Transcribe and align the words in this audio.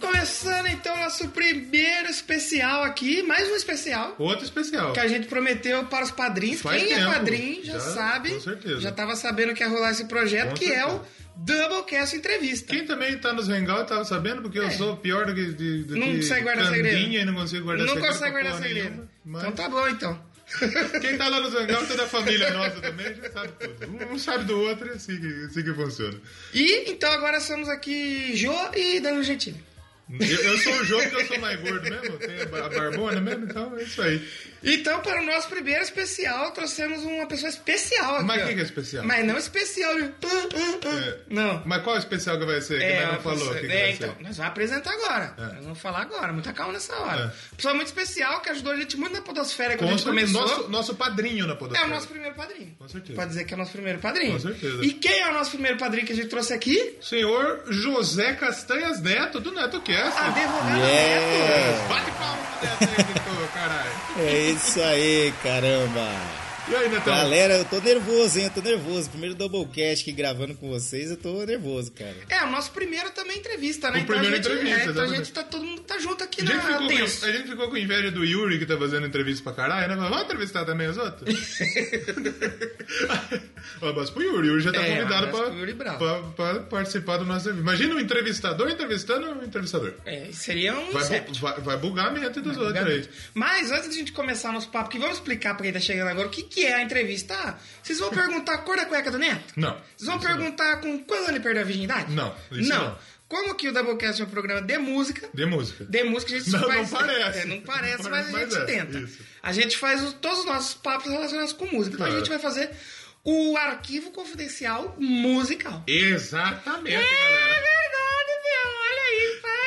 Começando 0.00 0.66
então 0.66 0.96
nosso 0.98 1.28
primeiro 1.28 2.08
especial 2.10 2.82
aqui, 2.82 3.22
mais 3.22 3.48
um 3.50 3.54
especial. 3.56 4.14
Outro 4.18 4.44
especial. 4.44 4.92
Que 4.92 5.00
a 5.00 5.08
gente 5.08 5.26
prometeu 5.28 5.84
para 5.86 6.04
os 6.04 6.10
padrinhos. 6.10 6.60
Faz 6.60 6.82
Quem 6.82 6.92
é 6.92 6.96
tempo. 6.98 7.12
padrinho 7.12 7.64
já, 7.64 7.72
Já, 7.74 7.80
sabe. 7.80 8.30
com 8.34 8.40
certeza. 8.40 8.80
Já 8.80 8.92
tava 8.92 9.16
sabendo 9.16 9.54
que 9.54 9.62
ia 9.62 9.68
rolar 9.68 9.90
esse 9.92 10.04
projeto, 10.06 10.50
Com 10.50 10.54
que 10.56 10.66
é 10.72 10.84
o 10.84 10.90
certeza. 10.90 11.23
Doublecast 11.36 12.16
Entrevista. 12.16 12.72
Quem 12.72 12.86
também 12.86 13.18
tá 13.18 13.32
nos 13.32 13.48
Hangout 13.48 13.88
tava 13.88 14.04
sabendo, 14.04 14.42
porque 14.42 14.58
eu 14.58 14.70
sou 14.70 14.96
pior 14.96 15.26
do 15.26 15.34
que, 15.34 15.42
do 15.52 15.96
É. 15.96 15.98
Não 15.98 16.08
que 16.08 16.16
consegue 16.16 16.42
guardar 16.42 16.66
segredo. 16.70 16.96
e 16.98 17.24
não 17.24 17.34
consigo 17.34 17.64
guardar 17.64 17.86
Não 17.86 17.94
segredo. 17.94 18.12
consegue 18.12 18.32
pra 18.32 18.42
guardar 18.42 18.62
segredo. 18.62 18.88
nenhuma, 18.90 19.08
mas 19.24 19.42
Então 19.42 19.52
tá 19.52 19.68
bom, 19.68 19.88
então. 19.88 20.34
Quem 21.00 21.16
tá 21.16 21.28
lá 21.28 21.40
nos 21.40 21.54
Hangout 21.54 21.92
é 21.92 21.96
da 21.96 22.06
família 22.06 22.50
nossa 22.54 22.80
também, 22.80 23.14
já 23.14 23.30
sabe 23.30 23.52
tudo. 23.58 24.06
Um 24.12 24.18
sabe 24.18 24.44
do 24.44 24.60
outro 24.60 24.86
e 24.88 24.90
assim 24.90 25.18
que, 25.18 25.44
assim 25.46 25.62
que 25.62 25.74
funciona. 25.74 26.20
E 26.52 26.90
então 26.90 27.10
agora 27.12 27.40
somos 27.40 27.68
aqui 27.68 28.36
Jô 28.36 28.54
e 28.76 29.00
Danilo 29.00 29.24
Gentili. 29.24 29.62
Eu, 30.10 30.20
eu 30.26 30.58
sou 30.58 30.72
o 30.74 30.84
jogo 30.84 31.08
que 31.08 31.16
eu 31.16 31.26
sou 31.26 31.38
mais 31.40 31.58
gordo 31.60 31.82
mesmo, 31.88 32.18
tenho 32.18 32.54
a 32.54 32.66
a 32.66 32.68
barbona 32.68 33.20
mesmo, 33.22 33.46
então 33.46 33.74
é 33.78 33.82
isso 33.82 34.02
aí. 34.02 34.22
Então, 34.62 35.00
para 35.00 35.20
o 35.20 35.24
nosso 35.24 35.48
primeiro 35.48 35.82
especial, 35.82 36.50
trouxemos 36.52 37.02
uma 37.02 37.26
pessoa 37.26 37.48
especial 37.50 38.16
aqui. 38.16 38.24
Mas 38.24 38.40
ó. 38.40 38.44
o 38.44 38.48
que 38.48 38.54
que 38.54 38.60
é 38.60 38.64
especial? 38.64 39.04
Mas 39.04 39.24
não 39.26 39.36
especial. 39.38 39.94
de- 39.96 40.02
ah. 40.24 40.88
É. 41.08 41.18
Não. 41.28 41.62
Mas 41.66 41.82
qual 41.82 41.96
é 41.96 41.98
o 41.98 42.00
especial 42.00 42.38
que 42.38 42.44
vai 42.46 42.60
ser? 42.60 42.78
Que 42.78 42.84
É, 42.84 43.02
nós 43.04 43.14
não 43.14 43.20
falou 43.22 43.38
pessoa- 43.38 43.54
que, 43.60 43.66
que 43.66 43.72
é, 43.72 43.80
vai 43.82 43.90
então, 43.92 44.08
ser. 44.16 44.22
nós 44.22 44.36
vamos 44.36 44.50
apresentar 44.50 44.92
agora. 44.92 45.34
É. 45.38 45.40
Nós 45.54 45.64
vamos 45.64 45.78
falar 45.80 46.00
agora. 46.02 46.32
Muita 46.32 46.52
calma 46.52 46.72
nessa 46.72 46.94
hora. 46.96 47.32
É. 47.52 47.56
Pessoa 47.56 47.74
muito 47.74 47.88
especial 47.88 48.40
que 48.40 48.50
ajudou 48.50 48.72
a 48.72 48.76
gente 48.76 48.96
muito 48.96 49.12
na 49.12 49.20
podosfera 49.22 49.76
quando 49.76 49.80
Com 49.88 49.94
a 49.94 49.96
gente 49.98 50.04
começou. 50.06 50.40
nosso, 50.40 50.68
nosso 50.68 50.94
padrinho 50.94 51.46
na 51.46 51.52
É 51.54 51.56
Podosfera. 51.56 51.86
o 51.88 51.90
nosso 51.94 52.08
primeiro 52.08 52.34
padrinho. 52.34 52.74
Com 52.78 52.88
certeza. 52.88 53.14
Pode 53.14 53.28
dizer 53.28 53.44
que 53.44 53.54
é 53.54 53.56
o 53.56 53.58
nosso 53.58 53.72
primeiro 53.72 53.98
padrinho. 53.98 54.32
Com 54.32 54.40
certeza. 54.40 54.84
E 54.84 54.92
quem 54.94 55.20
é 55.20 55.28
o 55.28 55.32
nosso 55.34 55.50
primeiro 55.50 55.76
padrinho 55.78 56.06
que 56.06 56.12
a 56.12 56.16
gente 56.16 56.28
trouxe 56.28 56.52
aqui? 56.52 56.98
Senhor 57.02 57.62
José 57.68 58.32
Castanhas 58.34 59.00
Neto, 59.00 59.40
do 59.40 59.52
Neto 59.52 59.80
Cast. 59.80 60.18
Advogado 60.18 60.78
Yeah. 60.78 61.26
Neto. 61.26 61.88
Bate 61.88 62.10
palma 62.12 62.42
pro 62.44 62.68
Neto 62.68 62.82
aí, 62.82 63.04
editor, 63.10 63.48
caralho. 63.54 63.90
É 64.18 64.50
isso 64.50 64.53
aí, 64.80 65.32
caramba. 65.42 66.43
E 66.66 66.74
aí, 66.74 66.88
Netão? 66.88 67.14
Galera, 67.14 67.58
eu 67.58 67.64
tô 67.66 67.78
nervoso, 67.78 68.38
hein? 68.38 68.46
Eu 68.46 68.50
tô 68.50 68.62
nervoso. 68.62 69.10
Primeiro 69.10 69.34
Doublecast 69.34 70.02
aqui 70.02 70.12
gravando 70.12 70.54
com 70.54 70.70
vocês, 70.70 71.10
eu 71.10 71.16
tô 71.18 71.44
nervoso, 71.44 71.92
cara. 71.92 72.14
É, 72.30 72.42
o 72.42 72.50
nosso 72.50 72.70
primeiro 72.72 73.10
também 73.10 73.36
entrevista, 73.38 73.90
né? 73.90 73.98
O 73.98 74.02
Então 74.02 74.16
a 74.16 74.18
primeiro 74.20 74.42
gente, 74.42 74.50
entrevista, 74.54 74.88
é, 74.88 74.92
então 74.92 75.04
a 75.04 75.08
gente 75.08 75.30
tá 75.32 75.42
todo 75.42 75.62
mundo 75.62 75.82
tá 75.82 75.98
junto 75.98 76.24
aqui 76.24 76.40
A 76.40 76.44
gente, 76.46 76.56
na 76.56 76.62
ficou 76.62 76.88
com, 76.88 77.26
a 77.26 77.32
gente 77.32 77.48
ficou 77.50 77.68
com 77.68 77.76
inveja 77.76 78.10
do 78.10 78.24
Yuri, 78.24 78.58
que 78.58 78.64
tá 78.64 78.78
fazendo 78.78 79.06
entrevista 79.06 79.44
pra 79.44 79.52
caralho, 79.52 79.94
né? 79.94 80.08
Vamos 80.08 80.22
entrevistar 80.24 80.64
também 80.64 80.88
os 80.88 80.96
outros? 80.96 81.34
Um 83.80 83.88
abraço 83.88 84.12
pro 84.12 84.22
Yuri. 84.22 84.48
O 84.48 84.50
Yuri 84.52 84.62
já 84.62 84.72
tá 84.72 84.82
É, 84.86 84.96
convidado 84.96 85.28
pra, 85.28 85.94
pra, 85.96 86.22
pra 86.22 86.60
participar 86.64 87.16
do 87.16 87.24
nosso. 87.24 87.48
Imagina 87.48 87.94
um 87.94 88.00
entrevistador 88.00 88.70
entrevistando 88.70 89.26
um 89.30 89.42
entrevistador. 89.42 89.94
É, 90.04 90.28
seria 90.32 90.78
um 90.78 90.92
Vai, 90.92 91.20
bu- 91.20 91.32
vai, 91.40 91.60
vai 91.60 91.76
bugar 91.78 92.08
a 92.08 92.10
mente 92.10 92.40
dos 92.40 92.56
outros 92.58 92.86
aí. 92.86 93.08
Mas 93.32 93.70
antes 93.72 93.88
de 93.88 93.94
a 93.96 93.98
gente 93.98 94.12
começar 94.12 94.52
nosso 94.52 94.68
papo, 94.68 94.90
que 94.90 94.98
vamos 94.98 95.16
explicar 95.16 95.54
pra 95.54 95.64
quem 95.64 95.72
tá 95.72 95.80
chegando 95.80 96.08
agora 96.08 96.28
o 96.28 96.30
que, 96.30 96.42
que 96.54 96.64
é 96.66 96.74
a 96.74 96.82
entrevista. 96.82 97.34
Ah, 97.34 97.58
vocês 97.82 97.98
vão 97.98 98.10
perguntar 98.10 98.54
a 98.54 98.58
cor 98.58 98.76
da 98.76 98.86
cueca 98.86 99.10
do 99.10 99.18
Neto? 99.18 99.54
Não. 99.56 99.76
Vocês 99.96 100.08
vão 100.08 100.18
perguntar 100.20 100.76
com 100.80 100.98
quando 101.04 101.28
ele 101.30 101.40
perdeu 101.40 101.62
a 101.62 101.64
virgindade? 101.64 102.12
Não, 102.12 102.34
isso 102.52 102.68
não. 102.68 102.96
Como 103.26 103.54
que 103.56 103.68
o 103.68 103.72
Doublecast 103.72 104.20
é 104.22 104.24
um 104.24 104.28
programa 104.28 104.60
de 104.62 104.78
música, 104.78 105.28
De 105.34 105.44
música. 105.46 105.84
de 105.84 106.04
música 106.04 106.34
a 106.34 106.38
gente 106.38 106.50
Não, 106.50 106.60
faz... 106.60 106.90
não 106.92 106.98
parece. 107.00 107.38
É, 107.40 107.44
não 107.46 107.60
parece, 107.62 108.02
Não 108.04 108.10
mas 108.10 108.30
parece, 108.30 108.56
a 108.56 108.60
gente 108.60 108.70
é, 108.70 108.74
tenta. 108.84 108.98
isso. 108.98 109.18
A 109.42 109.52
gente 109.52 109.76
faz 109.78 110.02
os- 110.02 110.12
todos 110.12 110.40
os 110.40 110.44
nossos 110.44 110.74
papos 110.74 111.10
relacionados 111.10 111.52
com 111.52 111.66
música. 111.66 111.96
Então 111.96 112.06
a 112.06 112.10
É. 112.10 112.16
gente 112.18 112.28
vai 112.28 112.38
fazer 112.38 112.70
o 113.24 113.56
arquivo 113.56 114.10
confidencial 114.12 114.94
musical. 115.00 115.82
Exatamente, 115.86 116.94
É 116.94 117.00
galera. 117.00 117.83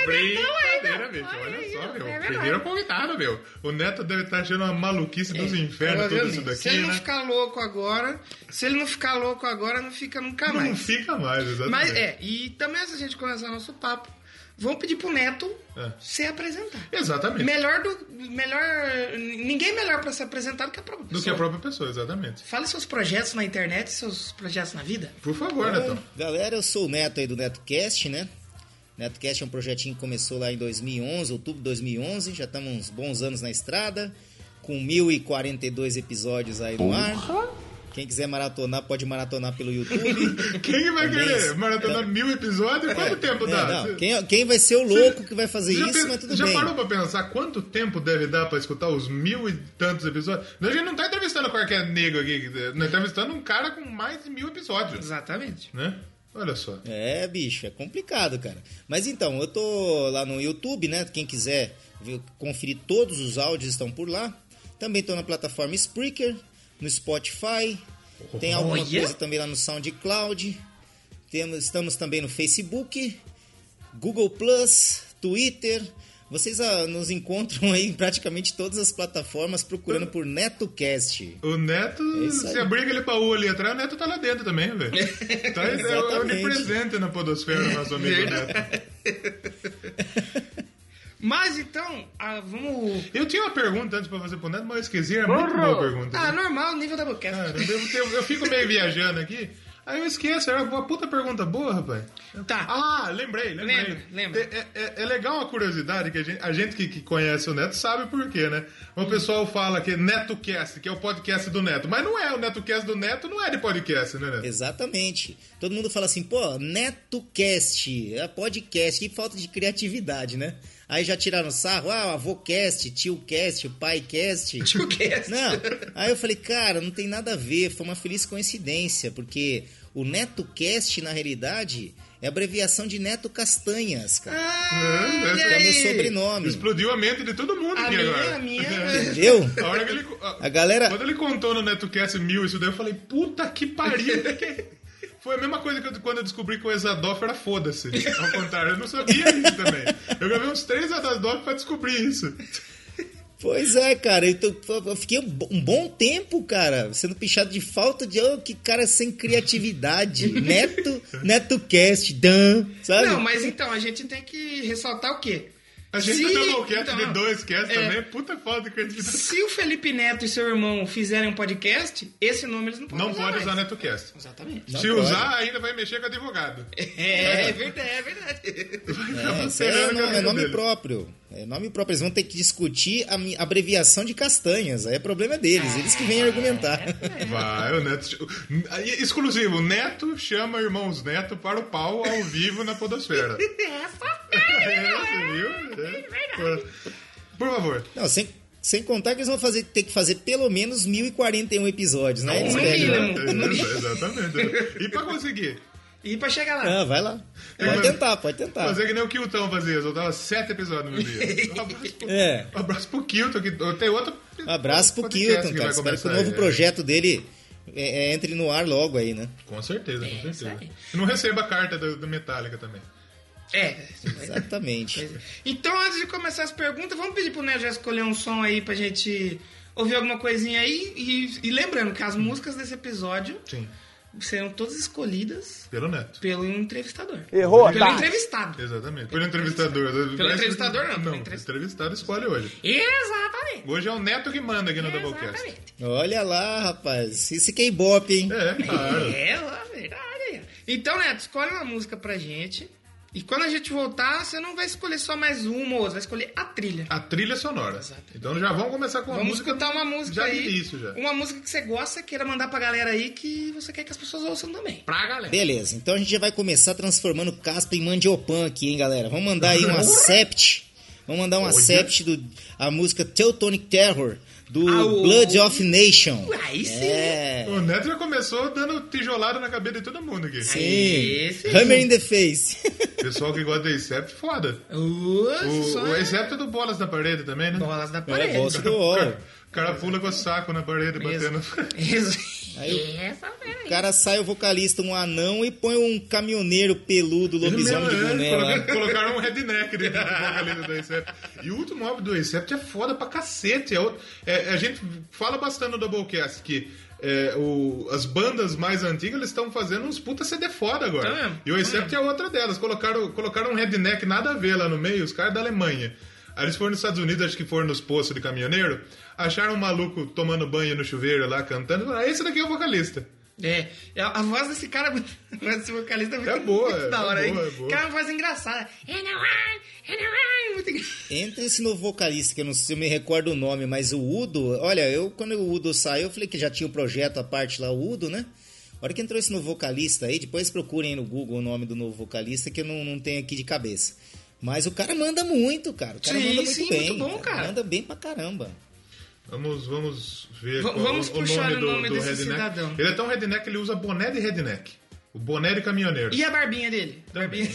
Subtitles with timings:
[0.08, 1.12] Brincadeira, não.
[1.12, 1.26] bicho.
[1.44, 2.08] Olha aí, só, meu.
[2.08, 2.20] é.
[2.20, 3.40] Primeiro convidado, meu.
[3.64, 6.88] O Neto deve estar achando uma maluquice dos infernos, tudo isso daqui, Se ele não
[6.90, 6.94] né?
[6.96, 8.20] ficar louco agora,
[8.50, 10.80] se ele não ficar louco agora, não fica nunca Não mais.
[10.82, 11.70] fica mais, exatamente.
[11.72, 14.10] Mas é, e também antes da gente começar nosso papo,
[14.58, 15.92] vamos pedir pro Neto É.
[16.00, 16.80] se apresentar.
[16.92, 17.44] Exatamente.
[17.44, 18.08] Melhor do.
[18.12, 18.62] Melhor.
[19.18, 21.24] Ninguém melhor pra se apresentar do que a própria Do pessoa.
[21.24, 22.44] que a própria pessoa, exatamente.
[22.44, 25.12] Fale seus projetos na internet, seus projetos na vida.
[25.22, 25.98] Por favor, Netão.
[26.16, 28.28] Galera, eu sou o Neto aí do NetoCast, né?
[28.98, 32.34] NetoCast é um projetinho que começou lá em 2011, outubro de 2011.
[32.34, 34.14] Já estamos uns bons anos na estrada,
[34.62, 37.16] com 1042 episódios aí no ar.
[37.94, 40.04] Quem quiser maratonar, pode maratonar pelo YouTube.
[40.62, 42.94] Quem vai Também- querer maratonar mil episódios?
[42.94, 43.66] Quanto tempo É, dá?
[43.68, 46.08] não, Você- quem, quem vai ser o louco que vai fazer você já isso, pen-
[46.10, 46.54] mas tudo já bem.
[46.54, 50.48] parou pra pensar quanto tempo deve dar pra escutar os mil e tantos episódios?
[50.62, 54.24] A gente não tá entrevistando qualquer nego aqui, nós estamos entrevistando um cara com mais
[54.24, 55.72] de mil episódios, Exatamente.
[55.74, 55.98] né?
[56.40, 56.80] Olha só.
[56.86, 58.62] É, bicho, é complicado, cara.
[58.88, 61.04] Mas então, eu tô lá no YouTube, né?
[61.06, 64.40] Quem quiser ver- conferir todos os áudios estão por lá.
[64.80, 66.36] Também tô na plataforma Spreaker,
[66.80, 67.78] no Spotify.
[68.40, 68.86] Tem alguma Olha!
[69.00, 70.56] coisa também lá no SoundCloud.
[71.32, 73.20] Temos, estamos também no Facebook,
[73.96, 75.82] Google Plus, Twitter.
[76.30, 81.38] Vocês ah, nos encontram aí em praticamente todas as plataformas procurando por NetoCast.
[81.42, 84.76] O Neto, É se abrir aquele baú ali atrás, o Neto tá lá dentro também,
[84.76, 84.92] velho.
[85.54, 88.84] Tá, é onipresente na podosfera, nosso amigo Neto.
[91.20, 93.06] Mas então, ah, vamos.
[93.14, 95.72] Eu tinha uma pergunta antes pra fazer pro Neto, mas eu esqueci, era muito boa
[95.72, 96.18] a pergunta.
[96.20, 97.06] Ah, normal, nível da.
[97.16, 99.50] Cara, eu, eu- eu fico meio viajando aqui,
[99.88, 102.04] aí eu esqueço, era uma puta pergunta boa, rapaz.
[102.46, 102.66] Tá.
[102.70, 103.78] Ah, lembrei, lembrei.
[103.78, 104.42] Lembra, lembra.
[104.42, 107.54] É, é- é legal uma curiosidade que a gente, a gente que, que conhece o
[107.54, 108.66] Neto sabe por quê, né?
[108.96, 112.34] O pessoal fala que é NetoCast, que é o podcast do Neto, mas não é,
[112.34, 114.46] o NetoCast do Neto não é de podcast, né, Neto?
[114.46, 115.38] Exatamente.
[115.60, 120.56] Todo mundo fala assim, pô, NetoCast, é podcast, que falta de criatividade, né?
[120.90, 124.58] Aí já tiraram sarro, ah, avôcast, tiocast, paicast.
[124.64, 125.30] Tiocast.
[125.30, 125.52] Não.
[125.96, 130.06] Aí eu falei, cara, não tem nada a ver, foi uma feliz coincidência, porque o
[130.06, 134.38] NetoCast, na realidade, é abreviação de Neto Castanhas, cara.
[134.40, 136.48] Ah, É, é o meu sobrenome.
[136.48, 138.36] Explodiu a mente de todo mundo A aqui minha, agora.
[138.36, 138.62] a minha.
[138.64, 139.50] Entendeu?
[139.62, 140.06] A hora que ele.
[140.40, 144.24] A galera- Quando ele contou no NetoCast mil isso daí, eu falei, puta que pariu.
[145.28, 147.90] Foi a mesma coisa que eu- quando eu descobri que o Exadoff era foda-se.
[148.18, 149.84] Ao contrário, eu não sabia isso também.
[150.22, 152.34] Eu gravei uns três Exadoff pra descobrir isso.
[153.40, 154.26] Pois é, cara.
[154.28, 158.20] Eu, tô- eu fiquei um um bom tempo, cara, sendo pichado de falta de.
[158.20, 160.28] Oh, que cara sem criatividade.
[160.32, 163.08] Neto, NetoCast, Dan, sabe?
[163.08, 165.50] Não, mas então, a gente tem que ressaltar o quê?
[165.98, 167.76] A gente Se- tem um cast então, de dois cast é.
[167.88, 169.18] também, puta falta de criatividade.
[169.18, 173.06] Se o Felipe Neto e seu irmão fizerem um podcast, esse nome eles não podem
[173.06, 173.44] Não usar pode mais.
[173.48, 174.14] usar NetoCast.
[174.18, 174.72] Exatamente.
[174.74, 175.00] Não Se pode.
[175.02, 176.66] usar, ainda vai mexer com advogado.
[176.78, 178.40] É, é verdade, é verdade.
[178.46, 181.14] É, é, é nome próprio.
[181.30, 181.92] É nome próprio.
[181.94, 184.86] Eles vão ter que discutir a abreviação de castanhas.
[184.86, 185.76] Aí é problema deles.
[185.76, 186.80] Eles que vêm argumentar.
[187.30, 188.28] Vai, o Neto.
[189.00, 193.38] Exclusivo, Neto chama irmãos Neto para o pau ao vivo na Podosfera.
[194.30, 195.86] É, você viu?
[195.86, 196.64] É.
[197.38, 197.86] Por favor.
[197.96, 198.28] Não, sem,
[198.62, 202.42] sem contar que eles vão fazer, ter que fazer pelo menos 1041 episódios, né?
[202.42, 202.96] Eles pegam-.
[202.96, 204.84] É, Exatamente.
[204.84, 205.60] E pra conseguir?
[206.14, 206.82] E pra chegar lá?
[206.82, 207.20] Ah, vai lá.
[207.58, 208.64] Pode tentar, pode tentar.
[208.64, 211.28] Fazer que nem o Kilton fazia, soltava sete episódios no dia.
[211.58, 212.48] Um abraço pro, É.
[212.56, 214.14] um abraço pro Kilton, que tem outro.
[214.46, 215.70] Um abraço pro Kilton, cara.
[215.72, 217.26] Espero que o novo aí, projeto dele
[217.76, 219.28] é, é, entre no ar logo aí, né?
[219.46, 220.58] Com certeza, com certeza.
[220.60, 220.72] aí.
[220.94, 222.82] E não receba a carta do, do Metallica também.
[223.54, 223.76] É.
[224.04, 225.10] Exatamente.
[225.46, 228.62] Então, antes de começar as perguntas, vamos pedir pro Neto já escolher um som aí
[228.62, 229.40] pra gente
[229.76, 230.94] ouvir alguma coisinha aí.
[230.96, 233.68] E, e lembrando que as músicas desse episódio Sim.
[234.20, 236.20] Serão todas escolhidas Pelo Neto.
[236.20, 237.20] pelo entrevistador.
[237.32, 237.92] Errou, Pelo tá?
[237.94, 238.62] entrevistado.
[238.62, 239.08] Exatamente.
[239.10, 239.92] Pelo entrevistador.
[240.18, 241.56] Pelo entrevistador, não, pelo Não, entrevistador.
[241.62, 242.58] entrevistado escolhe hoje.
[242.64, 243.64] Exatamente.
[243.70, 245.26] Hoje é o Neto que manda aqui no Doublecast.
[245.36, 245.74] Exatamente.
[245.84, 247.32] Olha lá, rapaz.
[247.32, 248.30] Esse que é ibope, hein?
[248.32, 249.08] É, claro.
[249.14, 250.42] É, lá, verdade.
[250.68, 252.70] Então, Neto, escolhe uma música pra gente.
[253.18, 256.00] E quando a gente voltar, você não vai escolher só mais uma ou outra, vai
[256.02, 256.86] escolher a trilha.
[256.88, 257.80] A trilha sonora.
[257.80, 258.04] Exato.
[258.14, 259.50] Então já vamos começar com a Vamos música.
[259.50, 260.48] escutar uma música já aí.
[260.48, 260.92] início já.
[260.92, 263.98] Uma música que você gosta, queira mandar pra galera aí que você quer que as
[263.98, 264.84] pessoas ouçam também.
[264.86, 265.30] Pra galera.
[265.30, 269.10] Beleza, então a gente já vai começar transformando caspa em mandiopan aqui, hein, galera?
[269.10, 270.66] Vamos mandar aí um acept.
[271.08, 271.50] Vamos mandar um Olha.
[271.58, 272.24] acept do
[272.60, 274.18] a música Teutonic Terror
[274.50, 276.30] do Ah, o- Blood of Nation.
[276.48, 276.86] Aí sim.
[276.86, 277.46] É.
[277.50, 280.44] O Neto já começou dando tijolada na cabeça de todo mundo aqui.
[280.44, 280.60] Sim.
[280.60, 281.50] Aí sim.
[281.56, 282.58] Hammer in the face.
[283.02, 284.58] Pessoal que gosta de Acept, foda.
[284.70, 287.60] Nossa, O, o é Acept é do Bolas na Parede também, né?
[287.60, 288.38] bolas da É, parede.
[288.38, 288.96] bolsa do O UOL.
[288.98, 291.42] cara, o cara pula com o saco na parede, batendo.
[291.78, 292.38] Isso.
[292.58, 293.70] Aí Essa fera O aí.
[293.70, 298.36] cara sai o vocalista, um anão, e põe um caminhoneiro peludo, lobisomem de boné é,
[298.36, 298.60] lá.
[298.62, 301.14] colocaram, um redneck dentro do vocalista do Acept.
[301.44, 303.76] E o último álbum do Acept é foda pra cacete.
[303.76, 308.84] É, outro- é, a gente fala bastante no Doublecast que é, o- as bandas mais
[308.84, 311.12] antigas eles estão fazendo uns puta CD foda agora.
[311.12, 311.42] Tá mesmo?
[311.46, 312.58] E o Acept é outra delas.
[312.58, 315.96] Colocaram, colocaram um redneck nada a ver lá no meio, os caras da Alemanha.
[316.38, 318.80] Aí eles foram nos Estados Unidos, acho que foram nos poços de caminhoneiro,
[319.18, 322.44] acharam um maluco tomando banho no chuveiro lá, cantando, e falaram, "Ah, esse daqui é
[322.44, 323.08] o vocalista.
[323.42, 323.68] É,
[324.00, 324.92] a a voz desse cara, a
[325.38, 327.48] voz desse vocalista é muito, É boa, muito da é hora, boa, hein?
[327.48, 327.68] é boa.
[327.68, 328.70] O cara é uma voz engraçada.
[328.88, 331.14] É é, é é.
[331.24, 333.92] Entra esse novo vocalista, que eu não sei se eu me recordo o nome, mas
[333.94, 337.20] o Udo, olha, eu quando o Udo saiu, eu falei que já tinha o projeto,
[337.20, 338.26] a parte lá, o Udo, né?
[338.82, 341.66] A hora que entrou esse novo vocalista aí, depois procurem aí no Google o nome
[341.66, 343.96] do novo vocalista, que eu não, não tenho aqui de cabeça.
[344.42, 345.98] Mas o cara manda muito, cara.
[345.98, 346.88] O cara Sim, manda muito sim, bem.
[346.94, 347.48] muito bom, cara.
[347.48, 348.52] Manda bem pra caramba.
[349.30, 352.32] Vamos, vamos ver V- qual vamos o, puxar nome o do, nome do desse redneck.
[352.32, 352.76] cidadão.
[352.78, 354.72] Ele é tão redneck que ele usa boné de redneck.
[355.14, 356.14] O boné de caminhoneiro.
[356.14, 357.04] E a barbinha dele?
[357.14, 357.50] Barbinha.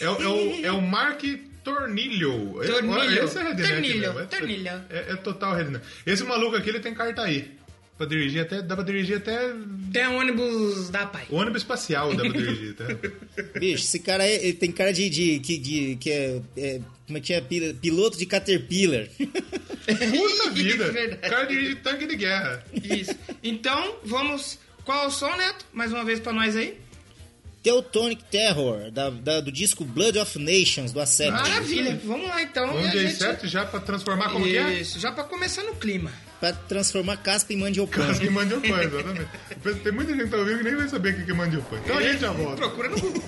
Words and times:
É, 0.00 0.08
o- 0.08 0.22
é 0.22 0.26
o, 0.28 0.66
é 0.66 0.72
o 0.72 0.80
Mark 0.80 1.22
Tornilho. 1.64 2.54
Tornilho. 2.66 3.24
Esse 3.24 3.38
é 3.38 3.42
redneck 3.42 3.68
Tornilho, 3.72 4.00
mesmo. 4.00 4.20
É, 4.20 4.24
tornilho. 4.24 4.68
É, 4.88 4.98
é 5.12 5.16
total 5.16 5.54
redneck. 5.54 5.84
Esse 6.06 6.24
maluco 6.24 6.56
aqui, 6.56 6.70
ele 6.70 6.80
tem 6.80 6.94
carta 6.94 7.22
aí. 7.22 7.57
Pra 7.98 8.06
dirigir 8.06 8.42
até... 8.42 8.62
Dá 8.62 8.76
pra 8.76 8.84
dirigir 8.84 9.16
até... 9.16 9.52
Tem 9.92 10.06
ônibus 10.06 10.88
da 10.88 11.04
pai. 11.04 11.26
Ônibus 11.30 11.62
espacial 11.62 12.14
dá 12.14 12.22
pra 12.22 12.32
dirigir, 12.32 12.74
tá? 12.74 12.84
Bicho, 13.58 13.82
esse 13.84 13.98
cara 13.98 14.24
é- 14.24 14.36
ele 14.44 14.52
tem 14.52 14.70
cara 14.70 14.92
de, 14.92 15.10
de, 15.10 15.40
que, 15.40 15.58
de, 15.58 15.96
que 15.96 16.10
é, 16.10 16.40
é- 16.56 16.80
Como 17.06 17.18
é 17.18 17.20
que 17.20 17.32
é? 17.34 17.40
Pil- 17.40 17.74
Piloto 17.74 18.16
de 18.16 18.24
Caterpillar. 18.24 19.08
Puta 19.18 20.50
vida. 20.54 20.92
Verdade. 20.92 21.26
O 21.26 21.30
cara 21.30 21.44
dirige 21.46 21.74
tanque 21.76 22.06
de 22.06 22.16
guerra. 22.16 22.64
Isso. 22.72 23.14
Então, 23.42 23.96
vamos... 24.04 24.58
Qual 24.84 25.04
é 25.04 25.06
o 25.08 25.10
som, 25.10 25.34
Neto? 25.36 25.66
Mais 25.72 25.92
uma 25.92 26.04
vez 26.04 26.20
pra 26.20 26.32
nós 26.32 26.54
aí. 26.56 26.78
Teutonic 27.62 28.22
Terror, 28.30 28.90
da, 28.92 29.10
da- 29.10 29.40
do 29.40 29.50
disco 29.50 29.84
Blood 29.84 30.18
of 30.18 30.38
Nations, 30.38 30.92
do 30.92 31.00
Acept. 31.00 31.32
Maravilha. 31.32 32.00
Vamos 32.04 32.28
lá, 32.28 32.40
então. 32.42 32.68
Vamos 32.68 32.90
de 32.92 33.00
gente- 33.08 33.16
A7 33.22 33.46
já 33.48 33.66
pra 33.66 33.80
transformar 33.80 34.30
como 34.30 34.44
que 34.44 34.56
é? 34.56 34.80
Isso, 34.80 34.98
já 35.00 35.10
pra 35.10 35.24
começar 35.24 35.64
no 35.64 35.74
clima. 35.74 36.12
Pra 36.40 36.52
transformar 36.52 37.16
caspa 37.16 37.52
em 37.52 37.56
mandiopan. 37.56 38.10
As 38.10 38.18
que 38.18 38.30
mandiopan, 38.30 38.80
exatamente. 38.82 39.30
Tem 39.82 39.92
muita 39.92 40.12
gente 40.12 40.24
que 40.24 40.30
tá 40.30 40.36
ouvindo 40.36 40.58
que 40.58 40.64
nem 40.64 40.76
vai 40.76 40.88
saber 40.88 41.14
o 41.14 41.16
que 41.16 41.24
que 41.24 41.30
é 41.30 41.34
mandiopan. 41.34 41.78
Então 41.84 41.98
a 41.98 42.02
gente 42.02 42.20
já 42.20 42.30
volta. 42.30 42.56
Procura 42.56 42.88
no 42.88 43.00
Google. 43.00 43.22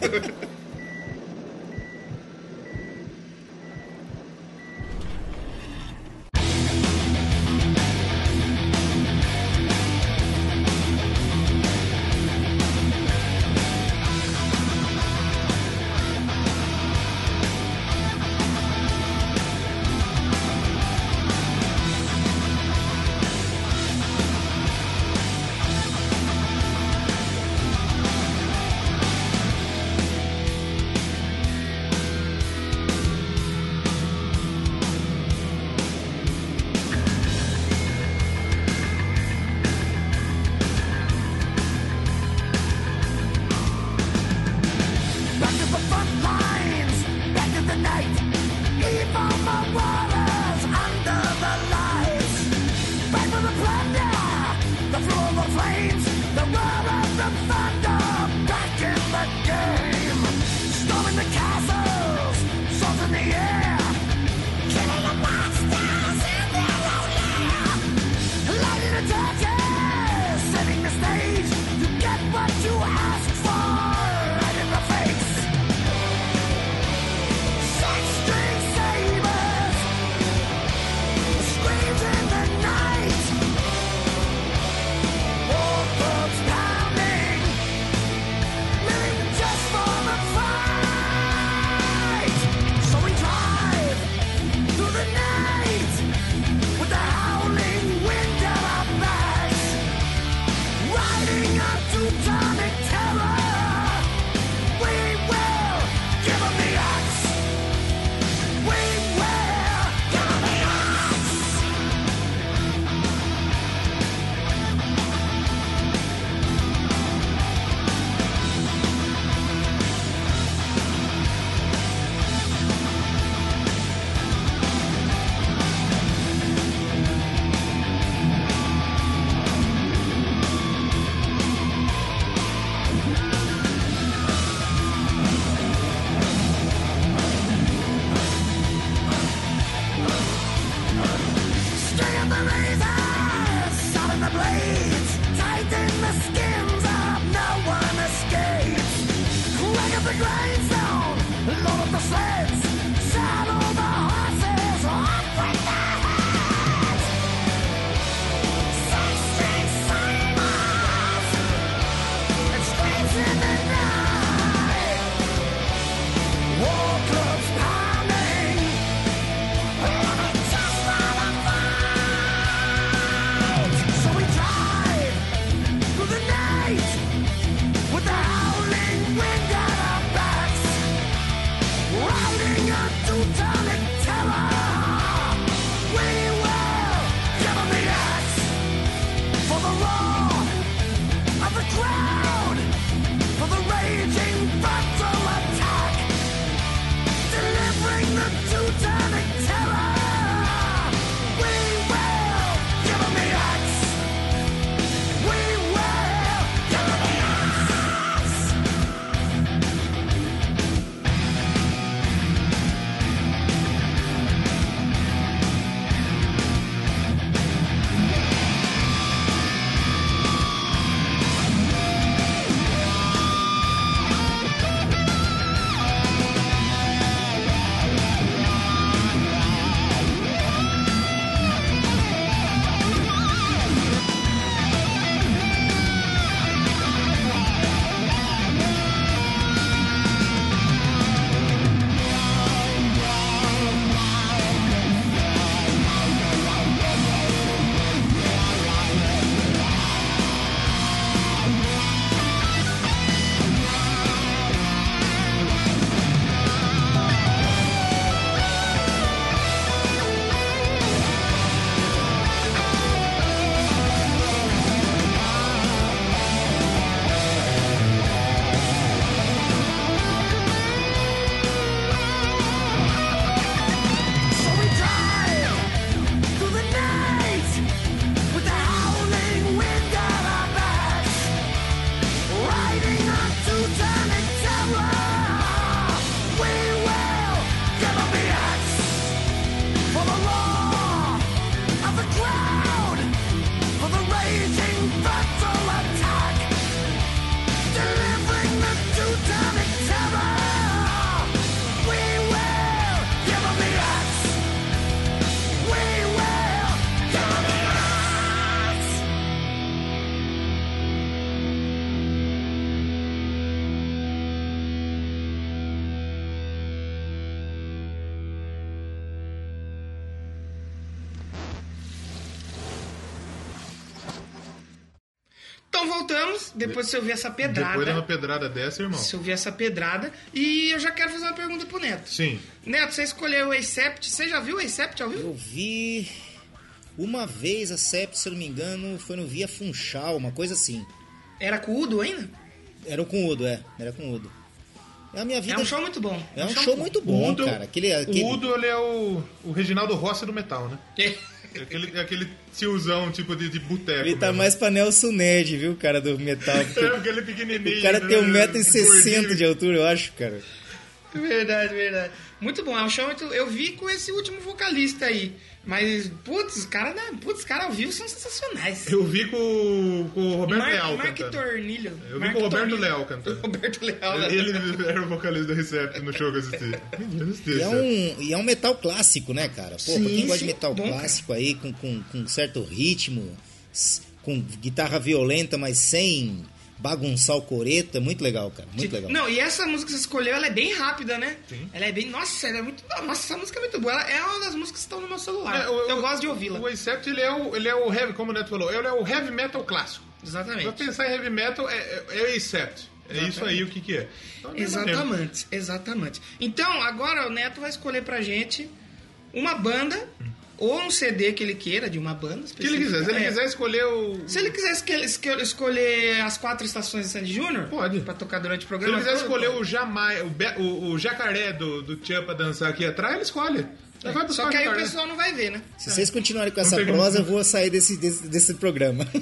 Depois 326.67 326.87
de 326.87 326.93
você 326.93 326.99
ouvir 326.99 327.12
essa 327.12 327.31
pedrada. 327.31 327.71
Depois 327.71 327.87
de 327.87 327.93
uma 327.93 328.02
pedrada 328.02 328.49
dessa, 328.49 328.83
irmão. 328.83 328.99
Se 328.99 329.14
eu 329.14 329.21
ouvir 329.21 329.33
essa 329.33 329.50
pedrada. 329.50 330.12
E 330.33 330.71
eu 330.71 330.79
já 330.79 330.90
quero 330.90 331.11
fazer 331.11 331.25
uma 331.25 331.35
pergunta 331.35 331.67
pro 331.67 331.79
Neto. 331.81 332.09
Sim. 332.09 332.38
Neto, 332.64 332.95
você 332.95 333.02
escolheu 333.02 333.49
o 333.49 333.52
Acept. 333.52 334.09
Você 334.09 334.29
já 334.29 334.40
viu 334.40 334.57
o 334.57 334.61
Acept 334.61 335.02
ao 335.02 335.11
vivo? 335.11 335.29
Eu 335.29 335.35
vi 335.35 336.09
uma 336.99 337.26
vez 337.26 337.71
a 337.73 337.79
Sept, 337.79 338.19
se 338.19 338.29
eu 338.29 338.33
não 338.33 338.38
me 338.38 338.47
engano, 338.47 338.99
foi 338.99 339.17
no 339.17 339.26
Via 339.26 339.49
Funchal, 339.49 340.17
uma 340.17 340.33
coisa 340.33 340.55
assim. 340.55 340.85
Era 341.38 341.59
com 341.59 341.73
o 341.73 341.81
Udo 341.81 342.00
ainda? 342.00 342.29
Era 342.87 343.05
com 343.05 343.25
o 343.25 343.29
Udo, 343.29 343.47
é. 343.47 343.61
Era 343.79 343.93
com 343.93 344.02
o 344.05 344.14
Udo. 344.14 344.31
A 345.14 345.25
minha 345.25 345.40
vida 345.40 345.59
É 345.59 345.62
um 345.62 345.64
show 345.64 345.81
muito 345.81 346.00
bom. 346.00 346.23
é 346.37 346.45
um 346.45 346.50
show 346.50 346.76
muito 346.76 347.00
bom, 347.00 347.31
Udo, 347.31 347.45
cara. 347.45 347.64
Aquele, 347.64 347.93
aquele... 347.93 348.23
O 348.23 348.29
Udo, 348.35 348.55
ele 348.55 348.67
é 348.67 348.76
o, 348.76 349.23
o 349.45 349.50
Reginaldo 349.50 349.95
Rossi 349.95 350.25
do 350.25 350.33
metal, 350.33 350.69
né? 350.69 350.79
É 351.54 351.62
aquele, 351.62 351.92
é 351.97 352.00
aquele 352.00 352.28
tiozão, 352.57 353.11
tipo, 353.11 353.35
de, 353.35 353.49
de 353.49 353.59
boteco. 353.59 354.00
Ele 354.00 354.16
tá 354.16 354.26
mesmo. 354.26 354.38
mais 354.38 354.54
pra 354.54 354.71
Nelson 354.71 355.12
Ned, 355.12 355.57
viu, 355.57 355.76
cara, 355.76 356.00
do 356.00 356.19
metal. 356.19 356.57
É 356.76 356.87
aquele 356.97 357.23
pequenininho. 357.23 357.78
O 357.78 357.83
cara 357.83 358.00
tem 358.00 358.23
né? 358.23 358.47
1,60m 358.47 358.85
Gordinho. 358.87 359.37
de 359.37 359.45
altura, 359.45 359.76
eu 359.78 359.87
acho, 359.87 360.12
cara. 360.12 360.40
Verdade, 361.14 361.75
verdade. 361.75 362.12
Muito 362.40 362.62
bom, 362.64 362.78
é 362.78 362.83
um 362.83 362.88
show 362.88 363.07
muito. 363.07 363.25
Eu 363.25 363.49
vi 363.49 363.73
com 363.73 363.90
esse 363.90 364.12
último 364.12 364.40
vocalista 364.40 365.07
aí. 365.07 365.33
Mas, 365.64 366.11
putz, 366.25 366.57
os 366.57 366.64
caras 366.64 366.95
putz, 367.21 367.40
os 367.40 367.45
caras 367.45 367.67
ao 367.67 367.73
vivo 367.73 367.93
são 367.93 368.09
sensacionais. 368.09 368.90
Eu 368.90 369.05
vi 369.05 369.26
com, 369.26 370.11
com 370.14 370.33
o 370.33 370.37
Roberto 370.37 370.59
Mark, 370.59 370.73
Leal 370.73 370.97
Mark 370.97 371.19
cantando. 371.19 371.31
Tornilho. 371.33 372.00
Eu 372.09 372.14
vi 372.14 372.19
Mark 372.19 372.33
com 372.33 372.38
o 372.38 372.43
Roberto 372.45 372.61
Tornilho. 372.62 372.81
Leal 372.81 373.05
cantando. 373.05 373.40
Roberto 373.43 373.83
Leal. 373.85 374.19
né? 374.19 374.35
Ele 374.35 374.88
era 374.88 375.02
o 375.02 375.09
vocalista 375.09 375.47
do 375.49 375.55
Recept 375.55 376.00
no 376.00 376.12
show 376.12 376.31
que 376.33 376.38
eu 376.38 376.40
assisti. 376.40 376.81
Eu 377.19 377.29
assisti, 377.29 377.50
E 377.50 377.61
é, 377.61 377.69
um, 377.69 378.23
e 378.23 378.33
é 378.33 378.37
um 378.38 378.43
metal 378.43 378.75
clássico, 378.75 379.35
né, 379.35 379.49
cara? 379.49 379.73
Pô, 379.73 379.79
Sim, 379.79 380.02
pra 380.02 380.11
quem 380.11 380.26
gosta 380.26 380.38
de 380.38 380.45
metal 380.47 380.75
bom, 380.75 380.88
clássico 380.88 381.33
aí, 381.35 381.55
com, 381.55 381.73
com, 381.75 382.02
com 382.05 382.26
certo 382.26 382.62
ritmo, 382.62 383.37
com 384.23 384.40
guitarra 384.40 384.99
violenta, 384.99 385.59
mas 385.59 385.76
sem 385.76 386.43
bagunçar 386.81 387.37
o 387.37 387.43
coreto, 387.43 387.97
é 387.97 388.01
muito 388.01 388.23
legal, 388.25 388.51
cara. 388.51 388.69
Muito 388.73 388.93
legal. 388.93 389.11
Não, 389.11 389.29
e 389.29 389.39
essa 389.39 389.67
música 389.67 389.87
que 389.87 389.93
você 389.93 390.01
escolheu, 390.01 390.35
ela 390.35 390.47
é 390.47 390.51
bem 390.51 390.73
rápida, 390.75 391.19
né? 391.19 391.37
Sim. 391.49 391.69
Ela 391.73 391.87
é 391.87 391.93
bem. 391.93 392.07
Nossa, 392.09 392.49
ela 392.49 392.59
é 392.59 392.63
muito. 392.63 392.83
Nossa, 393.05 393.13
essa 393.27 393.37
música 393.37 393.59
é 393.59 393.63
muito 393.63 393.81
boa. 393.81 393.93
Ela 393.93 394.11
é 394.11 394.23
uma 394.23 394.41
das 394.47 394.55
músicas 394.55 394.81
que 394.81 394.87
estão 394.87 395.01
no 395.01 395.09
meu 395.09 395.19
celular. 395.19 395.61
É, 395.65 395.69
o- 395.69 395.89
eu 395.89 395.99
o- 395.99 396.01
gosto 396.01 396.21
de 396.23 396.27
ouvi-la. 396.29 396.59
O 396.59 396.67
Acept, 396.67 397.09
ele 397.09 397.21
é 397.21 397.31
o, 397.31 397.55
ele 397.55 397.69
é 397.69 397.75
o 397.75 397.93
heavy, 397.93 398.13
como 398.15 398.31
o 398.31 398.35
Neto 398.35 398.49
falou, 398.49 398.73
ele 398.73 398.87
é 398.87 398.93
o 398.93 399.07
heavy 399.07 399.31
metal 399.31 399.63
clássico. 399.65 400.05
Pra 400.21 400.29
Exatamente. 400.29 400.73
pensar 400.85 401.07
em 401.09 401.13
heavy 401.13 401.31
metal, 401.31 401.69
é, 401.69 401.77
é, 401.77 402.05
é 402.11 402.23
o 402.33 402.37
Acept. 402.37 402.91
É 403.09 403.19
isso 403.25 403.45
aí 403.45 403.63
o 403.63 403.67
que 403.69 403.81
que 403.81 403.97
é. 403.97 404.09
Então, 404.39 404.53
é. 404.55 404.61
Exatamente, 404.61 405.47
exatamente. 405.51 406.23
Então, 406.41 406.71
agora 406.83 407.27
o 407.27 407.31
Neto 407.31 407.61
vai 407.61 407.69
escolher 407.69 408.03
pra 408.05 408.21
gente 408.23 408.71
uma 409.35 409.55
banda 409.55 410.09
ou 410.61 410.81
um 410.83 410.90
CD 410.90 411.33
que 411.33 411.43
ele 411.43 411.55
queira 411.55 411.90
de 411.90 411.99
uma 411.99 412.14
banda. 412.14 412.43
Que 412.57 412.67
ele 412.67 412.79
quiser. 412.79 413.02
Se 413.05 413.11
ele 413.11 413.19
É. 413.25 413.29
quiser 413.29 413.45
escolher 413.47 413.85
o... 413.85 414.21
Se 414.29 414.38
ele 414.38 414.50
quiser 414.50 414.73
escolher 415.43 416.21
as 416.21 416.38
quatro 416.38 416.64
estações 416.67 417.07
de 417.07 417.12
Sandy 417.12 417.33
Júnior, 417.33 417.67
Pode. 417.69 418.00
Pra 418.00 418.14
tocar 418.14 418.38
durante 418.38 418.61
o 418.61 418.62
Se 418.62 418.69
programa. 418.69 418.95
ele 418.99 419.02
quiser 419.05 419.17
todo, 419.17 419.23
escolher 419.26 419.49
o, 419.50 419.64
jamai, 419.64 420.21
o, 420.23 420.29
be- 420.31 420.55
o, 420.59 420.90
o 420.93 420.99
jacaré 420.99 421.52
do, 421.52 421.83
do 421.83 421.97
Tchan 421.97 422.23
pra 422.25 422.35
dançar 422.35 422.69
aqui 422.71 422.85
atrás, 422.85 423.14
ele 423.14 423.23
escolhe. 423.25 423.67
Buscar 424.02 424.29
Só 424.33 424.49
que 424.49 424.57
aí 424.57 424.67
o 424.67 424.73
pessoal 424.75 425.07
não 425.07 425.14
vai 425.14 425.33
ver, 425.35 425.50
né? 425.50 425.61
Se 425.76 425.90
vocês 425.90 426.09
continuarem 426.09 426.50
com 426.52 426.61
essa 426.61 426.75
como- 426.79 426.93
prosa, 426.95 427.19
eu 427.19 427.25
vou 427.25 427.45
sair 427.45 427.69
desse, 427.69 427.97
desse, 427.99 428.29
desse 428.29 428.55
programa. 428.55 429.07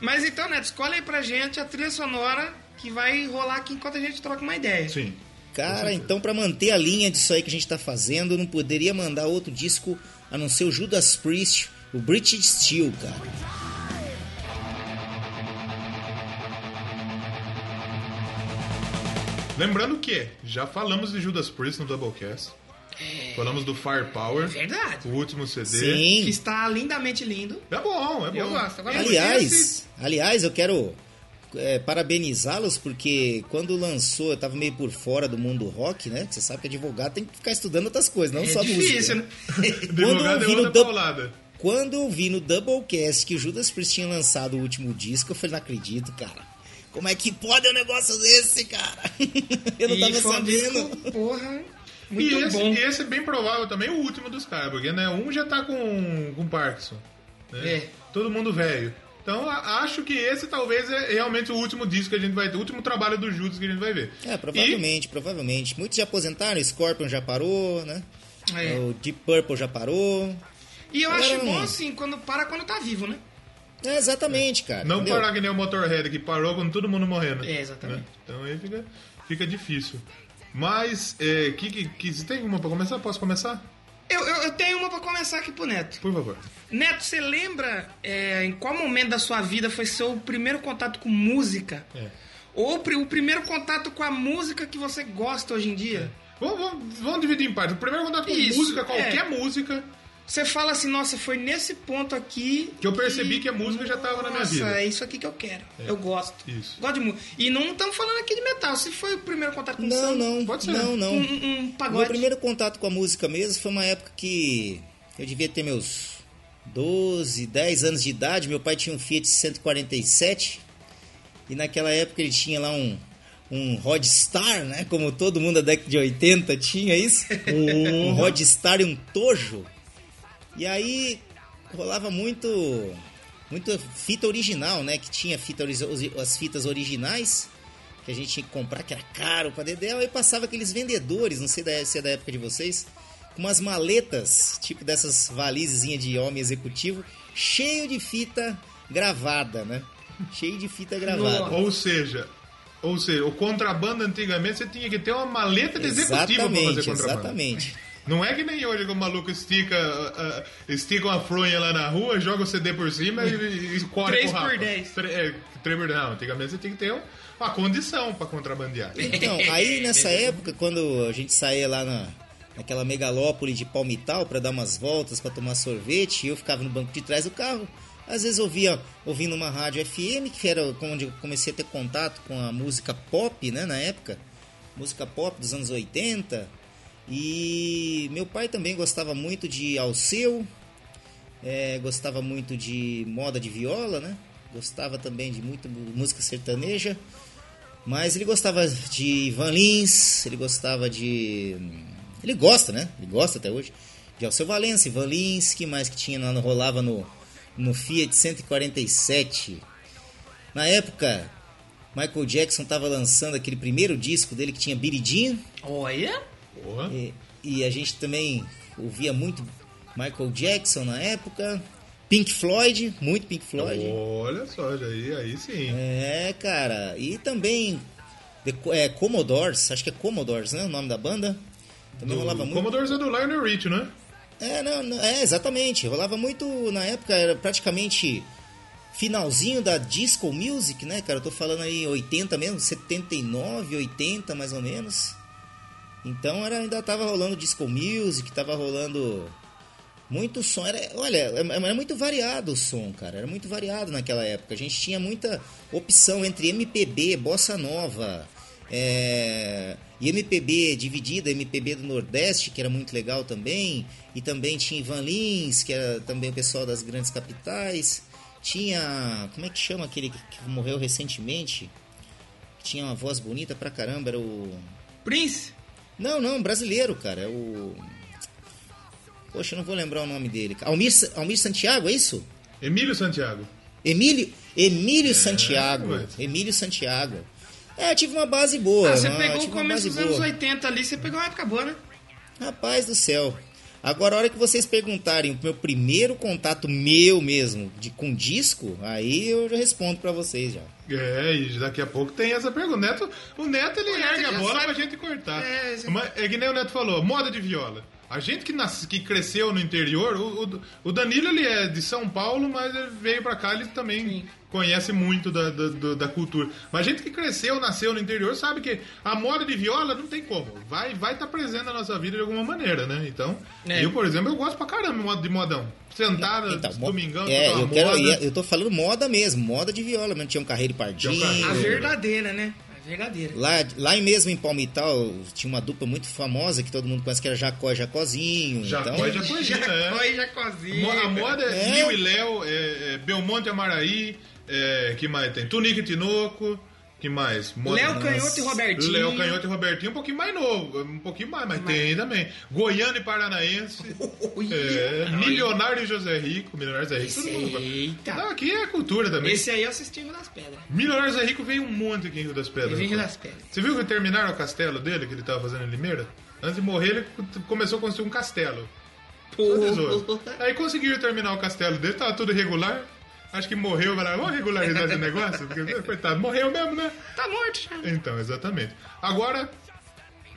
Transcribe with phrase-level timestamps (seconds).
[0.00, 3.96] Mas então, Neto, escolhe aí pra gente a trilha sonora que vai rolar aqui enquanto
[3.96, 4.88] a gente troca uma ideia.
[4.88, 5.14] Sim.
[5.54, 8.46] Cara, então pra manter a linha disso aí que a gente tá fazendo, eu não
[8.46, 9.96] poderia mandar outro disco
[10.30, 13.94] a não ser o Judas Priest, o British Steel, cara.
[19.56, 22.50] Lembrando que já falamos de Judas Priest no Doublecast.
[23.34, 25.08] Falamos do Firepower, Verdade.
[25.08, 25.64] o último CD.
[25.64, 26.28] Que Sim.
[26.28, 27.60] está lindamente lindo.
[27.70, 28.36] É bom, é bom.
[28.36, 28.80] Eu gosto.
[28.80, 30.94] Agora Aliás, aliás, eu quero
[31.56, 36.26] é, parabenizá-los porque quando lançou, eu tava meio por fora do mundo rock, né?
[36.30, 39.28] Você sabe que advogado tem que ficar estudando outras coisas, não é só difícil, música.
[39.58, 39.68] né?
[39.88, 41.30] Advogado é vi no outra Dub-.
[41.58, 45.34] Quando eu vi no Doublecast que o Judas Priest tinha lançado o último disco, eu
[45.34, 46.42] falei, não acredito, cara.
[46.92, 49.10] Como é que pode um negócio desse, cara?
[49.80, 50.44] Eu não E tava sabendo.
[50.90, 51.62] disco, porra,
[52.10, 52.72] E muito esse, bom.
[52.72, 55.64] e esse é bem provável também o último dos caras, porque né, um já tá
[55.64, 56.96] com, com Parkinson.
[57.50, 57.68] né?
[57.76, 57.88] É.
[58.12, 58.94] Todo mundo velho.
[59.24, 62.56] Então acho que esse talvez é realmente o último disco que a gente vai ter,
[62.56, 64.12] o último trabalho do Judas que a gente vai ver.
[64.22, 65.78] É, provavelmente, provavelmente.
[65.78, 68.02] Muitos já aposentaram, o Scorpion já parou, né?
[68.54, 68.78] É.
[68.78, 70.36] O Deep Purple já parou.
[70.92, 71.46] E eu Agora acho não.
[71.46, 73.16] bom assim, quando para quando tá vivo, né?
[73.82, 74.84] É, exatamente, cara.
[74.84, 75.14] Não entendeu?
[75.14, 77.44] parar que nem o Motorhead, que parou com todo mundo morrendo.
[77.44, 78.00] É, exatamente.
[78.00, 78.06] Né?
[78.24, 78.84] Então aí fica,
[79.26, 79.98] fica difícil.
[80.52, 82.98] Mas, é, que, que, que, você tem uma pra começar?
[82.98, 83.62] Posso começar?
[84.08, 86.00] Eu, eu, eu tenho uma pra começar aqui pro Neto.
[86.00, 86.36] Por favor.
[86.70, 91.08] Neto, você lembra é, em qual momento da sua vida foi seu primeiro contato com
[91.08, 91.86] música?
[91.94, 92.08] É.
[92.54, 96.10] Ou o primeiro contato com a música que você gosta hoje em dia?
[96.40, 97.76] Vamos, vamos, vamos dividir em partes.
[97.76, 99.28] O primeiro contato com Isso, música, qualquer é.
[99.28, 99.84] música,
[100.26, 103.96] Você fala assim, nossa, foi nesse ponto aqui Que eu percebi que a música já
[103.98, 104.64] tava na minha vida.
[104.64, 105.62] Nossa, é isso aqui que eu quero.
[105.78, 106.34] Eu gosto.
[106.48, 106.78] Isso.
[106.80, 107.22] Gosto de música.
[107.38, 108.74] E não estamos falando aqui de metal.
[108.74, 110.70] Se foi o primeiro contato com Não, samba, não, Pode ser.
[110.72, 111.12] não, não.
[111.12, 111.98] Um, um, O pagode.
[111.98, 114.80] meu primeiro contato com a música mesmo foi uma época que
[115.18, 116.14] eu devia ter meus
[116.66, 118.48] 12, 10 anos de idade.
[118.48, 120.60] Meu pai tinha um Fiat 147
[121.50, 122.98] e naquela época ele tinha lá um,
[123.50, 124.86] um Rodstar, né?
[124.88, 127.26] Como todo mundo da década de 80 tinha isso.
[127.52, 129.66] um Rodstar e um Tojo.
[130.56, 131.20] E aí
[131.74, 132.94] rolava muito
[133.50, 134.98] muita fita original, né?
[134.98, 135.64] Que tinha fita,
[136.20, 137.48] as fitas originais
[138.04, 141.40] que a gente tinha que comprar, que era caro pra Dedéu, aí passava aqueles vendedores,
[141.40, 142.86] não sei da- se é da época de vocês,
[143.34, 147.02] com umas maletas, tipo dessas valisezinhas de homem executivo,
[147.34, 148.58] cheio de fita
[148.90, 149.82] gravada, né?
[150.34, 151.50] Cheio de fita gravada.
[151.56, 152.28] Ou seja,
[152.82, 156.60] ou seja, o contrabando antigamente você tinha que ter uma maleta de executivo pra fazer
[156.60, 157.20] Exatamente, contrabando.
[157.20, 157.74] exatamente.
[158.06, 161.72] Não é que nem hoje que o maluco estica, ah, ah, estica uma fronha lá
[161.72, 164.50] na rua, joga o CD por cima e, e corre Três pro rapa.
[164.50, 164.90] por dez.
[164.90, 165.98] Tre- é, três por dez.
[165.98, 167.00] Não, antigamente você tinha que ter um-
[167.40, 168.92] uma condição pra contrabandear.
[168.96, 172.08] Então, aí nessa época, quando a gente saía lá na,
[172.56, 176.92] naquela megalópole de Palmital pra dar umas voltas, pra tomar sorvete, eu ficava no banco
[176.92, 177.66] de trás do carro.
[178.06, 182.20] Às vezes ouvia ouvindo uma rádio FM, que era onde eu comecei a ter contato
[182.28, 184.18] com a música pop, né, na época.
[184.76, 186.46] Música pop dos anos 80.
[187.08, 190.46] E meu pai também gostava muito de Alceu,
[191.42, 194.16] É, gostava muito de moda de viola, né?
[194.54, 196.96] Gostava também de muita música sertaneja.
[197.84, 201.56] Mas ele gostava de Ivan Lins, ele gostava de.
[202.22, 202.88] Ele gosta, né?
[202.98, 203.72] Ele gosta até hoje.
[204.18, 207.06] De Alceu Valença, Ivan Lins, que mais que tinha, no, rolava no,
[207.58, 209.60] no Fiat 147.
[210.54, 211.30] Na época,
[211.94, 215.36] Michael Jackson estava lançando aquele primeiro disco dele que tinha Billie Jean.
[215.62, 216.22] Olha!
[216.62, 216.90] Porra.
[216.92, 217.12] E,
[217.42, 218.44] e a gente também
[218.78, 219.44] ouvia muito
[219.96, 221.62] Michael Jackson na época.
[222.08, 223.82] Pink Floyd, muito Pink Floyd.
[223.92, 225.70] Olha só, aí, aí sim.
[225.74, 226.94] É, cara.
[226.98, 227.80] E também
[228.44, 230.64] The, é, Commodores, acho que é Commodores, né?
[230.64, 231.36] O nome da banda.
[231.98, 232.54] Também Do rolava muito.
[232.54, 233.88] Commodores é do Lionel Rich, né?
[234.40, 235.86] É, não, não- é, exatamente.
[235.86, 238.22] Rolava muito na época, era praticamente
[238.92, 241.18] finalzinho da disco music, né, cara?
[241.18, 245.14] Eu tô falando aí 80 mesmo, 79, 80 mais ou menos.
[246.04, 249.30] Então era, ainda tava rolando disco music, tava rolando
[250.10, 250.66] muito som.
[250.66, 253.18] Era, olha, era muito variado o som, cara.
[253.18, 254.54] Era muito variado naquela época.
[254.54, 255.40] A gente tinha muita
[255.72, 258.28] opção entre MPB, bossa nova,
[258.70, 263.86] é, e MPB dividida, MPB do Nordeste, que era muito legal também.
[264.14, 268.02] E também tinha Ivan Lins, que era também o pessoal das grandes capitais.
[268.42, 269.30] Tinha.
[269.34, 271.70] Como é que chama aquele que morreu recentemente?
[272.62, 274.52] Tinha uma voz bonita pra caramba, era o.
[275.02, 275.52] Prince?
[275.98, 277.22] Não, não, brasileiro, cara.
[277.22, 277.74] É o.
[279.32, 280.56] Poxa, eu não vou lembrar o nome dele.
[280.62, 282.24] Almir, Almir Santiago, é isso?
[282.62, 283.46] Emílio Santiago.
[283.84, 285.88] Emílio, Emílio Santiago.
[285.88, 287.16] mas- Emílio Santiago.
[287.76, 288.92] É, eu tive uma base boa.
[288.92, 290.24] Ah, você uma- pegou o começo dos anos boa.
[290.26, 291.74] 80 ali, você pegou uma época boa, né?
[292.40, 293.36] Rapaz do céu.
[293.84, 298.78] Agora, a hora que vocês perguntarem o meu primeiro contato meu mesmo de, com disco,
[298.80, 300.60] aí eu já respondo pra vocês já.
[300.88, 302.76] É, e daqui a pouco tem essa pergunta.
[302.76, 304.64] O Neto, o Neto ele O Neto ergue a bola sabe.
[304.64, 305.44] pra gente cortar.
[305.44, 307.84] É, Mas, é que nem o Neto falou, moda de viola.
[308.10, 312.08] A gente que, nasce, que cresceu no interior, o, o- Danilo ele é de São
[312.08, 314.24] Paulo, mas ele veio pra cá, ele também Sim.
[314.50, 316.48] conhece muito da, da, da cultura.
[316.70, 320.06] Mas a gente que cresceu, nasceu no interior, sabe que a moda de viola não
[320.06, 320.46] tem como.
[320.68, 323.04] Vai vai estar presente na nossa vida de alguma maneira, né?
[323.08, 323.36] Então,
[323.68, 323.84] É.
[323.84, 325.72] eu, por exemplo, eu gosto pra caramba de moda de modão.
[325.94, 328.18] Sentada, Então, domingão, é, eu, quero, moda.
[328.20, 330.28] eu tô falando moda mesmo, moda de viola, mesmo.
[330.28, 331.22] Tinha um carreiro pardinho.
[331.48, 332.52] A verdadeira, né?
[332.84, 333.32] A verdadeira.
[333.36, 337.28] Lá, lá mesmo em Palmital tinha uma dupla muito famosa que todo mundo conhece que
[337.28, 338.64] era Jacó e Jacozinho.
[338.64, 339.68] Jacó então, e Jacozinho, é.
[339.90, 340.82] Jacó e Jacozinho.
[340.82, 341.92] Mo- A moda é, É.
[341.92, 342.48] E Léo, é,
[342.94, 344.16] é Belmonte e Amaraí,
[344.48, 345.46] é, que mais tem?
[345.46, 346.58] Tunique e Tinoco,
[347.04, 347.54] que mais?
[347.62, 348.92] Léo Canhoto e Robertinho.
[348.92, 352.28] Léo Canhoto e Robertinho, um pouquinho mais novo, um pouquinho mais, mas tem também.
[352.50, 353.84] Goiano e Paranaense,
[354.50, 357.66] é, Milionário e José Rico, Milionário José Rico, todo mundo gosta.
[357.66, 358.14] Eita.
[358.14, 359.34] Não, aqui é cultura também.
[359.34, 360.58] Esse aí é o Cistinho das Pedras.
[360.70, 362.80] Milionário e José Rico veio um monte aqui em Rio das Pedras.
[362.80, 362.96] Rapaz.
[362.96, 363.42] das Pedras.
[363.50, 366.08] Você viu que terminaram o castelo dele, que ele tava fazendo em Limeira?
[366.42, 367.06] Antes de morrer, ele
[367.46, 368.66] começou a construir um castelo.
[369.36, 370.20] Tesouro.
[370.38, 372.82] Aí conseguiram terminar o castelo dele, tava tudo irregular.
[373.34, 375.46] Acho que morreu, falaram, vamos regularizar esse negócio?
[375.48, 376.88] Porque, coitado, morreu mesmo, né?
[377.16, 377.90] Tá morto já.
[377.90, 378.72] Então, exatamente.
[379.02, 379.50] Agora,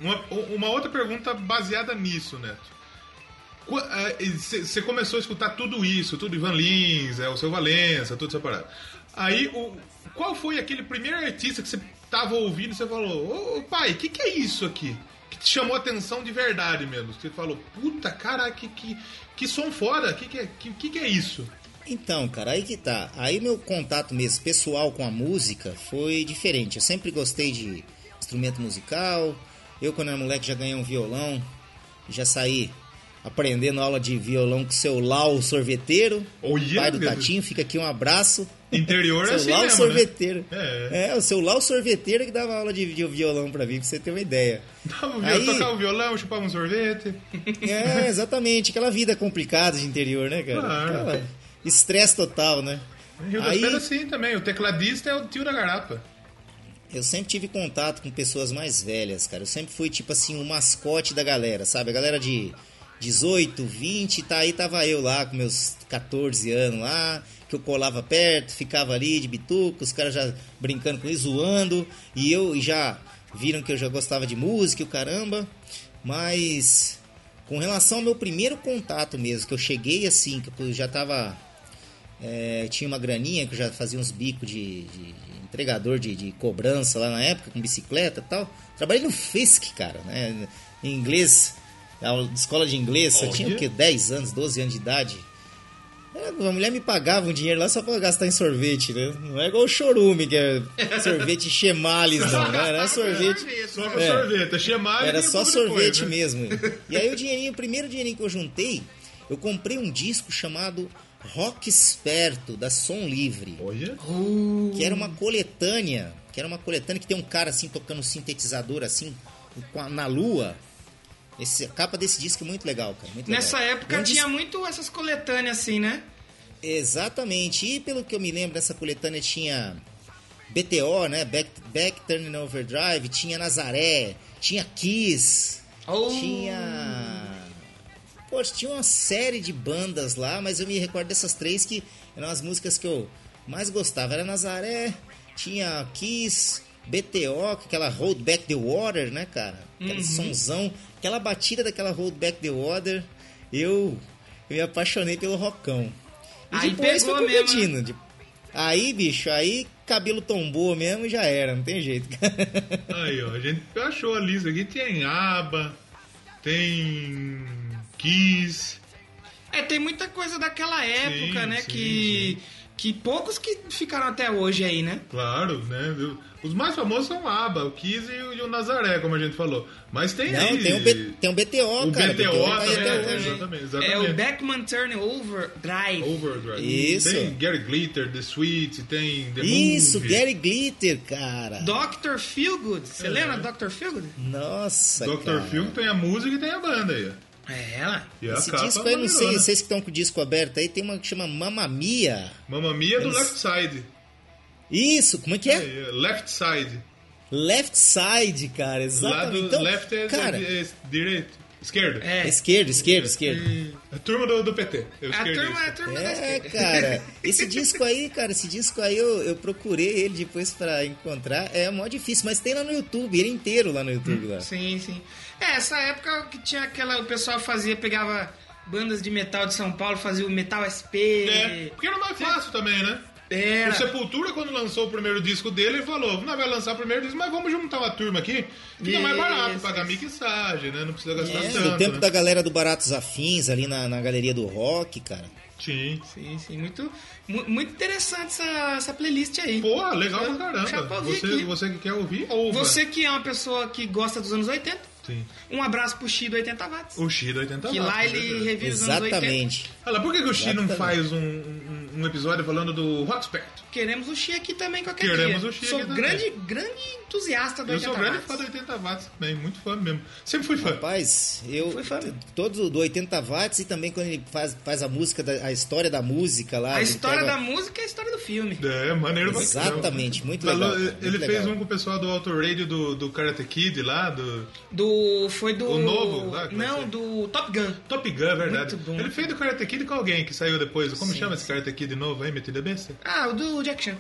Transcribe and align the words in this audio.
uma, 0.01 0.15
uma 0.49 0.67
outra 0.69 0.89
pergunta 0.89 1.31
baseada 1.33 1.93
nisso, 1.93 2.39
Neto. 2.39 2.75
Você 4.19 4.81
começou 4.81 5.17
a 5.17 5.19
escutar 5.19 5.51
tudo 5.51 5.86
isso, 5.86 6.17
tudo 6.17 6.36
Ivan 6.36 6.53
Lins, 6.53 7.19
é, 7.19 7.29
o 7.29 7.38
seu 7.38 7.51
Valença, 7.51 8.17
tudo 8.17 8.29
essa 8.29 8.39
parada. 8.39 8.67
Aí, 9.13 9.47
o, 9.53 9.77
qual 10.15 10.33
foi 10.33 10.57
aquele 10.57 10.81
primeiro 10.81 11.17
artista 11.17 11.62
que 11.62 11.67
você 11.69 11.79
tava 12.10 12.33
ouvindo 12.33 12.71
e 12.71 12.75
você 12.75 12.88
falou, 12.88 13.57
ô, 13.57 13.63
pai, 13.63 13.91
o 13.91 13.95
que, 13.95 14.10
que 14.10 14.21
é 14.23 14.38
isso 14.38 14.65
aqui? 14.65 14.97
Que 15.29 15.38
te 15.38 15.49
chamou 15.49 15.75
a 15.75 15.79
atenção 15.79 16.23
de 16.23 16.31
verdade 16.31 16.88
mesmo? 16.88 17.13
Você 17.13 17.29
falou, 17.29 17.57
puta, 17.75 18.10
cara, 18.10 18.49
que, 18.49 18.67
que, 18.69 18.97
que 19.36 19.47
som 19.47 19.71
foda, 19.71 20.12
que 20.13 20.27
que, 20.27 20.39
é- 20.39 20.47
que, 20.60 20.71
que 20.89 20.97
é 20.97 21.07
isso? 21.07 21.47
Então, 21.89 22.28
cara, 22.28 22.52
aí 22.52 22.63
que 22.63 22.76
tá. 22.78 23.10
Aí 23.15 23.39
meu 23.39 23.58
contato 23.58 24.13
mesmo 24.13 24.43
pessoal 24.43 24.91
com 24.91 25.06
a 25.06 25.12
música 25.12 25.73
foi 25.89 26.23
diferente. 26.26 26.76
Eu 26.78 26.82
sempre 26.82 27.12
gostei 27.12 27.52
de 27.52 27.84
instrumento 28.19 28.62
musical. 28.62 29.36
Eu, 29.82 29.93
quando 29.93 30.10
era 30.10 30.17
moleque, 30.17 30.47
já 30.47 30.54
ganhei 30.54 30.76
um 30.76 30.84
violão. 30.84 31.41
Já 32.10 32.26
saí 32.26 32.69
aprendendo 33.23 33.82
aula 33.82 34.00
de 34.00 34.17
violão 34.17 34.63
com 34.63 34.69
o 34.69 34.73
seu 34.73 35.00
Lau 35.00 35.41
sorveteiro. 35.41 36.26
Olha, 36.41 36.76
pai 36.82 36.91
do 36.91 37.00
Tatinho, 37.00 37.41
fica 37.43 37.62
aqui 37.62 37.78
um 37.78 37.86
abraço. 37.86 38.47
Interior 38.71 39.23
é 39.23 39.28
seu 39.28 39.36
assim 39.38 39.52
Lau 39.52 39.62
mesmo, 39.62 39.78
sorveteiro. 39.78 40.45
né? 40.52 41.10
É. 41.10 41.15
o 41.15 41.21
seu 41.21 41.39
Lau 41.39 41.62
sorveteiro 41.62 42.26
que 42.26 42.32
dava 42.32 42.54
aula 42.56 42.73
de, 42.73 42.86
violão 42.86 43.50
pra 43.50 43.65
mim, 43.65 43.76
pra 43.80 43.84
você 43.88 43.97
ter 44.00 44.12
uma 44.12 44.19
ideia. 44.19 44.62
Dava 44.84 45.17
um 45.17 45.26
Aí- 45.26 45.45
tocava 45.45 45.71
o 45.73 45.78
violão, 45.78 46.17
chupava 46.17 46.45
um 46.45 46.50
sorvete. 46.50 47.13
É, 47.62 48.08
exatamente. 48.08 48.71
Aquela 48.71 48.91
vida 48.91 49.15
complicada 49.15 49.78
de 49.78 49.86
interior, 49.86 50.30
né, 50.30 50.43
cara? 50.43 50.60
Claro. 50.62 50.86
Aquela 50.95 51.21
Estresse 51.65 52.15
total, 52.15 52.61
né? 52.61 52.79
Rio 53.29 53.41
das 53.41 53.51
Aí- 53.51 53.61
Pedras 53.61 53.83
sim 53.83 54.07
também, 54.07 54.35
o 54.35 54.41
tecladista 54.41 55.09
é 55.09 55.15
o 55.15 55.27
tio 55.27 55.43
da 55.43 55.51
garapa. 55.51 56.01
Eu 56.93 57.03
sempre 57.03 57.27
tive 57.27 57.47
contato 57.47 58.01
com 58.01 58.09
pessoas 58.09 58.51
mais 58.51 58.81
velhas, 58.81 59.27
cara. 59.27 59.43
Eu 59.43 59.47
sempre 59.47 59.73
fui, 59.73 59.89
tipo 59.89 60.11
assim, 60.13 60.39
o 60.39 60.45
mascote 60.45 61.13
da 61.13 61.23
galera, 61.23 61.65
sabe? 61.65 61.89
A 61.89 61.93
galera 61.93 62.17
de 62.19 62.53
18, 62.99 63.65
20, 63.65 64.21
tá 64.23 64.37
aí 64.37 64.53
tava 64.53 64.85
eu 64.87 65.01
lá 65.01 65.25
com 65.25 65.35
meus 65.35 65.75
14 65.89 66.51
anos 66.51 66.79
lá, 66.79 67.21
que 67.49 67.55
eu 67.55 67.59
colava 67.59 68.01
perto, 68.01 68.53
ficava 68.53 68.93
ali 68.93 69.19
de 69.19 69.27
bituca, 69.27 69.83
os 69.83 69.91
caras 69.91 70.13
já 70.13 70.33
brincando 70.59 70.99
com 70.99 71.09
isso, 71.09 71.23
zoando, 71.23 71.85
e 72.15 72.31
eu 72.31 72.59
já 72.61 72.97
viram 73.35 73.61
que 73.61 73.71
eu 73.71 73.77
já 73.77 73.87
gostava 73.89 74.25
de 74.25 74.35
música 74.35 74.81
e 74.81 74.85
o 74.85 74.87
caramba, 74.87 75.45
mas 76.03 76.99
com 77.47 77.57
relação 77.59 77.99
ao 77.99 78.03
meu 78.03 78.15
primeiro 78.15 78.57
contato 78.57 79.17
mesmo, 79.17 79.47
que 79.47 79.53
eu 79.53 79.57
cheguei 79.57 80.07
assim, 80.07 80.39
que 80.41 80.51
eu 80.61 80.71
já 80.73 80.87
tava 80.87 81.37
é, 82.21 82.67
tinha 82.69 82.88
uma 82.88 82.97
graninha 82.97 83.45
que 83.47 83.53
eu 83.53 83.58
já 83.58 83.71
fazia 83.71 83.99
uns 83.99 84.12
bicos 84.12 84.47
de, 84.49 84.84
de- 84.84 84.88
de 85.13 85.13
entregador 85.43 85.97
de, 85.99 86.15
de 86.15 86.32
cobrança 86.34 86.99
lá 86.99 87.10
na 87.10 87.21
época, 87.23 87.51
com 87.51 87.62
bicicleta 87.62 88.19
e 88.19 88.30
tal. 88.30 88.49
Trabalhei 88.77 89.01
no 89.03 89.12
FISC, 89.12 89.73
cara, 89.75 89.99
né? 90.06 90.47
Em 90.84 90.93
inglês, 90.93 91.56
escola 92.36 92.65
de 92.67 92.75
inglês, 92.75 93.21
eu 93.21 93.32
tinha 93.32 93.47
o 93.49 93.56
quê? 93.56 93.67
10 93.69 94.12
anos, 94.12 94.32
12 94.32 94.62
anos 94.62 94.73
de 94.73 94.80
idade. 94.80 95.17
É, 96.15 96.30
a 96.30 96.51
mulher 96.51 96.71
me 96.71 96.80
pagava 96.80 97.30
um 97.30 97.34
dinheiro 97.34 97.60
lá 97.60 97.69
só 97.69 97.82
pra 97.84 97.97
gastar 97.99 98.25
em 98.27 98.32
sorvete, 98.32 98.91
né? 98.91 99.13
Não 99.21 99.39
é 99.39 99.47
igual 99.47 99.63
o 99.63 99.67
chorume, 99.67 100.25
que 100.25 100.36
é 100.36 100.62
sorvete 101.01 101.47
chemales, 101.49 102.19
não, 102.32 102.51
né? 102.51 102.69
Era 102.69 102.88
sorvete. 102.88 103.45
Só 103.69 103.89
com 103.89 103.99
É. 103.99 104.08
sorvete, 104.08 104.56
achei 104.56 104.77
mais 104.77 105.08
Era 105.08 105.21
só 105.21 105.45
sorvete 105.45 106.03
depois, 106.06 106.34
né? 106.34 106.47
mesmo. 106.49 106.49
E 106.89 106.97
aí 106.97 107.12
o 107.12 107.15
dinheirinho, 107.15 107.51
o 107.51 107.56
primeiro 107.56 107.88
dinheirinho 107.88 108.17
que 108.17 108.23
eu 108.23 108.30
juntei, 108.30 108.82
Eu 109.30 109.38
comprei 109.38 109.77
um 109.77 109.91
disco 109.91 110.32
chamado 110.32 110.89
Rock 111.33 111.69
Esperto, 111.69 112.55
da 112.57 112.69
Som 112.69 113.07
Livre. 113.07 113.57
Olha. 113.61 113.97
Que 114.75 114.83
era 114.83 114.93
uma 114.95 115.09
coletânea. 115.09 116.13
Que 116.33 116.39
era 116.39 116.47
uma 116.47 116.57
coletânea 116.57 116.99
que 116.99 117.07
tem 117.07 117.17
um 117.17 117.21
cara 117.21 117.49
assim 117.49 117.67
tocando 117.67 118.01
sintetizador 118.03 118.83
assim 118.83 119.15
na 119.91 120.05
lua. 120.07 120.55
Esse, 121.39 121.65
a 121.65 121.69
capa 121.69 121.97
desse 121.97 122.19
disco 122.19 122.43
é 122.43 122.47
muito 122.47 122.65
legal, 122.65 122.95
cara. 122.99 123.13
Muito 123.13 123.29
Nessa 123.29 123.59
legal. 123.59 123.77
época 123.77 123.99
um 123.99 124.03
tinha 124.03 124.15
disco- 124.23 124.29
muito 124.29 124.65
essas 124.65 124.89
coletâneas 124.89 125.59
assim, 125.59 125.79
né? 125.79 126.01
Exatamente. 126.61 127.65
E 127.65 127.79
pelo 127.79 128.03
que 128.03 128.15
eu 128.15 128.19
me 128.19 128.31
lembro, 128.31 128.57
essa 128.57 128.73
coletânea 128.73 129.21
tinha 129.21 129.75
BTO, 130.49 131.07
né? 131.07 131.23
Back, 131.25 131.49
Back 131.73 132.01
Turning 132.07 132.35
Overdrive, 132.35 133.07
tinha 133.09 133.37
Nazaré, 133.37 134.15
tinha 134.39 134.63
Kiss, 134.75 135.59
Oh. 135.87 136.09
tinha. 136.09 137.37
Poxa, 138.29 138.53
tinha 138.53 138.71
uma 138.71 138.83
série 138.83 139.39
de 139.39 139.53
bandas 139.53 140.15
lá, 140.15 140.41
mas 140.41 140.59
eu 140.59 140.67
me 140.67 140.77
recordo 140.77 141.07
dessas 141.07 141.33
três 141.33 141.65
que 141.65 141.83
eram 142.15 142.27
as 142.27 142.41
músicas 142.41 142.77
que 142.77 142.85
eu 142.85 143.09
mais 143.47 143.69
gostava. 143.69 144.13
Era 144.13 144.23
Nazaré, 144.23 144.93
tinha 145.35 145.87
Kiss, 145.93 146.61
BTO, 146.85 147.57
com 147.57 147.65
aquela 147.65 147.89
Hold 147.89 148.19
Back 148.19 148.45
the 148.45 148.55
Water, 148.55 149.11
né, 149.11 149.25
cara? 149.25 149.59
Aquele 149.79 150.03
sonzão, 150.03 150.73
aquela 150.97 151.19
batida 151.19 151.63
daquela 151.63 151.91
Hold 151.91 152.15
Back 152.15 152.39
the 152.41 152.49
Water. 152.49 153.03
Eu, 153.51 153.97
eu 154.49 154.55
me 154.55 154.61
apaixonei 154.61 155.15
pelo 155.17 155.35
rockão. 155.35 155.91
E 156.51 156.55
Aí 156.55 156.69
depois 156.71 157.03
pegou 157.03 157.17
foi 157.17 157.27
mesmo, 157.27 157.81
né? 157.81 157.95
Aí, 158.53 158.91
bicho, 158.91 159.29
aí 159.29 159.67
cabelo 159.85 160.21
tombou 160.21 160.75
mesmo 160.75 161.05
e 161.05 161.09
já 161.09 161.23
era, 161.23 161.55
não 161.55 161.63
tem 161.63 161.81
jeito. 161.81 162.07
Aí, 162.93 163.23
ó, 163.23 163.31
a 163.31 163.39
gente 163.39 163.61
achou 163.75 164.15
a 164.15 164.19
lista 164.19 164.49
aqui. 164.49 164.65
Tem 164.65 165.03
ABBA, 165.03 165.73
tem 166.41 167.45
Kiss. 167.97 168.77
É, 169.51 169.62
tem 169.62 169.79
muita 169.79 170.07
coisa 170.07 170.38
daquela 170.38 170.83
época, 170.86 171.41
Sim, 171.41 171.47
né? 171.47 171.62
sim, 171.62 171.67
que, 171.71 172.38
que 172.75 172.93
poucos 172.93 173.38
que 173.39 173.57
ficaram 173.69 174.07
até 174.07 174.29
hoje 174.29 174.63
aí, 174.63 174.81
né? 174.83 174.99
Claro, 175.10 175.63
né? 175.65 176.15
Os 176.43 176.53
mais 176.53 176.75
famosos 176.75 177.07
são 177.07 177.23
o 177.23 177.27
ABBA, 177.27 177.63
o 177.65 177.71
Kiss 177.71 178.12
e 178.12 178.21
o, 178.21 178.33
e 178.33 178.41
o 178.41 178.47
Nazaré, 178.47 178.99
como 178.99 179.15
a 179.15 179.19
gente 179.19 179.36
falou. 179.36 179.67
Mas 179.91 180.13
tem 180.13 180.31
Não, 180.31 180.39
aí... 180.39 180.62
tem 180.62 180.73
um, 180.75 180.79
B- 180.81 181.12
tem 181.19 181.29
um 181.29 181.33
BTO, 181.33 181.88
O 181.88 181.91
cara. 181.91 182.13
BTO 182.13 182.23
tá 182.23 182.60
aí 182.60 182.69
também, 182.75 182.75
até 182.75 182.89
é, 182.89 183.15
hoje. 183.15 183.27
exatamente, 183.29 183.63
exatamente. 183.63 183.91
É 183.93 183.99
o 183.99 184.13
Beckman 184.13 184.63
Turn 184.63 184.95
Over 184.95 185.49
Drive. 185.63 186.03
Overdrive. 186.03 186.93
Isso. 186.95 187.10
Tem 187.12 187.33
Gary 187.38 187.57
Glitter, 187.60 188.12
The 188.12 188.19
Sweet, 188.19 188.83
tem 188.83 189.31
The 189.33 189.41
Isso, 189.43 189.97
Movie. 189.99 190.10
Gary 190.13 190.33
Glitter, 190.36 190.99
cara. 191.07 191.62
Dr. 191.63 192.19
Feelgood. 192.19 192.88
Você 192.88 193.07
É. 193.07 193.10
lembra 193.10 193.38
do 193.38 193.51
Dr. 193.51 193.69
Feelgood? 193.69 194.07
Nossa, 194.19 195.05
Dr. 195.07 195.23
cara. 195.23 195.41
Phil 195.41 195.71
tem 195.71 195.88
a 195.88 195.93
música 195.95 196.36
e 196.36 196.38
tem 196.38 196.51
a 196.51 196.60
banda 196.60 196.93
aí. 196.93 197.12
É, 197.49 197.79
ela. 197.79 198.07
E 198.21 198.27
Esse 198.27 198.51
disco 198.51 198.88
aí, 198.88 198.95
não 198.95 199.07
sei, 199.07 199.33
vocês 199.33 199.60
que 199.60 199.65
estão 199.65 199.81
com 199.81 199.89
o 199.89 199.93
disco 199.93 200.19
aberto 200.19 200.60
aí, 200.60 200.67
tem 200.67 200.83
uma 200.83 200.97
que 200.97 201.07
chama 201.07 201.27
Mamma 201.27 201.67
Mia. 201.67 202.31
Mamma 202.47 202.73
Mia 202.73 202.99
do 202.99 203.10
Left 203.10 203.38
Side. 203.38 203.83
Isso, 204.69 205.19
como 205.19 205.36
é 205.36 205.38
que 205.39 205.49
é? 205.49 205.55
É, 205.55 205.89
Left 205.91 206.29
Side. 206.29 206.79
Left 207.31 207.77
Side, 207.77 208.49
cara, 208.49 208.83
exatamente. 208.83 209.31
do 209.41 209.47
Então, 209.47 209.62
left 209.62 209.93
é, 209.93 210.07
cara, 210.07 210.38
é, 210.38 210.62
é 210.62 210.67
direito. 210.89 211.47
Esquerdo. 211.60 212.01
É. 212.03 212.27
esquerdo, 212.27 212.69
esquerdo, 212.69 213.05
esquerdo. 213.05 213.77
A 213.91 213.97
turma 213.97 214.27
do, 214.27 214.43
do 214.43 214.53
PT. 214.53 214.86
É 215.01 215.07
o 215.07 215.12
A 215.12 215.23
turma, 215.23 215.60
a 215.60 215.71
turma 215.71 215.99
É, 215.99 216.39
cara, 216.39 217.01
esse 217.23 217.47
disco 217.47 217.83
aí, 217.83 218.10
cara, 218.10 218.31
esse 218.31 218.47
disco 218.47 218.79
aí 218.79 218.95
eu, 218.95 219.23
eu 219.23 219.36
procurei 219.36 219.88
ele 219.88 220.19
depois 220.19 220.51
pra 220.51 220.86
encontrar. 220.86 221.49
É 221.53 221.69
mó 221.71 221.88
difícil, 221.88 222.25
mas 222.25 222.39
tem 222.39 222.53
lá 222.53 222.63
no 222.63 222.71
YouTube, 222.71 223.19
ele 223.19 223.29
inteiro 223.29 223.71
lá 223.71 223.83
no 223.83 223.91
YouTube. 223.91 224.27
Lá. 224.27 224.39
Sim, 224.39 224.79
sim. 224.79 225.01
É, 225.39 225.56
essa 225.56 225.78
época 225.78 226.28
que 226.32 226.39
tinha 226.39 226.63
aquela. 226.63 227.00
O 227.00 227.06
pessoal 227.06 227.39
fazia, 227.39 227.76
pegava 227.76 228.32
bandas 228.65 229.02
de 229.02 229.10
metal 229.10 229.45
de 229.45 229.54
São 229.54 229.71
Paulo, 229.71 229.97
fazia 229.97 230.26
o 230.26 230.30
Metal 230.30 230.63
SP. 230.67 231.28
É, 231.30 231.67
porque 231.69 231.88
era 231.88 231.97
mais 231.97 232.17
fácil 232.17 232.52
também, 232.52 232.78
né? 232.84 233.00
Era. 233.30 233.71
O 233.71 233.76
Sepultura, 233.76 234.32
quando 234.32 234.52
lançou 234.54 234.88
o 234.88 234.89
primeiro 234.89 235.21
disco 235.21 235.52
dele, 235.52 235.78
ele 235.80 235.86
falou: 235.86 236.21
não 236.21 236.38
vai 236.38 236.47
lançar 236.50 236.73
o 236.73 236.78
primeiro 236.78 237.02
disco, 237.04 237.17
mas 237.17 237.30
vamos 237.30 237.52
juntar 237.52 237.78
uma 237.80 237.89
turma 237.91 238.19
aqui. 238.19 238.45
Fica 238.82 239.00
mais 239.02 239.17
barato, 239.17 239.52
Isso, 239.52 239.60
pagar 239.60 239.86
mixagem, 239.86 240.71
né? 240.71 240.86
Não 240.86 240.93
precisa 240.93 241.13
gastar 241.13 241.43
É, 241.43 241.50
tanto. 241.50 241.69
do 241.71 241.78
tempo 241.78 241.93
né? 241.93 242.00
da 242.00 242.10
galera 242.10 242.41
do 242.41 242.50
Baratos 242.50 242.91
Afins, 242.93 243.50
ali 243.50 243.67
na, 243.67 243.88
na 243.89 244.00
galeria 244.02 244.34
do 244.34 244.45
rock, 244.45 245.02
cara. 245.02 245.26
Sim. 245.60 246.00
Sim, 246.13 246.38
sim. 246.39 246.58
Muito, 246.58 246.89
mu- 247.28 247.43
muito 247.50 247.71
interessante 247.73 248.28
essa, 248.28 248.43
essa 248.78 248.93
playlist 248.93 249.39
aí. 249.39 249.60
Porra, 249.62 249.93
legal 249.95 250.23
pra 250.23 250.36
caramba. 250.36 251.02
Você, 251.02 251.26
aqui. 251.26 251.43
você 251.43 251.69
que 251.71 251.78
quer 251.80 251.93
ouvir, 251.93 252.28
ouva. 252.30 252.60
Você 252.60 252.86
que 252.86 253.04
é 253.04 253.10
uma 253.10 253.21
pessoa 253.21 253.67
que 253.67 253.86
gosta 253.88 254.21
dos 254.21 254.32
anos 254.32 254.47
80, 254.47 254.78
Sim. 255.07 255.25
um 255.49 255.63
abraço 255.63 255.97
pro 255.97 256.07
Chi 256.07 256.29
do 256.29 256.35
80 256.35 256.67
watts. 256.67 256.97
O 256.97 257.09
Xi 257.09 257.33
do 257.33 257.39
80 257.39 257.69
Que 257.69 257.79
watts, 257.79 257.95
lá 257.95 258.03
é 258.03 258.07
ele 258.07 258.43
revisa 258.43 258.83
os 258.83 258.89
anos 258.89 259.01
80. 259.03 259.15
Exatamente. 259.17 259.71
Olha 259.85 260.01
por 260.01 260.13
que, 260.13 260.21
que 260.21 260.29
o 260.29 260.33
Xi 260.33 260.53
não 260.53 260.65
Exatamente. 260.65 260.77
faz 260.77 261.11
um, 261.11 261.17
um, 261.17 261.89
um 261.97 262.05
episódio 262.05 262.45
falando 262.45 262.73
do 262.73 263.03
Rockspert? 263.05 263.47
Queremos 263.71 264.07
o 264.09 264.15
Chi 264.15 264.33
aqui 264.33 264.53
também 264.53 264.83
qualquer 264.83 265.09
Queremos 265.09 265.41
dia. 265.41 265.49
o 265.49 265.53
Chi 265.53 265.65
Sou 265.65 265.81
aqui 265.81 265.93
grande, 265.93 266.29
grande 266.45 266.97
entusiasta 267.07 267.63
do 267.63 267.71
Eu 267.71 267.75
80 267.75 267.85
sou 267.93 267.95
grande 267.99 268.17
watts. 268.17 268.27
fã 268.27 268.35
do 268.35 268.43
80 268.43 268.77
watts 268.77 269.05
também, 269.17 269.35
muito 269.35 269.59
fã 269.61 269.75
mesmo. 269.75 270.01
Sempre 270.25 270.47
fui 270.47 270.57
fã. 270.57 270.69
Rapaz, 270.71 271.43
eu 271.49 271.71
Foi 271.71 271.83
fã. 271.83 271.99
todo 272.35 272.69
do 272.69 272.79
80 272.79 273.21
watts 273.21 273.59
e 273.59 273.65
também 273.65 273.91
quando 273.91 274.07
ele 274.07 274.23
faz, 274.31 274.55
faz 274.63 274.83
a 274.83 274.87
música, 274.87 275.23
da- 275.23 275.45
a 275.45 275.51
história 275.51 275.89
da 275.89 276.01
música 276.01 276.59
lá. 276.59 276.75
A 276.75 276.81
ele 276.81 276.89
história 276.89 277.19
pega- 277.21 277.31
da 277.33 277.37
música 277.39 277.81
é 277.81 277.83
a 277.83 277.87
história 277.87 278.11
do 278.11 278.19
filme. 278.19 278.59
É, 278.63 278.93
maneiro. 278.93 279.31
Exatamente, 279.39 280.25
muito 280.25 280.45
Falou- 280.45 280.69
legal. 280.69 280.85
cara, 280.93 280.97
Ele 281.01 281.09
muito 281.17 281.25
fez 281.25 281.39
legal. 281.39 281.53
um 281.53 281.57
com 281.57 281.63
o 281.63 281.67
pessoal 281.67 281.99
do 281.99 282.09
Auto 282.09 282.35
Radio 282.39 282.65
do, 282.67 282.95
do 282.95 283.09
Karate 283.09 283.43
Kid 283.43 283.81
lá, 283.81 284.09
do 284.09 284.47
Do. 284.71 285.29
Foi 285.29 285.53
do. 285.53 285.67
O 285.69 285.79
novo, 285.79 286.31
lá, 286.31 286.45
é 286.45 286.51
Não, 286.53 286.81
é? 286.83 286.85
do 286.85 287.27
Top 287.29 287.51
Gun. 287.51 287.71
Top 287.87 288.09
Gun, 288.11 288.23
é 288.25 288.35
verdade. 288.35 288.75
Muito 288.75 288.85
bom. 288.91 288.99
Ele 288.99 289.09
fez 289.11 289.27
do 289.27 289.35
Karate 289.35 289.65
Kid 289.65 289.85
com 289.85 289.93
alguém 289.93 290.25
que 290.25 290.33
saiu 290.33 290.59
depois. 290.59 290.93
Como 290.93 291.11
Sim, 291.13 291.19
chama 291.19 291.35
esse 291.35 291.45
Karate 291.47 291.71
Kid 291.71 291.95
novo 291.95 292.23
aí, 292.23 292.31
metido 292.31 292.59
a 292.59 292.61
besta? 292.61 292.93
Ah, 293.03 293.27
o 293.29 293.33
do 293.33 293.63
Jack 293.63 293.83
Chan. 293.83 293.97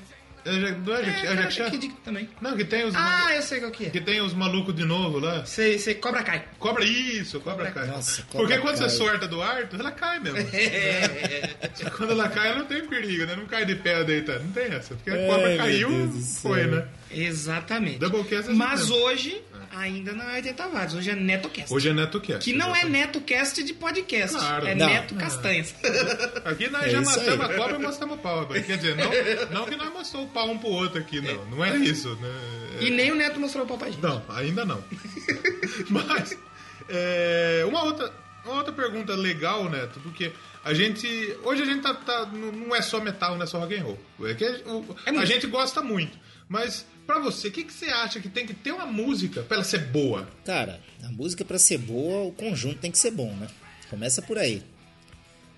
É, 0.47 0.59
Ja- 0.59 0.71
não 0.71 0.95
é, 0.95 1.01
Jack- 1.03 1.25
é 1.27 1.35
Jack? 1.47 1.71
Kid 1.77 1.93
também. 2.03 2.29
Não, 2.41 2.55
que 2.55 2.63
tem 2.65 2.85
os, 2.85 2.95
Ah, 2.95 3.33
eu 3.35 3.41
sei 3.41 3.59
qual 3.59 3.71
que 3.71 3.85
é. 3.85 3.89
que 3.89 4.01
tem 4.01 4.21
os 4.21 4.33
malucos 4.33 4.73
de 4.75 4.85
novo 4.85 5.19
lá. 5.19 5.45
Sei, 5.45 5.77
sei, 5.77 5.95
Cobra 5.95 6.23
Kai. 6.23 6.45
Cobra 6.59 6.83
isso, 6.85 7.39
cobra 7.41 7.65
Cobra 7.67 7.81
cai. 7.85 7.87
Nossa, 7.95 8.21
cobra 8.23 8.47
Porque 8.47 8.57
quando 8.61 8.77
cai. 8.79 8.89
você 8.89 8.95
sorta 8.97 9.27
do 9.27 9.41
ar, 9.41 9.67
ela 9.77 9.91
cai 9.91 10.19
mesmo. 10.19 10.37
É. 10.53 11.49
quando 11.97 12.11
ela 12.11 12.29
cai, 12.29 12.47
ela 12.49 12.59
não 12.59 12.65
tem 12.65 12.85
perigo, 12.87 13.25
né? 13.25 13.35
Não 13.35 13.45
cai 13.45 13.65
de 13.65 13.75
pé 13.75 14.03
deitado. 14.03 14.43
Não 14.43 14.51
tem 14.51 14.65
essa. 14.65 14.95
Porque 14.95 15.09
a 15.09 15.27
cobra 15.27 15.47
meu 15.49 15.57
caiu, 15.57 16.11
foi, 16.41 16.63
né? 16.65 16.85
Exatamente. 17.11 18.03
É 18.03 18.09
Mas 18.53 18.81
assim 18.81 18.89
mesmo. 18.91 18.95
hoje 19.05 19.41
ainda 19.79 20.13
não 20.13 20.29
é 20.29 20.35
80 20.35 20.67
watts, 20.67 20.95
hoje 20.95 21.09
é 21.11 21.15
NetoCast. 21.15 21.73
Hoje 21.73 21.89
é 21.89 21.93
NetoCast. 21.93 22.43
Que 22.43 22.57
não 22.57 22.67
é 22.67 22.79
exatamente. 22.79 22.97
NetoCast 23.07 23.63
de 23.63 23.73
podcast, 23.73 24.37
Claro. 24.37 24.67
é 24.67 24.75
Não. 24.75 24.85
Neto 24.87 25.15
Castanhas. 25.15 25.75
Aqui 26.45 26.69
nós 26.69 26.83
É 26.83 26.89
já 26.89 27.01
isso 27.01 27.19
aí. 27.19 27.25
matamos 27.37 27.45
a 27.45 27.53
cobra 27.57 27.75
e 27.75 27.79
mostramos 27.79 28.15
o 28.17 28.19
pau. 28.19 28.47
Quer 28.47 28.61
dizer, 28.77 28.95
não, 28.95 29.59
não 29.59 29.65
que 29.65 29.75
nós 29.75 29.91
mostramos 29.93 30.29
o 30.29 30.31
pau 30.33 30.49
um 30.49 30.57
pro 30.57 30.69
outro 30.69 30.99
aqui, 30.99 31.21
não. 31.21 31.45
Não 31.45 31.63
é 31.65 31.75
isso, 31.77 32.15
né? 32.15 32.29
e 32.79 32.89
nem 32.91 33.11
o 33.11 33.15
Neto 33.15 33.39
mostrou 33.39 33.65
o 33.65 33.67
pau 33.67 33.77
pra 33.77 33.89
gente. 33.89 34.01
Não, 34.01 34.23
ainda 34.29 34.63
não. 34.65 34.83
Mas, 35.89 36.37
é, 36.89 37.63
uma, 37.67 37.83
outra, 37.83 38.11
uma 38.45 38.55
outra 38.55 38.71
pergunta 38.73 39.15
legal, 39.15 39.69
Neto, 39.69 39.99
porque 40.01 40.31
a 40.63 40.73
gente. 40.73 41.07
Hoje 41.43 41.63
a 41.63 41.65
gente 41.65 41.81
tá. 41.81 41.93
tá- 41.93 42.25
não 42.25 42.75
é 42.75 42.81
só 42.81 42.99
metal, 42.99 43.35
não 43.35 43.43
é 43.43 43.47
só 43.47 43.59
rock 43.59 43.75
and 43.75 43.83
roll. 43.83 43.99
É 44.25 44.33
que 44.33 44.45
a, 44.45 44.49
o- 44.71 44.95
É 45.05 45.09
a 45.09 45.13
música. 45.13 45.25
gente 45.25 45.47
gosta 45.47 45.81
muito. 45.81 46.17
Mas, 46.49 46.85
pra 47.05 47.19
você, 47.19 47.49
o 47.49 47.51
que, 47.51 47.63
que 47.63 47.73
você 47.73 47.85
acha 47.85 48.19
que 48.19 48.29
tem 48.29 48.45
que 48.45 48.53
ter 48.53 48.71
uma 48.71 48.85
música 48.85 49.41
pra 49.43 49.57
ela 49.57 49.63
ser 49.63 49.79
boa? 49.79 50.27
Cara, 50.45 50.79
a 51.03 51.09
música 51.11 51.43
pra 51.43 51.59
ser 51.59 51.77
boa, 51.77 52.23
o 52.27 52.31
conjunto 52.31 52.79
tem 52.79 52.91
que 52.91 52.97
ser 52.97 53.11
bom, 53.11 53.33
né? 53.35 53.47
Começa 53.89 54.21
por 54.21 54.37
aí. 54.37 54.61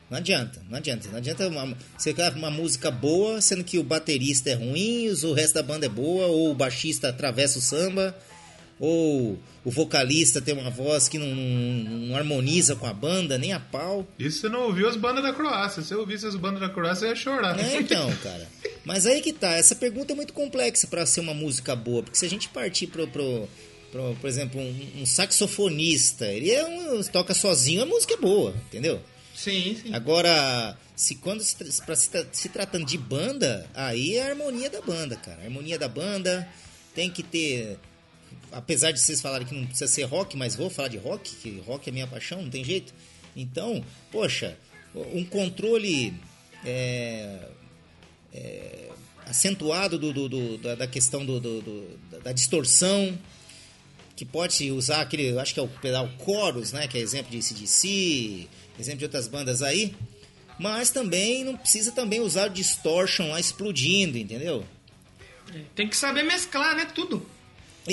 Não 0.09 0.17
adianta, 0.17 0.59
não 0.67 0.77
adianta. 0.77 1.07
Não 1.09 1.17
adianta 1.17 1.47
uma, 1.47 1.77
você 1.97 2.13
quer 2.13 2.33
uma 2.33 2.49
música 2.49 2.89
boa, 2.89 3.39
sendo 3.41 3.63
que 3.63 3.77
o 3.77 3.83
baterista 3.83 4.49
é 4.49 4.53
ruim, 4.55 5.09
o 5.09 5.33
resto 5.33 5.53
da 5.53 5.63
banda 5.63 5.85
é 5.85 5.89
boa, 5.89 6.25
ou 6.25 6.49
o 6.51 6.55
baixista 6.55 7.09
atravessa 7.09 7.59
o 7.59 7.61
samba, 7.61 8.17
ou 8.79 9.37
o 9.63 9.69
vocalista 9.69 10.41
tem 10.41 10.55
uma 10.55 10.71
voz 10.71 11.07
que 11.07 11.19
não, 11.19 11.27
não- 11.27 11.97
não 12.07 12.15
harmoniza 12.15 12.75
com 12.75 12.87
a 12.87 12.93
banda, 12.93 13.37
nem 13.37 13.53
a 13.53 13.59
pau. 13.59 14.07
Isso 14.17 14.39
você 14.41 14.49
não 14.49 14.63
ouviu 14.63 14.89
as 14.89 14.95
bandas 14.95 15.21
da 15.21 15.31
Croácia. 15.33 15.83
Se 15.83 15.89
você 15.89 15.95
ouvisse 15.95 16.25
as 16.25 16.35
bandas 16.35 16.61
da 16.61 16.69
Croácia, 16.69 17.01
você 17.01 17.07
ia 17.09 17.15
chorar. 17.15 17.59
É, 17.59 17.77
então, 17.77 18.11
cara. 18.23 18.47
Mas 18.85 19.05
aí 19.05 19.21
que 19.21 19.33
tá, 19.33 19.53
essa 19.55 19.75
pergunta 19.75 20.13
é 20.13 20.15
muito 20.15 20.33
complexa 20.33 20.87
pra 20.87 21.05
ser 21.05 21.19
uma 21.19 21.33
música 21.33 21.75
boa, 21.75 22.01
porque 22.03 22.17
se 22.17 22.25
a 22.25 22.29
gente 22.29 22.49
partir 22.49 22.87
pro, 22.87 23.07
pro, 23.07 23.47
pro- 23.91 24.15
por 24.19 24.27
exemplo, 24.27 24.59
um, 24.59 25.01
um 25.01 25.05
saxofonista, 25.05 26.25
ele 26.25 26.51
é 26.51 26.65
um, 26.65 27.03
toca 27.03 27.33
sozinho, 27.33 27.83
a 27.83 27.85
música 27.85 28.13
é 28.13 28.17
boa, 28.17 28.55
entendeu? 28.67 29.01
Sim, 29.35 29.77
sim. 29.81 29.93
Agora, 29.93 30.77
se 30.95 31.15
quando 31.15 31.41
se, 31.43 31.55
pra 31.85 31.95
se, 31.95 32.09
se 32.31 32.49
tratando 32.49 32.85
de 32.85 32.97
banda, 32.97 33.69
aí 33.73 34.15
é 34.15 34.23
a 34.23 34.29
harmonia 34.29 34.69
da 34.69 34.81
banda, 34.81 35.15
cara. 35.15 35.41
A 35.41 35.45
harmonia 35.45 35.77
da 35.79 35.87
banda 35.87 36.47
tem 36.93 37.09
que 37.09 37.23
ter. 37.23 37.77
Apesar 38.51 38.91
de 38.91 38.99
vocês 38.99 39.21
falarem 39.21 39.47
que 39.47 39.53
não 39.55 39.65
precisa 39.65 39.87
ser 39.89 40.03
rock, 40.03 40.35
mas 40.35 40.55
vou 40.55 40.69
falar 40.69 40.87
de 40.89 40.97
rock, 40.97 41.33
que 41.35 41.61
rock 41.65 41.87
é 41.89 41.91
minha 41.93 42.07
paixão, 42.07 42.41
não 42.41 42.49
tem 42.49 42.63
jeito. 42.65 42.93
Então, 43.35 43.83
poxa, 44.11 44.57
um 45.13 45.23
controle 45.23 46.13
é, 46.65 47.39
é, 48.33 48.89
acentuado 49.25 49.97
do, 49.97 50.11
do- 50.13 50.29
do- 50.29 50.57
da, 50.57 50.75
da 50.75 50.87
questão 50.87 51.25
da- 51.25 52.31
distorção, 52.31 53.17
que 54.15 54.25
pode 54.25 54.71
usar 54.71 55.01
aquele, 55.01 55.37
acho 55.39 55.53
que 55.53 55.59
é 55.59 55.63
o 55.63 55.67
pedal 55.67 56.09
Chorus, 56.23 56.71
né? 56.73 56.87
Que 56.87 56.97
é 56.97 57.01
exemplo 57.01 57.31
de 57.31 57.41
CDC, 57.41 58.47
exemplo 58.79 58.99
de 58.99 59.05
outras 59.05 59.27
bandas 59.27 59.61
aí. 59.61 59.95
Mas 60.59 60.89
também 60.89 61.45
não 61.45 61.55
precisa 61.55 61.91
também 61.93 62.19
usar 62.19 62.47
o 62.49 62.53
distortion 62.53 63.29
lá 63.29 63.39
explodindo, 63.39 64.17
entendeu? 64.17 64.65
Tem 65.73 65.87
que 65.87 65.95
saber 65.95 66.23
mesclar, 66.23 66.75
né? 66.75 66.85
Tudo. 66.93 67.25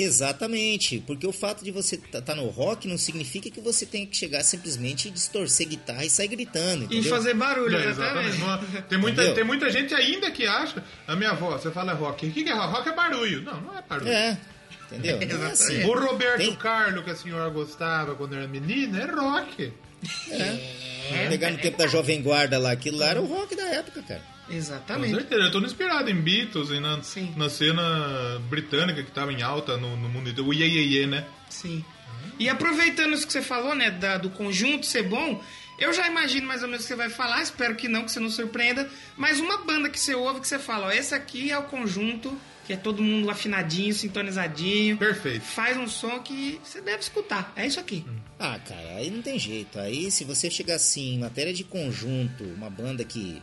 Exatamente, 0.01 1.03
porque 1.05 1.25
o 1.25 1.31
fato 1.31 1.63
de 1.63 1.71
você 1.71 1.95
estar 1.95 2.21
tá, 2.21 2.33
tá 2.33 2.35
no 2.35 2.47
rock 2.47 2.87
não 2.87 2.97
significa 2.97 3.49
que 3.49 3.59
você 3.59 3.85
tenha 3.85 4.05
que 4.05 4.15
chegar 4.15 4.43
simplesmente 4.43 5.07
e 5.07 5.11
distorcer 5.11 5.67
guitarra 5.67 6.05
e 6.05 6.09
sair 6.09 6.27
gritando, 6.27 6.83
entendeu? 6.85 7.03
E 7.03 7.09
fazer 7.09 7.33
barulho, 7.33 7.77
É, 7.77 7.85
exatamente. 7.89 8.37
Não, 8.37 8.57
tem, 8.83 8.97
muita, 8.97 9.21
Entendeu? 9.21 9.35
tem 9.35 9.43
muita 9.43 9.69
gente 9.69 9.93
ainda 9.93 10.29
que 10.31 10.45
acha. 10.45 10.83
A 11.07 11.15
minha 11.15 11.31
avó, 11.31 11.57
você 11.57 11.71
fala 11.71 11.93
rock. 11.93 12.27
O 12.27 12.31
que 12.31 12.47
é 12.47 12.53
rock? 12.53 12.73
Rock 12.73 12.89
é 12.89 12.95
barulho. 12.95 13.41
Não, 13.41 13.61
não 13.61 13.77
é 13.77 13.81
barulho. 13.81 14.09
É, 14.09 14.37
entendeu? 14.91 15.19
Não 15.37 15.47
é 15.47 15.51
assim. 15.51 15.83
O 15.83 15.99
Roberto 15.99 16.37
Tem- 16.37 16.55
Carlos, 16.55 17.03
que 17.03 17.09
a 17.09 17.15
senhora 17.15 17.49
gostava 17.49 18.15
quando 18.15 18.35
era 18.35 18.47
menina, 18.47 18.99
é 18.99 19.05
rock. 19.05 19.73
É. 20.29 21.27
Pegar 21.29 21.51
no 21.51 21.57
tempo 21.57 21.77
da 21.77 21.87
Jovem 21.87 22.21
Guarda 22.21 22.59
lá, 22.59 22.71
aquilo 22.71 22.97
lá 22.97 23.07
era 23.07 23.21
o 23.21 23.25
rock 23.25 23.55
da 23.55 23.63
época, 23.63 24.03
cara. 24.03 24.36
Com 24.47 24.53
Exatamente. 24.53 25.13
certeza. 25.15 25.41
Eu 25.43 25.51
tô 25.51 25.59
inspirado 25.59 26.09
em 26.09 26.15
Beatles 26.15 26.69
e 26.69 26.79
na, 26.79 27.01
Sim. 27.03 27.33
na 27.35 27.49
cena 27.49 28.39
britânica 28.49 29.03
que 29.03 29.11
tava 29.11 29.31
em 29.33 29.41
alta 29.41 29.77
no, 29.77 29.95
no 29.97 30.09
mundo 30.09 30.29
inteiro. 30.29 30.49
O 30.49 30.53
Iê, 30.53 30.65
Iê, 30.67 30.81
Iê, 31.01 31.07
né? 31.07 31.25
Sim. 31.49 31.83
E 32.39 32.47
aproveitando 32.49 33.13
isso 33.13 33.25
que 33.25 33.33
você 33.33 33.41
falou, 33.41 33.73
né, 33.75 33.89
da- 33.91 34.17
do 34.17 34.29
conjunto 34.29 34.85
ser 34.85 35.03
bom, 35.03 35.43
eu 35.79 35.91
já 35.93 36.07
imagino 36.07 36.47
mais 36.47 36.61
ou 36.61 36.67
menos 36.67 36.83
o 36.83 36.87
que 36.87 36.93
você 36.93 36.95
vai 36.95 37.09
falar, 37.09 37.41
espero 37.41 37.75
que 37.75 37.87
não, 37.87 38.03
que 38.03 38.11
você 38.11 38.19
não 38.19 38.29
surpreenda, 38.29 38.89
mas 39.15 39.39
uma 39.39 39.57
banda 39.59 39.89
que 39.89 39.99
você 39.99 40.13
ouve 40.15 40.39
que 40.41 40.47
você 40.47 40.59
fala, 40.59 40.87
ó, 40.87 40.91
esse 40.91 41.13
aqui 41.15 41.51
é 41.51 41.57
o 41.57 41.63
conjunto, 41.63 42.37
que 42.65 42.73
é 42.73 42.77
todo 42.77 43.01
mundo 43.01 43.29
afinadinho, 43.31 43.93
sintonizadinho. 43.93 44.97
Perfeito. 44.97 45.41
Faz 45.43 45.77
um 45.77 45.87
som 45.87 46.19
que 46.19 46.59
você 46.63 46.81
deve 46.81 46.99
escutar. 46.99 47.51
É 47.55 47.65
isso 47.65 47.79
aqui. 47.79 48.05
Ah, 48.39 48.59
cara, 48.59 48.97
aí 48.97 49.09
não 49.09 49.21
tem 49.21 49.39
jeito. 49.39 49.79
Aí 49.79 50.11
se 50.11 50.23
você 50.23 50.49
chegar 50.51 50.75
assim, 50.75 51.15
em 51.15 51.19
matéria 51.19 51.53
de 51.53 51.63
conjunto, 51.63 52.43
uma 52.43 52.69
banda 52.69 53.03
que, 53.03 53.41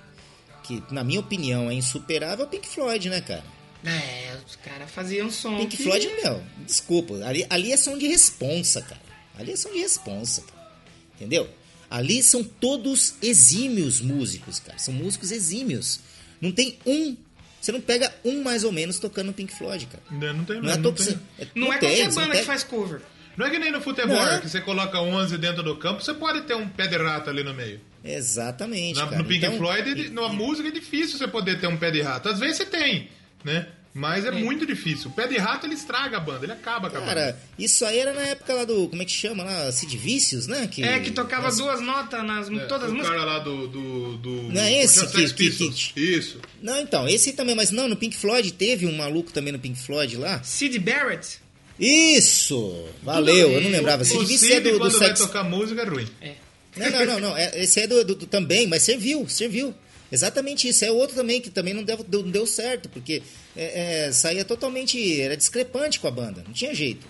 que 0.64 0.82
na 0.90 1.04
minha 1.04 1.20
opinião, 1.20 1.70
é 1.70 1.74
insuperável, 1.74 2.44
é 2.44 2.48
o 2.48 2.50
Pink 2.50 2.68
Floyd, 2.68 3.08
né, 3.10 3.20
cara? 3.20 3.44
É, 3.84 4.36
os 4.46 4.56
caras 4.56 4.90
faziam 4.90 5.30
som. 5.30 5.58
Pink 5.58 5.76
que- 5.76 5.82
Floyd, 5.82 6.08
meu, 6.22 6.42
desculpa, 6.66 7.14
ali, 7.26 7.46
ali 7.50 7.70
é 7.72 7.76
som 7.76 7.96
de 7.98 8.06
responsa, 8.08 8.80
cara. 8.82 9.00
Ali 9.38 9.52
é 9.52 9.56
som 9.56 9.70
de 9.70 9.78
responsa, 9.78 10.42
cara. 10.42 10.70
Entendeu? 11.16 11.48
Ali 11.90 12.22
são 12.22 12.42
todos 12.42 13.14
exímios 13.22 14.00
músicos, 14.00 14.58
cara. 14.58 14.78
São 14.78 14.94
músicos 14.94 15.30
exímios. 15.30 16.00
Não 16.40 16.50
tem 16.50 16.78
um. 16.86 17.16
Você 17.60 17.72
não 17.72 17.80
pega 17.80 18.12
um 18.24 18.42
mais 18.42 18.64
ou 18.64 18.72
menos 18.72 18.98
tocando 18.98 19.32
Pink 19.32 19.52
Floyd, 19.54 19.86
cara. 19.86 20.02
Não, 20.10 20.32
não 20.34 20.44
tem 20.44 20.60
Não 20.60 20.70
é, 20.70 20.76
não 20.76 20.82
todo, 20.82 20.96
tem. 20.96 21.06
você- 21.06 21.18
Não, 21.54 21.72
é 21.72 21.78
tem, 21.78 21.88
qualquer 21.90 22.08
não 22.08 22.14
banda 22.14 22.36
que 22.38 22.42
faz 22.44 22.64
cover. 22.64 23.00
Não 23.36 23.46
é 23.46 23.50
que 23.50 23.58
nem 23.58 23.72
no 23.72 23.80
futebol, 23.80 24.16
Não. 24.16 24.40
que 24.40 24.48
você 24.48 24.60
coloca 24.60 25.00
11 25.00 25.36
dentro 25.38 25.62
do 25.62 25.76
campo, 25.76 26.02
você 26.02 26.14
pode 26.14 26.42
ter 26.42 26.54
um 26.54 26.68
pé 26.68 26.86
de 26.86 26.96
rato 26.96 27.30
ali 27.30 27.42
no 27.42 27.52
meio. 27.54 27.80
Exatamente, 28.04 28.96
Na- 28.98 29.06
cara. 29.06 29.18
no 29.18 29.24
Pink 29.24 29.44
Então, 29.44 29.58
Floyd, 29.58 29.88
ele- 29.90 30.10
na 30.10 30.28
música 30.28 30.68
é 30.68 30.72
difícil 30.72 31.18
você 31.18 31.26
poder 31.28 31.58
ter 31.60 31.66
um 31.66 31.76
pé 31.76 31.90
de 31.90 32.00
rato. 32.00 32.28
Às 32.28 32.38
vezes 32.38 32.56
você 32.58 32.66
tem, 32.66 33.08
né? 33.44 33.66
Mas 33.96 34.24
é, 34.24 34.30
muito 34.32 34.66
difícil. 34.66 35.08
O 35.08 35.12
pé 35.14 35.28
de 35.28 35.36
rato 35.38 35.66
ele 35.66 35.74
estraga 35.74 36.16
a 36.16 36.20
banda, 36.20 36.44
ele 36.44 36.52
acaba 36.52 36.90
com 36.90 36.96
a 36.96 37.00
banda. 37.00 37.14
Cara, 37.14 37.38
isso 37.56 37.84
aí 37.84 38.00
era 38.00 38.12
na 38.12 38.22
época 38.22 38.52
lá 38.52 38.64
do. 38.64 38.88
Como 38.88 39.00
é 39.00 39.04
que 39.04 39.12
chama 39.12 39.44
lá? 39.44 39.70
Sid 39.70 39.96
Vicious, 39.96 40.48
né? 40.48 40.66
Que, 40.66 40.82
É, 40.82 40.98
que 40.98 41.12
tocava 41.12 41.46
As- 41.46 41.58
duas 41.58 41.80
notas 41.80 42.24
nas 42.24 42.50
É, 42.50 42.58
todas 42.66 42.86
as 42.86 42.90
o 42.90 42.94
músicas. 42.96 43.16
cara 43.16 43.24
lá 43.34 43.38
do. 43.38 43.68
do, 43.68 44.16
do 44.16 44.30
Não 44.52 44.60
é 44.60 44.82
esse 44.82 45.06
que- 45.06 45.24
que- 45.28 45.32
Pistols. 45.34 45.92
Isso. 45.94 46.40
Não, 46.60 46.80
então, 46.80 47.06
esse 47.08 47.34
também, 47.34 47.54
mas 47.54 47.70
não, 47.70 47.86
no 47.86 47.94
Pink 47.94 48.16
Floyd 48.16 48.52
teve 48.54 48.84
um 48.84 48.96
maluco 48.96 49.30
também 49.32 49.52
no 49.52 49.60
Pink 49.60 49.78
Floyd 49.78 50.16
lá. 50.16 50.42
Sid 50.42 50.76
Barrett. 50.80 51.43
Isso! 51.78 52.86
Valeu, 53.02 53.50
eu 53.52 53.60
não 53.60 53.70
lembrava. 53.70 54.04
Cid, 54.04 54.24
Vicious 54.24 54.52
é 54.52 54.60
do, 54.60 54.72
do 54.72 54.78
quando 54.78 54.98
vai 54.98 55.08
Sex. 55.08 55.20
tocar 55.20 55.42
música, 55.44 55.82
é 55.82 55.84
ruim. 55.84 56.08
É. 56.20 56.34
Não, 56.76 56.90
não, 56.90 57.06
não, 57.06 57.20
não. 57.20 57.36
é- 57.36 57.62
esse 57.62 57.80
é 57.80 57.86
do, 57.86 58.04
do- 58.04 58.14
do- 58.14 58.26
também, 58.26 58.66
mas 58.66 58.82
serviu, 58.82 59.28
serviu. 59.28 59.74
Exatamente 60.10 60.68
isso. 60.68 60.84
É 60.84 60.90
outro 60.92 61.16
também 61.16 61.40
que 61.40 61.50
também 61.50 61.74
não 61.74 61.82
deu, 61.82 62.04
não 62.12 62.30
deu 62.30 62.46
certo, 62.46 62.88
porque 62.88 63.22
é, 63.56 64.06
é, 64.06 64.12
saía 64.12 64.44
totalmente. 64.44 65.20
Era 65.20 65.36
discrepante 65.36 65.98
com 65.98 66.06
a 66.06 66.10
banda, 66.10 66.42
não 66.46 66.52
tinha 66.52 66.74
jeito. 66.74 67.06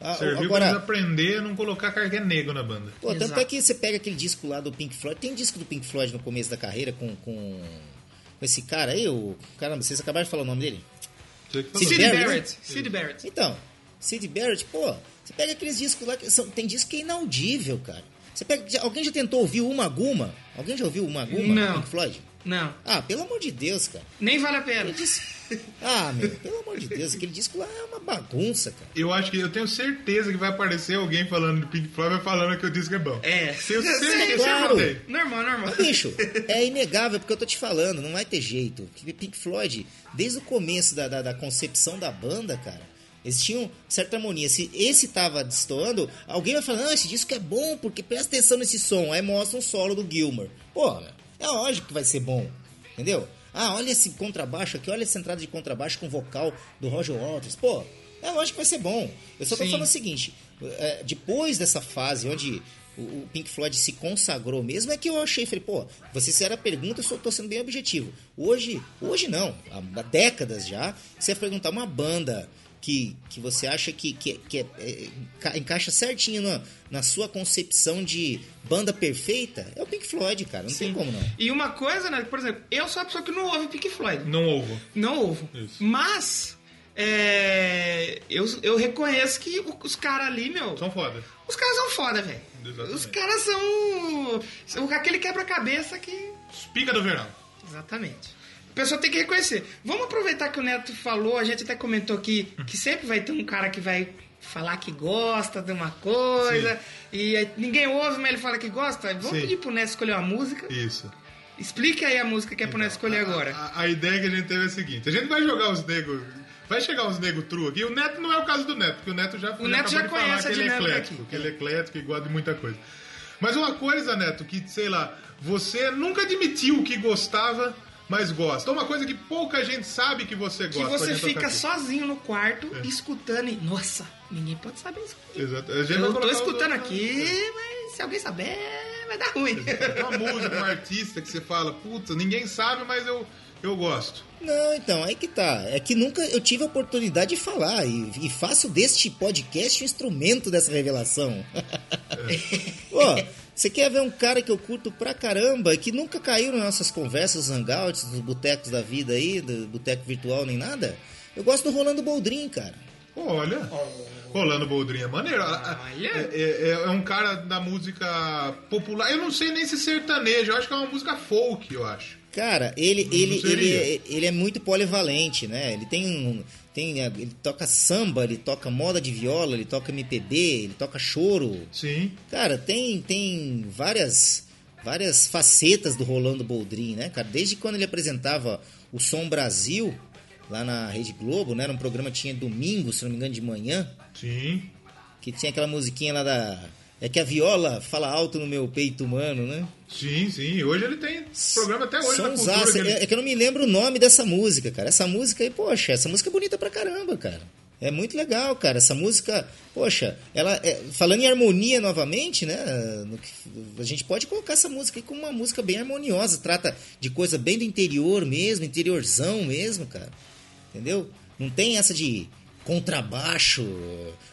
Ah, 0.00 0.14
Serviu 0.14 0.34
pra 0.34 0.40
eles 0.44 0.46
agora, 0.56 0.76
aprender 0.76 1.38
a 1.38 1.42
não 1.42 1.54
colocar 1.54 1.92
cargué 1.92 2.18
negro 2.20 2.52
na 2.52 2.62
banda. 2.62 2.92
pô, 3.00 3.14
tanto 3.14 3.38
é 3.38 3.44
que 3.44 3.62
você 3.62 3.72
pega 3.72 3.96
aquele 3.98 4.16
disco 4.16 4.48
lá 4.48 4.60
do 4.60 4.72
Pink 4.72 4.94
Floyd. 4.96 5.18
Tem 5.20 5.32
disco 5.34 5.58
do 5.58 5.64
Pink 5.64 5.86
Floyd 5.86 6.12
no 6.12 6.18
começo 6.18 6.50
da 6.50 6.56
carreira 6.56 6.92
com, 6.92 7.14
com, 7.16 7.60
com 8.38 8.44
esse 8.44 8.62
cara 8.62 8.92
aí, 8.92 9.08
o. 9.08 9.36
Caramba, 9.58 9.82
vocês 9.82 10.00
acabaram 10.00 10.24
de 10.24 10.30
falar 10.30 10.42
o 10.42 10.46
nome 10.46 10.60
dele? 10.60 10.84
Sid 11.52 11.96
Barrett, 11.98 12.24
Barrett. 12.24 12.50
né? 12.50 12.56
Sid 12.62 12.88
Barrett. 12.90 13.28
Então, 13.28 13.56
Sid 14.02 14.26
Barrett, 14.28 14.64
pô, 14.66 14.94
você 15.24 15.32
pega 15.34 15.52
aqueles 15.52 15.78
discos 15.78 16.06
lá 16.06 16.16
que 16.16 16.30
são, 16.30 16.48
tem 16.50 16.66
disco 16.66 16.90
que 16.90 16.96
é 16.96 17.00
inaudível, 17.00 17.78
cara. 17.78 18.04
Você 18.34 18.44
pega, 18.44 18.68
já- 18.68 18.82
alguém 18.82 19.04
já 19.04 19.12
tentou 19.12 19.40
ouvir 19.40 19.60
uma 19.60 19.88
Guma? 19.88 20.34
Alguém 20.56 20.76
já 20.76 20.84
ouviu 20.84 21.06
uma 21.06 21.24
Guma? 21.24 21.54
Não. 21.54 21.74
Pink 21.74 21.88
Floyd? 21.88 22.20
Não, 22.44 22.74
Ah, 22.84 23.00
pelo 23.00 23.22
amor 23.22 23.38
de 23.38 23.52
Deus, 23.52 23.86
cara. 23.86 24.04
nem 24.20 24.40
vale 24.40 24.56
a 24.56 24.62
pena. 24.62 24.90
Disco... 24.92 25.24
Ah, 25.82 26.12
meu, 26.14 26.28
pelo 26.30 26.60
amor 26.60 26.78
de 26.80 26.88
Deus, 26.88 27.14
aquele 27.14 27.30
disco 27.30 27.58
lá 27.58 27.66
é 27.66 27.82
uma 27.84 28.00
bagunça, 28.00 28.70
cara. 28.72 28.90
Eu 28.96 29.12
acho 29.12 29.30
que 29.30 29.38
eu 29.38 29.50
tenho 29.52 29.68
certeza 29.68 30.32
que 30.32 30.38
vai 30.38 30.48
aparecer 30.48 30.96
alguém 30.96 31.28
falando 31.28 31.60
de 31.60 31.66
Pink 31.66 31.88
Floyd 31.94 32.24
falando 32.24 32.58
que 32.58 32.64
o 32.66 32.70
disco 32.70 32.94
é 32.94 32.98
bom. 32.98 33.20
É, 33.22 33.50
Eu 33.50 33.54
sei, 33.82 34.32
eu 34.32 34.38
claro. 34.38 34.76
Normal, 35.06 35.42
normal. 35.44 35.76
Bicho, 35.76 36.12
é 36.48 36.64
inegável, 36.66 37.20
porque 37.20 37.32
eu 37.34 37.36
tô 37.36 37.44
te 37.46 37.58
falando, 37.58 38.00
não 38.02 38.12
vai 38.12 38.24
ter 38.24 38.40
jeito. 38.40 38.88
Pink 39.18 39.36
Floyd, 39.36 39.86
desde 40.14 40.38
o 40.38 40.40
começo 40.40 40.94
da, 40.96 41.06
da, 41.06 41.20
da 41.22 41.34
concepção 41.34 41.98
da 41.98 42.10
banda, 42.10 42.56
cara, 42.56 42.80
eles 43.24 43.42
tinham 43.42 43.70
certa 43.88 44.16
harmonia. 44.16 44.48
Se 44.48 44.70
esse 44.74 45.08
tava 45.08 45.44
destoando, 45.44 46.10
alguém 46.26 46.54
vai 46.54 46.62
falar, 46.62 46.88
ah, 46.88 46.94
esse 46.94 47.08
disco 47.08 47.32
é 47.34 47.38
bom, 47.38 47.76
porque 47.78 48.02
presta 48.02 48.28
atenção 48.28 48.58
nesse 48.58 48.78
som. 48.78 49.12
Aí 49.12 49.22
mostra 49.22 49.58
um 49.58 49.62
solo 49.62 49.94
do 49.94 50.06
Gilmer. 50.10 50.50
Pô, 50.74 51.00
é 51.38 51.46
lógico 51.46 51.88
que 51.88 51.92
vai 51.94 52.04
ser 52.04 52.20
bom, 52.20 52.48
entendeu? 52.92 53.28
Ah, 53.54 53.74
olha 53.74 53.90
esse 53.90 54.10
contrabaixo 54.10 54.76
aqui, 54.76 54.90
olha 54.90 55.02
essa 55.02 55.18
entrada 55.18 55.40
de 55.40 55.46
contrabaixo 55.46 55.98
com 55.98 56.08
vocal 56.08 56.52
do 56.80 56.88
Roger 56.88 57.16
Waters. 57.16 57.56
Pô, 57.56 57.84
é 58.22 58.30
lógico 58.30 58.56
que 58.56 58.64
vai 58.64 58.64
ser 58.64 58.78
bom. 58.78 59.10
Eu 59.38 59.46
só 59.46 59.56
tô 59.56 59.64
Sim. 59.64 59.70
falando 59.70 59.86
o 59.86 59.90
seguinte, 59.90 60.34
é, 60.62 61.02
depois 61.04 61.58
dessa 61.58 61.80
fase 61.80 62.28
onde 62.28 62.62
o, 62.96 63.26
Pink 63.32 63.48
Floyd 63.48 63.76
se 63.76 63.92
consagrou 63.92 64.62
mesmo, 64.62 64.92
é 64.92 64.96
que 64.96 65.08
eu 65.08 65.20
achei, 65.20 65.46
falei, 65.46 65.60
pô, 65.60 65.86
você 66.12 66.30
se 66.30 66.44
era 66.44 66.56
pergunta, 66.56 67.00
eu 67.00 67.04
só 67.04 67.16
tô 67.16 67.30
sendo 67.30 67.48
bem 67.48 67.60
objetivo. 67.60 68.12
Hoje, 68.36 68.82
hoje 69.00 69.28
não, 69.28 69.54
há, 69.70 70.02
décadas 70.02 70.66
já, 70.66 70.94
você 71.18 71.34
perguntar 71.34 71.70
uma 71.70 71.86
banda 71.86 72.48
que, 72.82 73.16
que 73.30 73.40
você 73.40 73.66
acha 73.66 73.90
que, 73.92 74.12
que, 74.12 74.34
que 74.48 74.58
é- 74.58 74.66
é, 74.78 75.08
enca- 75.38 75.56
encaixa 75.56 75.90
certinho 75.90 76.42
na, 76.42 76.60
na 76.90 77.02
sua 77.02 77.28
concepção 77.28 78.02
de 78.04 78.40
banda 78.64 78.92
perfeita, 78.92 79.72
é 79.74 79.82
o 79.82 79.86
Pink 79.86 80.06
Floyd, 80.06 80.44
cara, 80.44 80.64
não 80.68 80.74
tem 80.74 80.92
como 80.92 81.10
não. 81.10 81.32
E 81.38 81.50
uma 81.50 81.70
coisa, 81.70 82.10
né? 82.10 82.22
Por 82.22 82.38
exemplo, 82.40 82.60
eu 82.70 82.86
sou 82.88 83.00
a 83.00 83.04
pessoa 83.04 83.22
que 83.24 83.30
não 83.30 83.44
ouve 83.46 83.68
Pink 83.68 83.88
Floyd. 83.88 84.24
Não 84.28 84.44
ouvo. 84.44 84.80
Não 84.94 85.16
ouvo. 85.20 85.48
Isso. 85.54 85.82
Mas 85.82 86.58
é, 86.94 88.20
eu, 88.28 88.44
eu 88.62 88.76
reconheço 88.76 89.40
que 89.40 89.60
o- 89.60 89.78
os 89.82 89.94
caras 89.96 90.26
ali, 90.26 90.50
meu. 90.50 90.76
São 90.76 90.90
foda. 90.90 91.22
Os 91.48 91.56
caras 91.56 91.76
são 91.76 91.90
foda, 91.90 92.20
velho. 92.22 92.40
Os 92.94 93.06
caras 93.06 93.42
são. 93.42 94.42
são 94.66 94.90
aquele 94.92 95.18
quebra-cabeça 95.18 95.98
que. 95.98 96.10
Os 96.52 96.66
pica 96.66 96.92
do 96.92 97.02
verão. 97.02 97.26
Exatamente. 97.68 98.30
A 98.72 98.74
pessoa 98.74 98.98
tem 98.98 99.10
que 99.10 99.18
reconhecer. 99.18 99.64
Vamos 99.84 100.04
aproveitar 100.04 100.48
que 100.48 100.58
o 100.58 100.62
Neto 100.62 100.94
falou, 100.94 101.36
a 101.36 101.44
gente 101.44 101.62
até 101.62 101.74
comentou 101.74 102.16
aqui 102.16 102.52
que 102.66 102.76
sempre 102.76 103.06
vai 103.06 103.20
ter 103.20 103.30
um 103.32 103.44
cara 103.44 103.68
que 103.68 103.80
vai 103.80 104.08
falar 104.40 104.76
que 104.78 104.90
gosta 104.90 105.62
de 105.62 105.72
uma 105.72 105.90
coisa 105.90 106.80
e 107.12 107.36
aí 107.36 107.50
ninguém 107.56 107.86
ouve, 107.86 108.18
mas 108.18 108.30
ele 108.30 108.38
fala 108.38 108.58
que 108.58 108.68
gosta. 108.68 109.12
Vamos 109.14 109.30
Sim. 109.30 109.40
pedir 109.42 109.58
pro 109.58 109.70
Neto 109.70 109.88
escolher 109.88 110.12
uma 110.12 110.22
música. 110.22 110.72
Isso. 110.72 111.10
Explique 111.58 112.04
aí 112.04 112.18
a 112.18 112.24
música 112.24 112.56
que 112.56 112.64
é 112.64 112.66
pro 112.66 112.78
Neto 112.78 112.92
escolher 112.92 113.18
agora. 113.18 113.54
A, 113.54 113.82
a 113.82 113.88
ideia 113.88 114.20
que 114.20 114.26
a 114.26 114.30
gente 114.30 114.48
teve 114.48 114.62
é 114.62 114.66
a 114.66 114.70
seguinte: 114.70 115.08
a 115.08 115.12
gente 115.12 115.26
vai 115.26 115.42
jogar 115.42 115.70
os 115.70 115.84
negros. 115.86 116.22
Vai 116.68 116.80
chegar 116.80 117.06
uns 117.06 117.18
negros 117.18 117.44
true 117.44 117.68
aqui. 117.68 117.84
O 117.84 117.90
Neto 117.94 118.20
não 118.20 118.32
é 118.32 118.38
o 118.38 118.46
caso 118.46 118.64
do 118.64 118.74
Neto, 118.74 118.96
porque 118.96 119.10
o 119.10 119.14
Neto 119.14 119.38
já, 119.38 119.54
O 119.56 119.68
Neto 119.68 119.90
já 119.90 120.08
conhece 120.08 120.48
a 120.48 120.50
que 120.50 120.58
ele 120.58 120.70
é 120.70 120.76
eclético, 120.76 121.24
que 121.26 121.36
ele 121.36 121.48
é 121.48 121.50
eclético 121.50 121.98
e 121.98 122.00
gosta 122.00 122.26
de 122.26 122.32
muita 122.32 122.54
coisa. 122.54 122.78
Mas 123.38 123.56
uma 123.56 123.74
coisa, 123.74 124.16
Neto, 124.16 124.44
que, 124.44 124.66
sei 124.66 124.88
lá, 124.88 125.18
você 125.40 125.90
nunca 125.90 126.22
admitiu 126.22 126.82
que 126.82 126.96
gostava, 126.96 127.76
mas 128.12 128.30
gosta. 128.30 128.70
Uma 128.70 128.84
coisa 128.84 129.06
que 129.06 129.14
pouca 129.14 129.64
gente 129.64 129.86
sabe 129.86 130.26
que 130.26 130.34
você 130.34 130.68
Que 130.68 130.78
gosta. 130.78 130.88
pra 130.90 130.98
você 130.98 131.14
fica 131.14 131.46
aqui. 131.46 131.54
sozinho 131.56 132.06
no 132.06 132.16
quarto, 132.16 132.68
escutando 132.84 133.48
e. 133.48 133.56
Nossa, 133.56 134.06
ninguém 134.30 134.54
pode 134.56 134.78
saber 134.78 135.00
isso. 135.00 135.16
Exato. 135.34 135.72
A 135.72 135.82
gente 135.82 135.98
vai 135.98 136.08
Eu 136.10 136.14
tô 136.14 136.30
escutando 136.30 136.72
aqui, 136.72 137.26
mas 137.54 137.96
se 137.96 138.02
alguém 138.02 138.18
saber, 138.20 138.58
vai 139.08 139.16
dar 139.16 139.30
ruim. 139.32 139.56
Uma 139.98 140.18
música, 140.18 140.56
um 140.56 140.64
artista 140.64 141.22
que 141.22 141.28
você 141.28 141.40
fala, 141.40 141.72
puta, 141.72 142.14
ninguém 142.14 142.46
sabe, 142.46 142.84
mas 142.84 143.06
eu, 143.06 143.26
eu 143.62 143.74
gosto. 143.76 144.22
Não, 144.42 144.74
então, 144.74 145.02
aí 145.04 145.14
que 145.14 145.28
tá. 145.28 145.62
É 145.68 145.80
que 145.80 145.94
nunca 145.94 146.20
eu 146.26 146.40
tive 146.40 146.64
a 146.64 146.66
oportunidade 146.66 147.34
de 147.34 147.40
falar 147.40 147.86
e, 147.86 148.12
e 148.20 148.28
faço 148.28 148.68
deste 148.68 149.08
podcast 149.08 149.82
um 149.82 149.86
instrumento 149.86 150.50
dessa 150.50 150.70
revelação. 150.70 151.42
Pô, 152.90 153.24
você 153.62 153.70
quer 153.70 153.88
ver 153.90 154.00
um 154.00 154.10
cara 154.10 154.42
que 154.42 154.50
eu 154.50 154.58
curto 154.58 154.90
pra 154.90 155.14
caramba 155.14 155.72
e 155.72 155.78
que 155.78 155.92
nunca 155.92 156.18
caiu 156.18 156.50
nas 156.52 156.64
nossas 156.64 156.90
conversas, 156.90 157.48
nos 157.48 157.56
hangouts, 157.56 158.02
nos 158.10 158.18
botecos 158.20 158.70
da 158.70 158.82
vida 158.82 159.12
aí, 159.12 159.40
do 159.40 159.68
boteco 159.68 160.02
virtual 160.04 160.44
nem 160.44 160.56
nada? 160.56 160.96
Eu 161.36 161.44
gosto 161.44 161.70
do 161.70 161.76
Rolando 161.76 162.02
Boldrin, 162.02 162.48
cara. 162.48 162.74
Olha. 163.14 163.60
Rolando 164.32 164.66
Boldrin 164.66 165.02
é 165.02 165.06
maneiro. 165.06 165.42
Olha. 165.42 166.08
É, 166.08 166.30
é- 166.32 166.82
é 166.86 166.88
um 166.90 167.02
cara 167.02 167.34
da 167.36 167.60
música 167.60 168.52
popular. 168.68 169.10
Eu 169.12 169.18
não 169.18 169.30
sei 169.30 169.52
nem 169.52 169.64
se 169.64 169.78
sertanejo, 169.78 170.50
eu 170.50 170.56
acho 170.56 170.66
que 170.66 170.74
é 170.74 170.76
uma 170.76 170.86
música 170.86 171.14
folk, 171.16 171.72
eu 171.72 171.86
acho. 171.86 172.18
Cara, 172.32 172.74
ele, 172.76 173.08
ele, 173.12 173.40
ele, 173.44 173.72
é- 173.74 174.00
ele 174.06 174.26
é 174.26 174.30
muito 174.32 174.58
polivalente, 174.58 175.46
né? 175.46 175.74
Ele 175.74 175.86
tem 175.86 176.04
um. 176.26 176.42
Tem, 176.74 177.00
ele 177.00 177.32
toca 177.42 177.66
samba, 177.66 178.24
ele 178.24 178.38
toca 178.38 178.70
moda 178.70 179.00
de 179.00 179.12
viola, 179.12 179.54
ele 179.54 179.64
toca 179.64 179.92
MPB, 179.92 180.36
ele 180.36 180.74
toca 180.78 180.98
choro. 180.98 181.66
Sim. 181.70 182.12
Cara, 182.30 182.56
tem, 182.56 183.02
tem 183.02 183.66
várias, 183.68 184.46
várias 184.82 185.26
facetas 185.26 185.96
do 185.96 186.04
Rolando 186.04 186.42
Boldrin, 186.42 186.96
né, 186.96 187.10
cara? 187.10 187.28
Desde 187.30 187.56
quando 187.56 187.74
ele 187.74 187.84
apresentava 187.84 188.60
o 188.90 188.98
Som 188.98 189.28
Brasil, 189.28 189.94
lá 190.48 190.64
na 190.64 190.88
Rede 190.88 191.12
Globo, 191.12 191.54
né? 191.54 191.64
Era 191.64 191.72
um 191.72 191.78
programa 191.78 192.10
que 192.10 192.20
tinha 192.20 192.34
domingo, 192.34 192.92
se 192.92 193.02
não 193.04 193.10
me 193.10 193.16
engano, 193.16 193.34
de 193.34 193.40
manhã, 193.40 193.88
Sim. 194.14 194.62
que 195.20 195.32
tinha 195.32 195.50
aquela 195.50 195.66
musiquinha 195.66 196.12
lá 196.12 196.22
da. 196.22 196.62
É 197.04 197.08
que 197.08 197.18
a 197.18 197.24
viola 197.24 197.80
fala 197.80 198.06
alto 198.08 198.38
no 198.38 198.46
meu 198.46 198.68
peito 198.68 199.02
humano, 199.04 199.44
né? 199.44 199.66
Sim, 199.88 200.30
sim. 200.30 200.62
Hoje 200.62 200.84
ele 200.84 200.96
tem 200.98 201.24
programa 201.52 201.84
até 201.86 201.98
hoje 201.98 202.16
cultura. 202.22 202.72
que 202.72 202.78
ele- 202.78 202.90
É, 202.90 203.02
é 203.02 203.06
que 203.06 203.12
eu 203.12 203.16
não 203.18 203.24
me 203.24 203.34
lembro 203.34 203.64
o 203.64 203.66
nome 203.66 203.98
dessa 203.98 204.24
música, 204.24 204.70
cara. 204.70 204.88
Essa 204.88 205.04
música 205.04 205.42
aí, 205.42 205.50
poxa, 205.50 205.90
essa 205.90 206.08
música 206.08 206.30
é 206.30 206.32
bonita 206.32 206.56
pra 206.56 206.70
caramba, 206.70 207.16
cara. 207.16 207.40
É 207.80 207.90
muito 207.90 208.16
legal, 208.16 208.54
cara. 208.54 208.78
Essa 208.78 208.94
música, 208.94 209.44
poxa, 209.74 210.16
ela 210.32 210.54
é- 210.62 210.80
falando 210.92 211.22
em 211.22 211.26
harmonia 211.26 211.80
novamente, 211.80 212.46
né? 212.46 212.56
a 213.76 213.82
gente 213.82 214.04
pode 214.04 214.28
colocar 214.28 214.52
essa 214.52 214.68
música 214.68 215.00
aí 215.00 215.02
como 215.02 215.22
uma 215.22 215.32
música 215.32 215.60
bem 215.60 215.78
harmoniosa. 215.78 216.38
Trata 216.38 216.76
de 217.00 217.10
coisa 217.10 217.36
bem 217.36 217.58
do 217.58 217.64
interior 217.64 218.24
mesmo, 218.24 218.64
interiorzão 218.64 219.42
mesmo, 219.42 219.86
cara. 219.86 220.08
Entendeu? 220.72 221.10
Não 221.36 221.50
tem 221.50 221.76
essa 221.78 221.92
de 221.92 222.28
contrabaixo, 222.64 223.64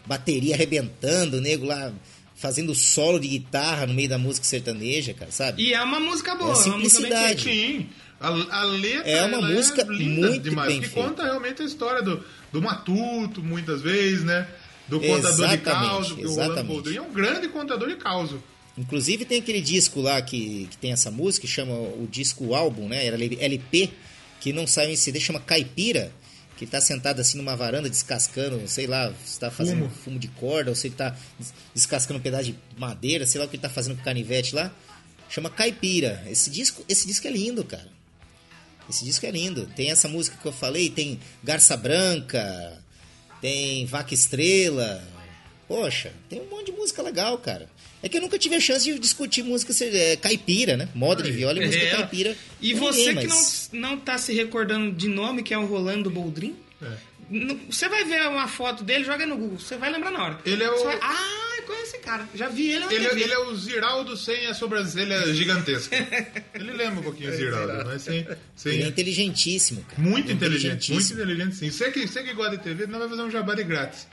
bateria 0.06 0.54
arrebentando, 0.54 1.38
o 1.38 1.42
nego 1.42 1.66
lá 1.66 1.92
fazendo 2.40 2.74
solo 2.74 3.20
de 3.20 3.28
guitarra 3.28 3.86
no 3.86 3.94
meio 3.94 4.08
da 4.10 4.18
música 4.18 4.46
sertaneja, 4.46 5.14
cara, 5.14 5.30
sabe? 5.32 5.62
E 5.62 5.74
é 5.74 5.82
uma 5.84 6.00
música 6.00 6.36
boa. 6.36 6.52
É 6.54 6.56
uma 6.68 6.78
música 6.78 7.02
bem 7.02 7.38
simplicidade. 7.38 7.90
A, 8.20 8.28
a 8.28 8.64
letra 8.64 9.10
É 9.10 9.26
uma 9.26 9.38
ela 9.38 9.48
música 9.48 9.84
linda 9.84 10.28
muito 10.30 10.44
demais. 10.50 10.72
bem 10.72 10.82
que 10.82 10.88
feita. 10.88 11.08
conta 11.10 11.24
realmente 11.24 11.62
a 11.62 11.66
história 11.66 12.02
do, 12.02 12.24
do 12.52 12.62
matuto, 12.62 13.42
muitas 13.42 13.82
vezes, 13.82 14.24
né? 14.24 14.48
Do 14.88 15.00
contador 15.00 15.22
de 15.48 15.54
Exatamente, 15.54 15.64
causa, 15.90 16.10
porque 16.10 16.26
o 16.26 16.30
Rolando. 16.36 16.64
Boldrin 16.64 16.96
é 16.98 17.02
um 17.02 17.14
grande 17.14 17.48
contador 17.50 17.88
de 17.90 17.96
causa. 17.98 18.38
Inclusive 18.78 19.26
tem 19.26 19.40
aquele 19.40 19.62
disco 19.62 20.02
lá 20.02 20.22
que, 20.22 20.68
que 20.72 20.78
tem 20.78 20.92
essa 20.94 21.12
música, 21.12 21.46
que 21.46 21.52
chama 21.54 21.74
o 21.74 22.08
disco 22.10 22.56
álbum, 22.56 22.88
né? 22.88 23.06
Era 23.06 23.16
LP, 23.16 23.90
que 24.40 24.52
não 24.54 24.66
saiu 24.66 24.90
em 24.92 24.96
CD, 24.96 25.20
chama 25.20 25.40
Caipira, 25.42 26.12
que 26.60 26.68
tá 26.68 26.82
sentado 26.82 27.22
assim 27.22 27.38
numa 27.38 27.56
varanda 27.56 27.90
descascando, 27.90 28.68
sei 28.68 28.86
lá, 28.86 29.14
se 29.26 29.40
tá 29.40 29.50
fazendo 29.50 29.84
Fumo. 29.84 29.90
fumo, 30.04 30.20
de 30.20 30.28
corda, 30.28 30.70
ou 30.70 30.76
se 30.76 30.88
ele 30.88 30.96
tá 30.96 31.16
des- 31.40 31.54
descascando 31.74 32.20
um 32.20 32.22
pedaço 32.22 32.44
de 32.52 32.56
madeira, 32.78 33.26
sei 33.26 33.40
lá 33.40 33.46
o 33.46 33.50
que 33.50 33.56
ele 33.56 33.62
tá 33.64 33.70
fazendo 33.70 33.96
com 33.96 34.04
canivete 34.04 34.54
lá. 34.54 34.70
Chama 35.30 35.50
Caipira. 35.50 36.22
Esse 36.28 36.50
disco, 36.50 36.84
esse 36.90 37.08
disco 37.08 37.26
é 37.28 37.32
lindo, 37.32 37.64
cara. 37.64 37.88
Esse 38.90 39.06
disco 39.06 39.26
é 39.26 39.32
lindo. 39.32 39.68
Tem 39.76 39.90
essa 39.90 40.08
música 40.10 40.36
que 40.36 40.46
eu 40.46 40.52
falei, 40.52 40.90
tem 40.90 41.20
Garça 41.42 41.78
Branca, 41.78 42.84
tem 43.40 43.86
Vaca 43.86 44.14
Estrela. 44.14 45.02
Poxa, 45.68 46.12
tem 46.28 46.42
um 46.42 46.50
monte 46.50 46.66
de 46.66 46.72
música 46.74 47.02
legal, 47.02 47.38
cara. 47.38 47.70
É 48.02 48.08
que 48.08 48.18
eu 48.18 48.22
nunca 48.22 48.38
tive 48.40 48.56
a 48.56 48.60
chance 48.60 48.86
de 48.86 48.98
discutir 48.98 49.44
música 49.44 49.74
é, 49.84 50.16
caipira, 50.16 50.78
né? 50.78 50.88
Moda 50.96 51.22
de 51.22 51.32
viola 51.32 51.62
e 51.62 51.66
música 51.66 51.84
É. 51.84 51.90
caipira. 51.92 52.36
E 52.62 52.74
com 52.74 52.80
você 52.80 53.10
ninguém, 53.10 53.28
que 53.28 53.28
mas- 53.28 53.70
não, 53.74 53.90
não 53.92 53.98
tá 54.00 54.18
se 54.18 54.34
recordando 54.34 54.92
de 54.94 55.08
nome, 55.10 55.44
que 55.44 55.54
é 55.54 55.58
o 55.58 55.66
Rolando 55.66 56.10
Boldrin, 56.10 56.56
É. 56.82 56.88
você 57.70 57.90
vai 57.90 58.06
ver 58.06 58.22
uma 58.28 58.48
foto 58.48 58.84
dele, 58.84 59.04
joga 59.04 59.26
no 59.26 59.38
Google, 59.38 59.60
você 59.60 59.76
vai 59.76 59.92
lembrar 59.92 60.12
na 60.12 60.24
hora. 60.24 60.40
Ele 60.46 60.64
é 60.64 60.72
o- 60.72 60.84
vai, 60.84 60.98
ah, 61.02 61.56
eu 61.58 61.64
conheço 61.64 61.88
esse 61.88 61.98
cara, 62.00 62.28
já 62.34 62.48
vi 62.48 62.72
ele 62.72 62.86
na 62.86 62.94
Ele, 62.94 63.06
TV. 63.10 63.22
ele 63.24 63.34
é 63.34 63.38
o 63.40 63.54
Ziraldo 63.56 64.16
sem 64.16 64.48
a 64.48 64.54
sobrancelha 64.54 65.34
gigantesca. 65.34 65.96
ele 66.54 66.72
lembra 66.72 67.02
um 67.02 67.04
pouquinho 67.04 67.32
o 67.32 67.36
Ziraldo, 67.36 67.84
mas 67.86 68.02
sem. 68.02 68.26
sem... 68.56 68.74
Ele 68.76 68.84
é 68.84 68.88
inteligentíssimo, 68.88 69.84
cara. 69.84 70.02
Muito 70.02 70.30
é 70.32 70.34
inteligente, 70.34 70.94
muito 70.94 71.14
inteligente 71.14 71.56
sim. 71.56 71.70
Você 71.70 71.92
que, 71.92 72.08
você 72.08 72.24
que 72.24 72.34
gosta 72.34 72.56
de 72.58 72.64
TV, 72.64 72.88
não 72.88 72.98
vai 72.98 73.10
fazer 73.10 73.22
um 73.24 73.30
jabá 73.30 73.56
de 73.56 73.64
grátis. 73.66 74.08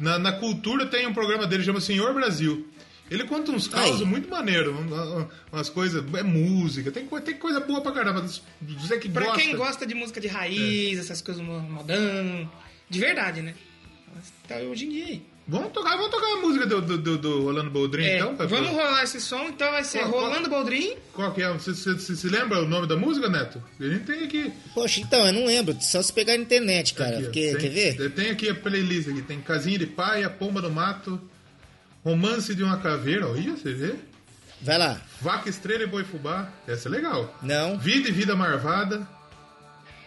Na, 0.00 0.18
na 0.18 0.32
cultura 0.32 0.86
tem 0.86 1.06
um 1.06 1.12
programa 1.14 1.46
dele, 1.46 1.62
chama 1.64 1.80
Senhor 1.80 2.12
Brasil. 2.14 2.66
Ele 3.10 3.24
conta 3.24 3.52
uns 3.52 3.68
causos 3.68 4.00
Aí. 4.00 4.06
muito 4.06 4.28
maneiros, 4.28 4.74
um- 4.74 5.26
umas 5.52 5.68
coisas, 5.68 6.04
é 6.14 6.22
música, 6.22 6.90
tem, 6.90 7.06
tem 7.06 7.34
coisa 7.36 7.60
boa 7.60 7.80
pra 7.80 7.92
caramba. 7.92 8.26
Você 8.62 8.98
que 8.98 9.08
Pra 9.08 9.26
gosta. 9.26 9.40
quem 9.40 9.56
gosta 9.56 9.86
de 9.86 9.94
música 9.94 10.20
de 10.20 10.26
raiz, 10.28 10.98
essas 10.98 11.20
coisas 11.22 11.42
mo- 11.42 11.60
modão, 11.60 12.50
de 12.90 12.98
verdade, 12.98 13.42
né? 13.42 13.54
Tá 14.48 14.56
hoje 14.56 14.86
em 14.86 14.90
dia 14.90 15.04
aí. 15.06 15.22
Vamos 15.48 15.70
tocar, 15.70 15.96
vamos 15.96 16.10
tocar 16.10 16.26
a 16.26 16.36
música 16.40 16.66
do, 16.66 16.82
do, 16.82 16.98
do, 16.98 17.18
do 17.18 17.42
Rolando 17.44 17.70
Boldrin, 17.70 18.02
É, 18.02 18.16
então? 18.16 18.34
Vamos 18.48 18.68
rolar 18.70 19.04
esse 19.04 19.20
som, 19.20 19.44
então 19.44 19.70
vai 19.70 19.84
ser 19.84 20.00
Qual- 20.00 20.10
qual- 20.10 20.24
Rolando 20.24 20.50
Boldrin. 20.50 20.96
Qual 21.12 21.32
que 21.32 21.40
é? 21.42 21.52
Você, 21.52 21.72
você, 21.72 21.92
você 21.92 22.16
se 22.16 22.28
lembra 22.28 22.60
o 22.64 22.66
nome 22.68 22.88
da 22.88 22.96
música, 22.96 23.28
Neto? 23.28 23.62
A 23.78 23.84
gente 23.84 24.04
tem 24.04 24.24
aqui. 24.24 24.52
Poxa, 24.74 24.98
então, 25.00 25.24
eu 25.24 25.32
não 25.32 25.44
lembro. 25.46 25.76
Só 25.80 26.02
se 26.02 26.12
pegar 26.12 26.36
na 26.36 26.42
internet, 26.42 26.94
cara. 26.94 27.18
Aqui, 27.18 27.24
porque, 27.26 27.50
tem, 27.52 27.60
quer 27.60 27.68
ver? 27.70 28.10
Tem 28.10 28.30
aqui 28.30 28.48
a 28.48 28.54
playlist 28.56 29.08
aqui. 29.08 29.22
Tem 29.22 29.40
Casinha 29.40 29.78
de 29.78 29.86
Paia, 29.86 30.28
Pomba 30.28 30.60
do 30.60 30.68
Mato, 30.70 31.20
Romance 32.10 32.54
de 32.54 32.62
uma 32.62 32.76
Caveira, 32.76 33.26
olha, 33.26 33.56
você 33.56 33.72
vê? 33.74 33.94
Vai 34.62 34.78
lá. 34.78 35.00
Vaca, 35.20 35.48
Estrela 35.50 35.82
e 35.82 35.86
Boi 35.88 36.04
Fubá. 36.04 36.48
Essa 36.64 36.88
é 36.88 36.90
legal. 36.92 37.36
Não. 37.42 37.76
Vida 37.76 38.08
e 38.08 38.12
Vida 38.12 38.36
Marvada. 38.36 39.04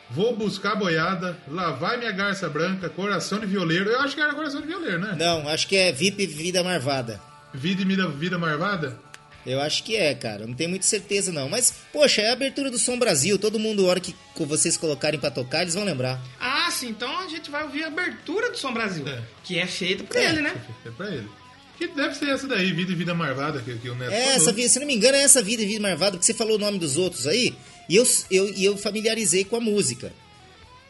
Vou 0.09 0.33
buscar 0.33 0.75
boiada. 0.75 1.37
Lá 1.49 1.71
vai 1.71 1.97
minha 1.97 2.13
garça 2.13 2.47
branca. 2.47 2.87
Coração 2.89 3.37
de 3.39 3.47
violeiro. 3.47 3.89
Eu 3.89 3.99
acho 3.99 4.15
que 4.15 4.21
era 4.21 4.33
coração 4.33 4.61
de 4.61 4.67
violeiro, 4.67 4.97
né? 4.99 5.17
Não, 5.19 5.45
acho 5.49 5.67
que 5.67 5.75
é 5.75 5.91
VIP 5.91 6.25
Vida 6.25 6.63
Marvada. 6.63 7.19
Vida 7.53 7.81
e 7.81 7.85
Vida, 7.85 8.07
vida 8.07 8.37
Marvada? 8.37 8.97
Eu 9.45 9.59
acho 9.59 9.83
que 9.83 9.97
é, 9.97 10.15
cara. 10.15 10.47
Não 10.47 10.53
tenho 10.53 10.69
muita 10.69 10.85
certeza, 10.85 11.33
não. 11.33 11.49
Mas, 11.49 11.73
poxa, 11.91 12.21
é 12.21 12.29
a 12.29 12.33
abertura 12.33 12.71
do 12.71 12.77
Som 12.79 12.97
Brasil. 12.97 13.37
Todo 13.37 13.59
mundo, 13.59 13.85
a 13.85 13.89
hora 13.89 13.99
que 13.99 14.15
vocês 14.37 14.77
colocarem 14.77 15.19
pra 15.19 15.29
tocar, 15.31 15.63
eles 15.63 15.73
vão 15.73 15.83
lembrar. 15.83 16.17
Ah, 16.39 16.69
sim, 16.71 16.87
então 16.91 17.19
a 17.19 17.27
gente 17.27 17.51
vai 17.51 17.63
ouvir 17.63 17.83
a 17.83 17.87
abertura 17.87 18.49
do 18.51 18.57
Som 18.57 18.71
Brasil, 18.73 19.05
É. 19.05 19.21
que 19.43 19.59
é 19.59 19.67
feita 19.67 20.05
por 20.05 20.15
É. 20.15 20.29
ele, 20.29 20.41
né? 20.41 20.53
É 20.85 20.89
pra 20.91 21.07
ele. 21.09 21.27
Que 21.79 21.87
deve 21.87 22.13
ser 22.13 22.27
essa 22.29 22.45
daí, 22.45 22.71
Vida 22.73 22.91
e 22.91 22.95
Vida 22.95 23.13
Marvada, 23.15 23.59
que, 23.61 23.73
que 23.77 23.89
o 23.89 23.95
Neto 23.95 24.11
É, 24.11 24.35
essa, 24.35 24.51
vida- 24.51 24.67
se 24.69 24.79
não 24.79 24.85
me 24.85 24.93
engano, 24.93 25.15
é 25.15 25.21
essa 25.21 25.41
Vida 25.41 25.63
Vida 25.65 25.79
Marvada, 25.81 26.11
porque 26.11 26.25
você 26.25 26.33
falou 26.33 26.57
o 26.57 26.59
nome 26.59 26.77
dos 26.77 26.97
outros 26.97 27.25
aí, 27.25 27.55
e 27.87 27.95
eu, 27.95 28.05
eu, 28.29 28.53
e 28.53 28.65
eu 28.65 28.77
familiarizei 28.77 29.45
com 29.45 29.55
a 29.55 29.59
música. 29.61 30.11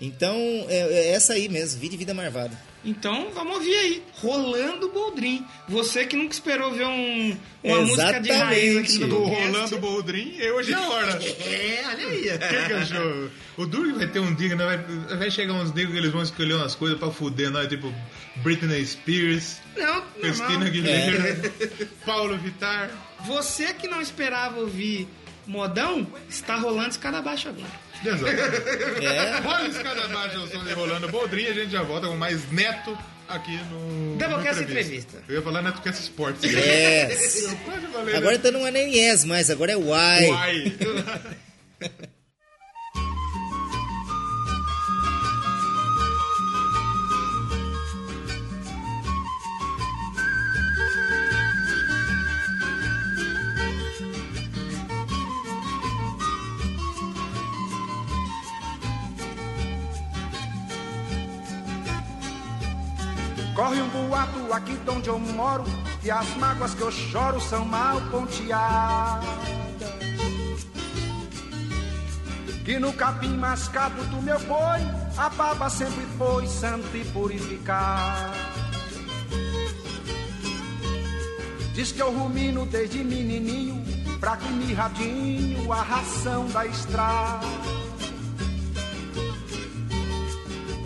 Então, 0.01 0.35
é, 0.67 0.77
é 0.79 1.07
essa 1.11 1.33
aí 1.33 1.47
mesmo, 1.47 1.79
Vida 1.79 1.93
e 1.93 1.97
Vida 1.97 2.13
Marvada. 2.13 2.59
Então 2.83 3.29
vamos 3.33 3.55
ouvir 3.55 3.75
aí, 3.75 4.03
Rolando 4.21 4.89
Boldrin. 4.89 5.45
Você 5.67 6.05
que 6.05 6.15
nunca 6.15 6.33
esperou 6.33 6.71
ver 6.71 6.85
um, 6.85 7.37
uma 7.63 7.81
música 7.81 8.19
de 8.21 8.31
raiz 8.31 8.77
aqui 8.77 8.87
Exatamente. 8.87 8.99
no 8.99 9.07
Do 9.07 9.15
Doublecast. 9.15 9.51
Rolando 9.51 9.77
Boldrin, 9.79 10.35
e 10.39 10.51
hoje 10.51 10.71
é 10.71 10.75
a 10.75 10.89
hora. 10.89 11.11
É, 11.23 11.83
olha 11.87 12.07
aí. 12.07 12.29
O 12.29 12.39
que, 12.39 12.67
que 12.67 12.73
achou? 12.73 13.29
O 13.57 13.65
Duro 13.65 13.95
vai 13.97 14.07
ter 14.07 14.19
um 14.19 14.33
dia, 14.33 14.55
né? 14.55 14.65
vai, 14.65 15.17
vai 15.17 15.29
chegar 15.31 15.53
uns 15.53 15.73
dias 15.73 15.89
que 15.91 15.97
eles 15.97 16.11
vão 16.11 16.21
escolher 16.23 16.53
umas 16.53 16.73
coisas 16.75 16.97
pra 16.97 17.11
fuder, 17.11 17.49
nós, 17.51 17.67
tipo 17.67 17.93
Britney 18.37 18.85
Spears, 18.85 19.57
Não, 19.75 20.01
Cristina 20.21 20.49
normal. 20.49 20.67
Aguilera, 20.67 21.53
Paulo 22.05 22.37
Vittar. 22.37 22.89
Você 23.25 23.73
que 23.73 23.87
não 23.89 24.01
esperava 24.01 24.59
ouvir 24.61 25.07
modão, 25.45 26.07
está 26.29 26.55
rolando 26.55 26.89
escada 26.89 27.17
abaixo 27.17 27.49
agora. 27.49 27.88
Exatamente. 28.05 29.05
É, 29.05 29.33
abaixo, 30.09 30.39
o 30.39 30.47
som 30.47 30.63
de 30.63 30.73
Rolando 30.73 31.07
Boldrin, 31.09 31.47
a 31.47 31.53
gente 31.53 31.71
já 31.71 31.83
volta 31.83 32.07
com 32.07 32.15
mais 32.15 32.51
Neto 32.51 32.97
aqui 33.27 33.57
no. 33.69 34.17
Doublecast 34.17 34.61
no 34.61 34.69
Entrevista. 34.69 35.23
Eu 35.27 35.35
ia 35.35 35.41
falar 35.41 35.61
NetoCast 35.61 36.01
Sports. 36.03 36.43
yes. 36.43 37.55
Falei. 37.93 38.15
Agora 38.15 38.39
tá 38.39 38.51
não 38.51 38.65
é 38.65 38.71
nem 38.71 38.95
yes 38.95 39.23
mais, 39.23 39.49
agora 39.49 39.71
é 39.71 39.75
why. 39.75 40.29
Uai. 40.29 40.73
onde 65.09 65.29
eu 65.29 65.33
moro 65.33 65.63
Que 66.01 66.11
as 66.11 66.27
mágoas 66.37 66.73
que 66.73 66.81
eu 66.81 66.91
choro 66.91 67.41
são 67.41 67.65
mal 67.65 67.99
ponteadas. 68.11 69.27
Que 72.63 72.77
no 72.77 72.93
capim 72.93 73.35
mascado 73.37 74.03
do 74.05 74.21
meu 74.21 74.39
boi 74.41 74.79
A 75.17 75.29
baba 75.29 75.69
sempre 75.69 76.05
foi 76.17 76.47
santa 76.47 76.95
e 76.95 77.03
purificada. 77.05 78.37
Diz 81.73 81.91
que 81.91 82.01
eu 82.01 82.11
rumino 82.11 82.65
desde 82.65 83.03
menininho 83.03 83.83
Fraco 84.19 84.45
e 84.45 84.51
mirradinho 84.51 85.71
a 85.71 85.81
ração 85.81 86.47
da 86.49 86.65
estrada 86.65 87.78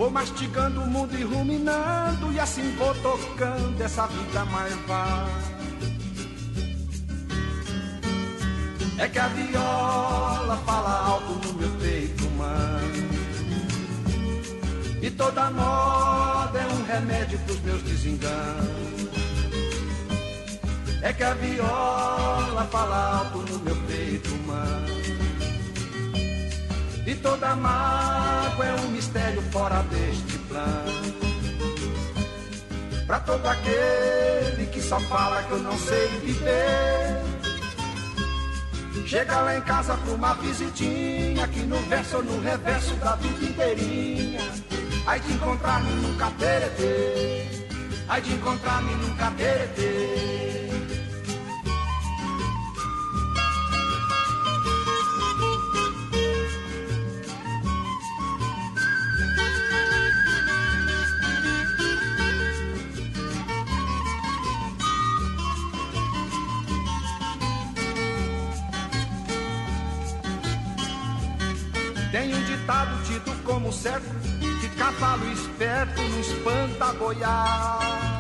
Vou 0.04 0.12
mastigando 0.12 0.82
o 0.82 0.86
mundo 0.86 1.18
e 1.18 1.24
ruminando 1.24 2.30
e 2.34 2.38
assim 2.38 2.76
vou 2.76 2.94
tocando 2.96 3.82
essa 3.82 4.06
vida 4.08 4.44
mais 4.44 4.76
vá. 4.86 5.26
É 8.98 9.08
que 9.08 9.18
a 9.18 9.28
viola 9.30 10.58
fala 10.66 11.06
alto 11.08 11.48
no 11.48 11.54
meu 11.54 11.70
peito, 11.80 12.30
mano. 12.32 13.10
E 15.02 15.10
toda 15.10 15.50
moda 15.52 16.60
é 16.60 16.68
um 16.68 16.84
remédio 16.84 17.40
pros 17.40 17.62
meus 17.62 17.82
desenganos. 17.84 19.08
É 21.02 21.14
que 21.14 21.24
a 21.24 21.34
viola 21.34 22.68
fala 22.70 23.20
alto 23.20 23.38
no 23.38 23.60
meu 23.60 23.76
peito, 23.88 24.32
mano. 24.46 25.03
E 27.14 27.16
toda 27.18 27.56
mágoa 27.56 28.66
é 28.66 28.74
um 28.82 28.88
mistério 28.88 29.40
fora 29.52 29.84
deste 29.84 30.36
plano. 30.50 31.14
Pra 33.06 33.20
todo 33.20 33.46
aquele 33.46 34.66
que 34.72 34.82
só 34.82 35.00
fala 35.02 35.44
que 35.44 35.52
eu 35.52 35.60
não 35.60 35.78
sei 35.78 36.08
viver. 36.24 37.22
Chega 39.06 39.42
lá 39.42 39.56
em 39.56 39.62
casa 39.62 39.96
pra 39.96 40.12
uma 40.12 40.34
visitinha, 40.34 41.44
aqui 41.44 41.60
no 41.60 41.78
verso 41.82 42.18
ou 42.18 42.24
no 42.24 42.42
reverso 42.42 42.96
da 42.96 43.16
vida 43.18 43.46
inteirinha. 43.46 44.42
Aí 45.06 45.20
de 45.20 45.34
encontrar-me 45.34 45.92
nunca 45.92 46.32
teretê, 46.32 47.48
aí 48.10 48.22
de 48.24 48.34
encontrar-me 48.34 48.96
nunca 48.96 49.30
teretê. 49.38 50.63
Como 73.44 73.72
certo 73.72 74.06
Que 74.60 74.70
cavalo 74.70 75.32
esperto 75.32 76.02
não 76.02 76.20
espanta 76.20 76.94
boiar. 76.94 78.20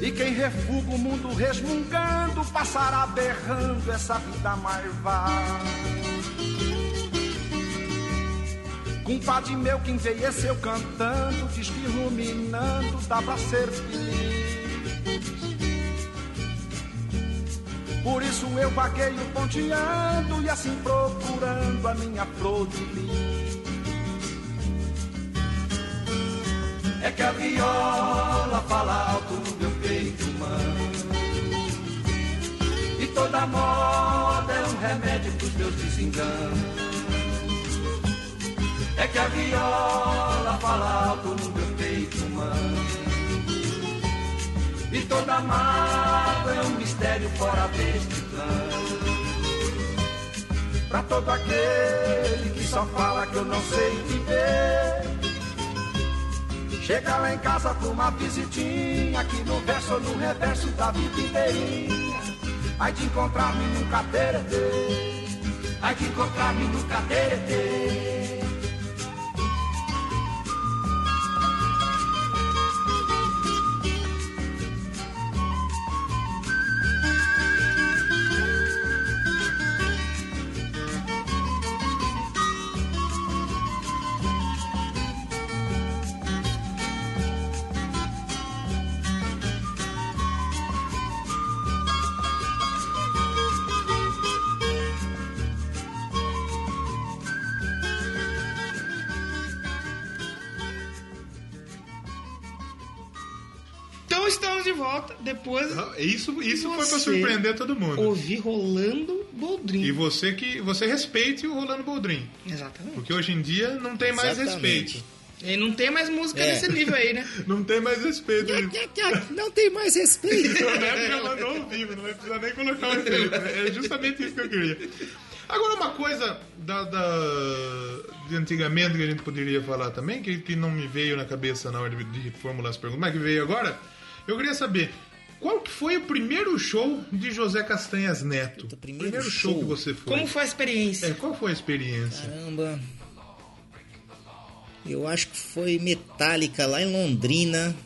E 0.00 0.10
quem 0.10 0.34
refuga 0.34 0.90
o 0.90 0.98
mundo 0.98 1.32
resmungando 1.34 2.44
Passará 2.52 3.06
berrando 3.06 3.90
essa 3.90 4.18
vida 4.18 4.56
marvá. 4.56 5.26
Compadre 9.02 9.56
meu 9.56 9.80
que 9.80 9.90
envelheceu 9.90 10.56
cantando 10.56 11.48
Diz 11.54 11.68
que 11.68 11.86
ruminando 11.86 12.98
dá 13.06 13.20
pra 13.22 13.36
ser 13.36 13.68
feliz 13.68 14.44
Por 18.04 18.22
isso 18.22 18.46
eu 18.58 18.70
vagueio 18.70 19.24
ponteando 19.32 20.42
e 20.42 20.50
assim 20.50 20.76
procurando 20.82 21.88
a 21.88 21.94
minha 21.94 22.26
flor 22.38 22.66
de. 22.66 22.84
É 27.02 27.10
que 27.10 27.22
a 27.22 27.32
viola 27.32 28.62
fala 28.68 29.10
alto 29.10 29.32
no 29.32 29.56
meu 29.56 29.70
peito, 29.80 30.24
mano. 30.38 30.90
E 33.00 33.06
toda 33.06 33.46
moda 33.46 34.52
é 34.52 34.64
um 34.66 34.76
remédio 34.86 35.32
pros 35.32 35.54
meus 35.54 35.74
desenganos. 35.74 36.58
É 38.98 39.06
que 39.06 39.18
a 39.18 39.28
viola 39.28 40.58
fala 40.60 41.08
alto 41.08 41.28
no 41.28 41.50
meu 41.52 41.76
peito, 41.78 42.18
mano. 42.34 43.03
E 44.94 45.02
toda 45.06 45.40
mágoa 45.40 46.54
é 46.54 46.60
um 46.62 46.70
mistério 46.76 47.28
fora 47.30 47.66
deste 47.68 48.20
plano. 48.30 48.94
Pra 50.88 51.02
todo 51.02 51.28
aquele 51.28 52.50
que 52.50 52.64
só 52.64 52.86
fala 52.86 53.26
que 53.26 53.34
eu 53.34 53.44
não 53.44 53.60
sei 53.62 53.90
viver. 54.06 55.04
Chega 56.80 57.16
lá 57.16 57.34
em 57.34 57.38
casa 57.38 57.74
pra 57.74 57.88
uma 57.88 58.10
visitinha, 58.12 59.18
aqui 59.18 59.42
no 59.42 59.58
verso 59.62 59.94
ou 59.94 60.00
no 60.00 60.16
reverso 60.16 60.68
da 60.68 60.92
vida 60.92 61.20
inteirinha. 61.20 62.20
Ai 62.78 62.92
de 62.92 63.04
encontrar-me 63.04 63.64
num 63.64 63.88
cateretê, 63.88 65.24
ai 65.82 65.94
de 65.96 66.04
encontrar-me 66.04 66.64
num 66.66 66.82
cateretê. 66.86 68.33
Volta 105.44 105.66
depois 105.66 105.98
Isso, 105.98 106.42
isso 106.42 106.68
foi 106.68 106.76
pra 106.76 106.86
Você 106.86 106.98
surpreender 107.00 107.54
todo 107.54 107.76
mundo. 107.76 108.00
ouvir 108.00 108.36
Rolando 108.38 109.24
Boldrin. 109.32 109.82
E 109.82 109.92
você 109.92 110.32
que 110.32 110.60
você 110.60 110.86
respeite 110.86 111.46
o 111.46 111.54
Rolando 111.54 111.82
Boldrin. 111.82 112.28
Exatamente. 112.46 112.94
Porque 112.94 113.12
hoje 113.12 113.32
em 113.32 113.40
dia 113.42 113.70
não 113.74 113.96
tem 113.96 114.12
mais 114.12 114.38
Exatamente. 114.38 114.62
respeito. 114.94 115.14
E 115.42 115.56
não 115.58 115.72
tem 115.72 115.90
mais 115.90 116.08
música 116.08 116.40
É. 116.42 116.52
nesse 116.52 116.72
nível 116.72 116.94
aí, 116.94 117.12
né? 117.12 117.28
Não 117.46 117.62
tem 117.62 117.78
mais 117.78 118.02
respeito. 118.02 118.50
Não 119.34 119.50
tem 119.50 119.68
mais 119.68 119.94
respeito. 119.94 120.64
O 120.64 120.70
Neto 120.78 121.06
já 121.06 121.22
mandou 121.22 121.46
ao 121.56 121.68
vivo, 121.68 121.94
não 121.96 122.02
vai 122.02 122.14
precisar 122.14 122.38
nem 122.38 122.52
colocar 122.52 122.88
o 122.88 122.92
efeito. 123.00 123.34
É 123.34 123.70
justamente 123.72 124.22
isso 124.24 124.34
que 124.34 124.40
eu 124.40 124.48
queria. 124.48 124.78
Agora, 125.46 125.74
uma 125.74 125.90
coisa 125.90 126.38
da, 126.56 126.84
da- 126.84 128.00
de 128.28 128.36
antigamente 128.36 128.96
que 128.96 129.02
a 129.02 129.06
gente 129.06 129.22
poderia 129.22 129.60
falar 129.62 129.90
também, 129.90 130.22
que, 130.22 130.38
que 130.38 130.56
não 130.56 130.70
me 130.70 130.86
veio 130.86 131.14
na 131.16 131.26
cabeça 131.26 131.70
na 131.70 131.80
hora 131.80 131.94
de, 131.94 132.04
de 132.04 132.30
formular 132.38 132.70
as 132.70 132.78
perguntas, 132.78 133.00
mas 133.00 133.12
que 133.12 133.18
veio 133.18 133.42
agora, 133.42 133.78
eu 134.26 134.36
queria 134.38 134.54
saber. 134.54 134.90
Qual 135.44 135.60
que 135.60 135.70
foi 135.70 135.98
o 135.98 136.00
primeiro 136.00 136.58
show 136.58 137.04
de 137.12 137.30
José 137.30 137.62
Castanhas 137.62 138.22
Neto? 138.22 138.62
Puta, 138.62 138.78
primeiro 138.78 139.20
show, 139.20 139.52
show. 139.52 139.58
que 139.58 139.64
você 139.66 139.92
foi. 139.92 140.14
Como 140.14 140.26
foi 140.26 140.40
a 140.40 140.44
experiência? 140.46 141.06
É, 141.08 141.10
qual 141.10 141.34
foi 141.34 141.50
a 141.50 141.52
experiência? 141.52 142.26
Caramba. 142.26 142.80
Eu 144.86 145.06
acho 145.06 145.28
que 145.28 145.36
foi 145.36 145.78
Metallica 145.78 146.66
lá 146.66 146.80
em 146.80 146.90
Londrina. 146.90 147.76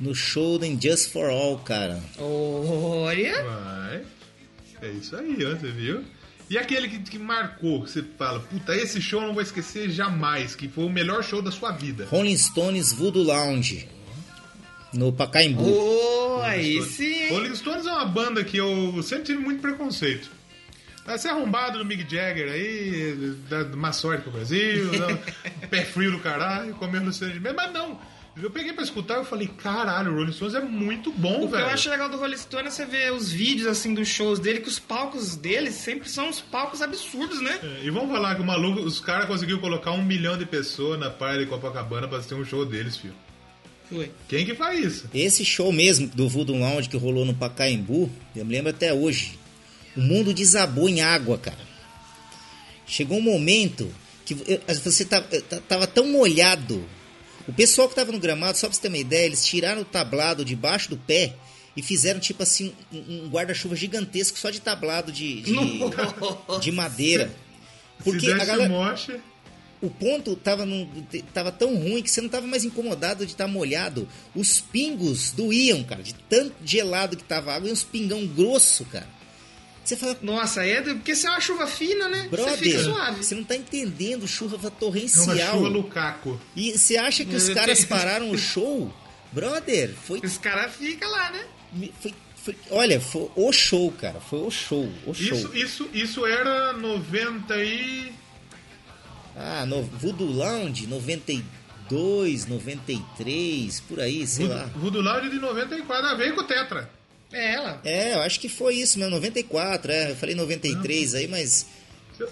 No 0.00 0.14
show 0.14 0.58
do 0.58 0.64
Just 0.80 1.12
for 1.12 1.28
All, 1.28 1.58
cara. 1.58 2.02
Olha. 2.18 3.42
Vai. 3.42 4.02
É 4.80 4.90
isso 4.92 5.14
aí, 5.16 5.36
ó, 5.44 5.50
você 5.54 5.70
viu? 5.70 6.02
E 6.48 6.56
aquele 6.56 6.88
que, 6.88 6.98
que 7.00 7.18
marcou, 7.18 7.82
que 7.82 7.90
você 7.90 8.02
fala, 8.16 8.40
puta, 8.40 8.74
esse 8.74 9.02
show 9.02 9.20
eu 9.20 9.26
não 9.26 9.34
vou 9.34 9.42
esquecer 9.42 9.90
jamais, 9.90 10.54
que 10.54 10.66
foi 10.66 10.84
o 10.84 10.88
melhor 10.88 11.22
show 11.22 11.42
da 11.42 11.50
sua 11.50 11.72
vida. 11.72 12.06
Rolling 12.06 12.38
Stones 12.38 12.90
Voodoo 12.90 13.22
Lounge. 13.22 13.86
No 14.94 15.12
Pacaembu. 15.12 15.62
Oh, 15.62 15.99
aí 16.50 16.82
sim. 16.82 17.04
hein? 17.24 17.28
Rolling 17.30 17.54
Stones 17.56 17.86
é 17.86 17.92
uma 17.92 18.04
banda 18.04 18.42
que 18.44 18.56
eu 18.56 19.02
sempre 19.02 19.24
tive 19.24 19.38
muito 19.40 19.60
preconceito. 19.60 20.30
Vai 21.04 21.18
ser 21.18 21.28
arrombado 21.28 21.78
do 21.78 21.84
Mick 21.84 22.02
Jagger 22.02 22.52
aí, 22.52 23.34
dá 23.48 23.64
má 23.76 23.92
sorte 23.92 24.22
pro 24.22 24.32
Brasil, 24.32 24.90
dá- 24.92 25.18
pé 25.68 25.84
frio 25.84 26.12
do 26.12 26.18
caralho, 26.20 26.74
comendo 26.74 27.06
Luciano 27.06 27.32
de 27.32 27.40
Mas 27.40 27.72
não, 27.72 27.98
eu 28.40 28.50
peguei 28.50 28.72
pra 28.74 28.84
escutar 28.84 29.20
e 29.20 29.24
falei, 29.24 29.48
caralho, 29.48 30.12
o 30.12 30.16
Rolling 30.16 30.30
Stones 30.32 30.54
é 30.54 30.60
muito 30.60 31.10
bom, 31.10 31.38
O 31.44 31.46
que 31.46 31.52
velho. 31.56 31.64
eu 31.64 31.70
acho 31.70 31.88
legal 31.90 32.08
do 32.10 32.16
Rolling 32.18 32.36
Stone 32.36 32.68
é 32.68 32.70
você 32.70 32.84
ver 32.84 33.12
os 33.12 33.32
vídeos 33.32 33.66
assim 33.66 33.92
dos 33.94 34.06
shows 34.08 34.38
dele, 34.38 34.60
que 34.60 34.68
os 34.68 34.78
palcos 34.78 35.34
deles 35.36 35.74
sempre 35.74 36.08
são 36.08 36.28
uns 36.28 36.40
palcos 36.40 36.80
absurdos, 36.82 37.40
né? 37.40 37.58
É, 37.62 37.80
E 37.86 37.90
vamos 37.90 38.10
falar 38.10 38.34
que 38.36 38.42
o 38.42 38.44
maluco, 38.46 38.80
os 38.80 39.00
caras 39.00 39.24
conseguiram 39.26 39.58
colocar 39.58 39.90
um 39.92 40.04
milhão 40.04 40.36
de 40.38 40.44
pessoas 40.46 41.00
na 41.00 41.10
praia 41.10 41.38
de 41.40 41.46
Copacabana 41.46 42.06
pra 42.06 42.18
assistir 42.18 42.34
um 42.34 42.44
show 42.44 42.64
deles, 42.64 42.96
filho. 42.98 43.14
Foi. 43.90 44.10
Quem 44.28 44.46
que 44.46 44.54
faz 44.54 44.84
isso? 44.84 45.10
Esse 45.12 45.44
show 45.44 45.72
mesmo 45.72 46.06
do 46.08 46.28
Voodoo 46.28 46.56
Lounge 46.56 46.88
que 46.88 46.96
rolou 46.96 47.24
no 47.24 47.34
Pacaembu, 47.34 48.08
eu 48.36 48.44
me 48.44 48.52
lembro 48.52 48.70
até 48.70 48.94
hoje. 48.94 49.38
O 49.96 50.00
mundo 50.00 50.32
desabou 50.32 50.88
em 50.88 51.00
água, 51.00 51.36
cara. 51.36 51.58
Chegou 52.86 53.18
um 53.18 53.22
momento 53.22 53.92
que 54.24 54.34
você 54.84 55.04
tava, 55.04 55.26
tava 55.68 55.86
tão 55.86 56.06
molhado. 56.06 56.84
O 57.48 57.52
pessoal 57.52 57.88
que 57.88 57.94
tava 57.96 58.12
no 58.12 58.20
gramado, 58.20 58.56
só 58.56 58.68
pra 58.68 58.74
você 58.76 58.82
ter 58.82 58.88
uma 58.88 58.98
ideia, 58.98 59.26
eles 59.26 59.44
tiraram 59.44 59.82
o 59.82 59.84
tablado 59.84 60.44
debaixo 60.44 60.88
do 60.88 60.96
pé 60.96 61.34
e 61.76 61.82
fizeram 61.82 62.20
tipo 62.20 62.42
assim 62.42 62.72
um, 62.92 63.28
guarda-chuva 63.28 63.74
gigantesco 63.74 64.38
só 64.38 64.50
de 64.50 64.60
tablado 64.60 65.10
de, 65.10 65.42
de, 65.42 65.52
de 66.60 66.72
madeira. 66.72 67.34
Porque 68.04 68.26
Se 68.26 68.32
a 68.32 68.44
galera, 68.44 68.72
o 69.82 69.88
ponto 69.88 70.36
tava, 70.36 70.66
num, 70.66 70.86
tava 71.32 71.50
tão 71.50 71.74
ruim 71.74 72.02
que 72.02 72.10
você 72.10 72.20
não 72.20 72.28
tava 72.28 72.46
mais 72.46 72.64
incomodado 72.64 73.24
de 73.24 73.32
estar 73.32 73.44
tá 73.46 73.50
molhado. 73.50 74.06
Os 74.34 74.60
pingos 74.60 75.30
doíam, 75.32 75.82
cara, 75.84 76.02
de 76.02 76.14
tanto 76.14 76.54
gelado 76.64 77.16
que 77.16 77.24
tava 77.24 77.52
a 77.52 77.56
água 77.56 77.68
e 77.68 77.72
uns 77.72 77.82
pingão 77.82 78.26
grosso, 78.26 78.84
cara. 78.84 79.08
Você 79.82 79.96
fala, 79.96 80.16
Nossa, 80.22 80.64
é 80.64 80.82
porque 80.82 81.16
se 81.16 81.26
é 81.26 81.30
uma 81.30 81.40
chuva 81.40 81.66
fina, 81.66 82.08
né? 82.08 82.28
brother, 82.30 82.56
você 82.58 82.64
fica 82.64 82.84
suave. 82.84 83.24
você 83.24 83.34
não 83.34 83.42
tá 83.44 83.56
entendendo, 83.56 84.28
chuva 84.28 84.56
É 84.56 84.60
uma 84.60 84.70
torrencial. 84.70 85.56
chuva 85.56 85.68
Lukaku. 85.68 86.40
E 86.54 86.78
você 86.78 86.96
acha 86.96 87.24
que 87.24 87.34
os 87.34 87.48
caras 87.48 87.84
pararam 87.84 88.30
o 88.30 88.38
show? 88.38 88.92
Brother, 89.32 89.94
foi, 89.94 90.20
Os 90.20 90.36
caras 90.38 90.74
ficam 90.74 91.10
lá, 91.10 91.30
né? 91.30 91.90
foi, 92.00 92.14
foi- 92.36 92.56
Olha, 92.70 93.00
foi 93.00 93.30
o 93.34 93.52
show, 93.52 93.90
cara. 93.92 94.20
Foi 94.20 94.40
o 94.40 94.50
show. 94.50 94.88
O 95.06 95.14
show. 95.14 95.36
Isso, 95.36 95.50
isso, 95.56 95.90
isso 95.92 96.26
era 96.26 96.72
90 96.74 97.56
e... 97.64 98.12
Ah, 99.42 99.64
no, 99.64 99.82
Voodoo 99.82 100.30
Lounge, 100.30 100.86
92, 100.86 102.46
93, 102.46 103.80
por 103.80 104.00
aí, 104.00 104.26
sei 104.26 104.46
lá. 104.46 104.64
Voodoo 104.76 105.00
Lounge 105.02 105.30
de 105.30 105.38
94. 105.38 106.06
Ah, 106.08 106.14
veio 106.14 106.34
com 106.34 106.40
o 106.42 106.44
Tetra. 106.44 106.90
É 107.32 107.54
ela. 107.54 107.80
É, 107.84 108.14
eu 108.14 108.22
acho 108.22 108.40
que 108.40 108.48
foi 108.48 108.74
isso 108.76 108.98
mesmo, 108.98 109.12
94, 109.14 109.90
é. 109.92 110.10
Eu 110.10 110.16
falei 110.16 110.34
93 110.34 111.14
aí, 111.14 111.28
mas. 111.28 111.66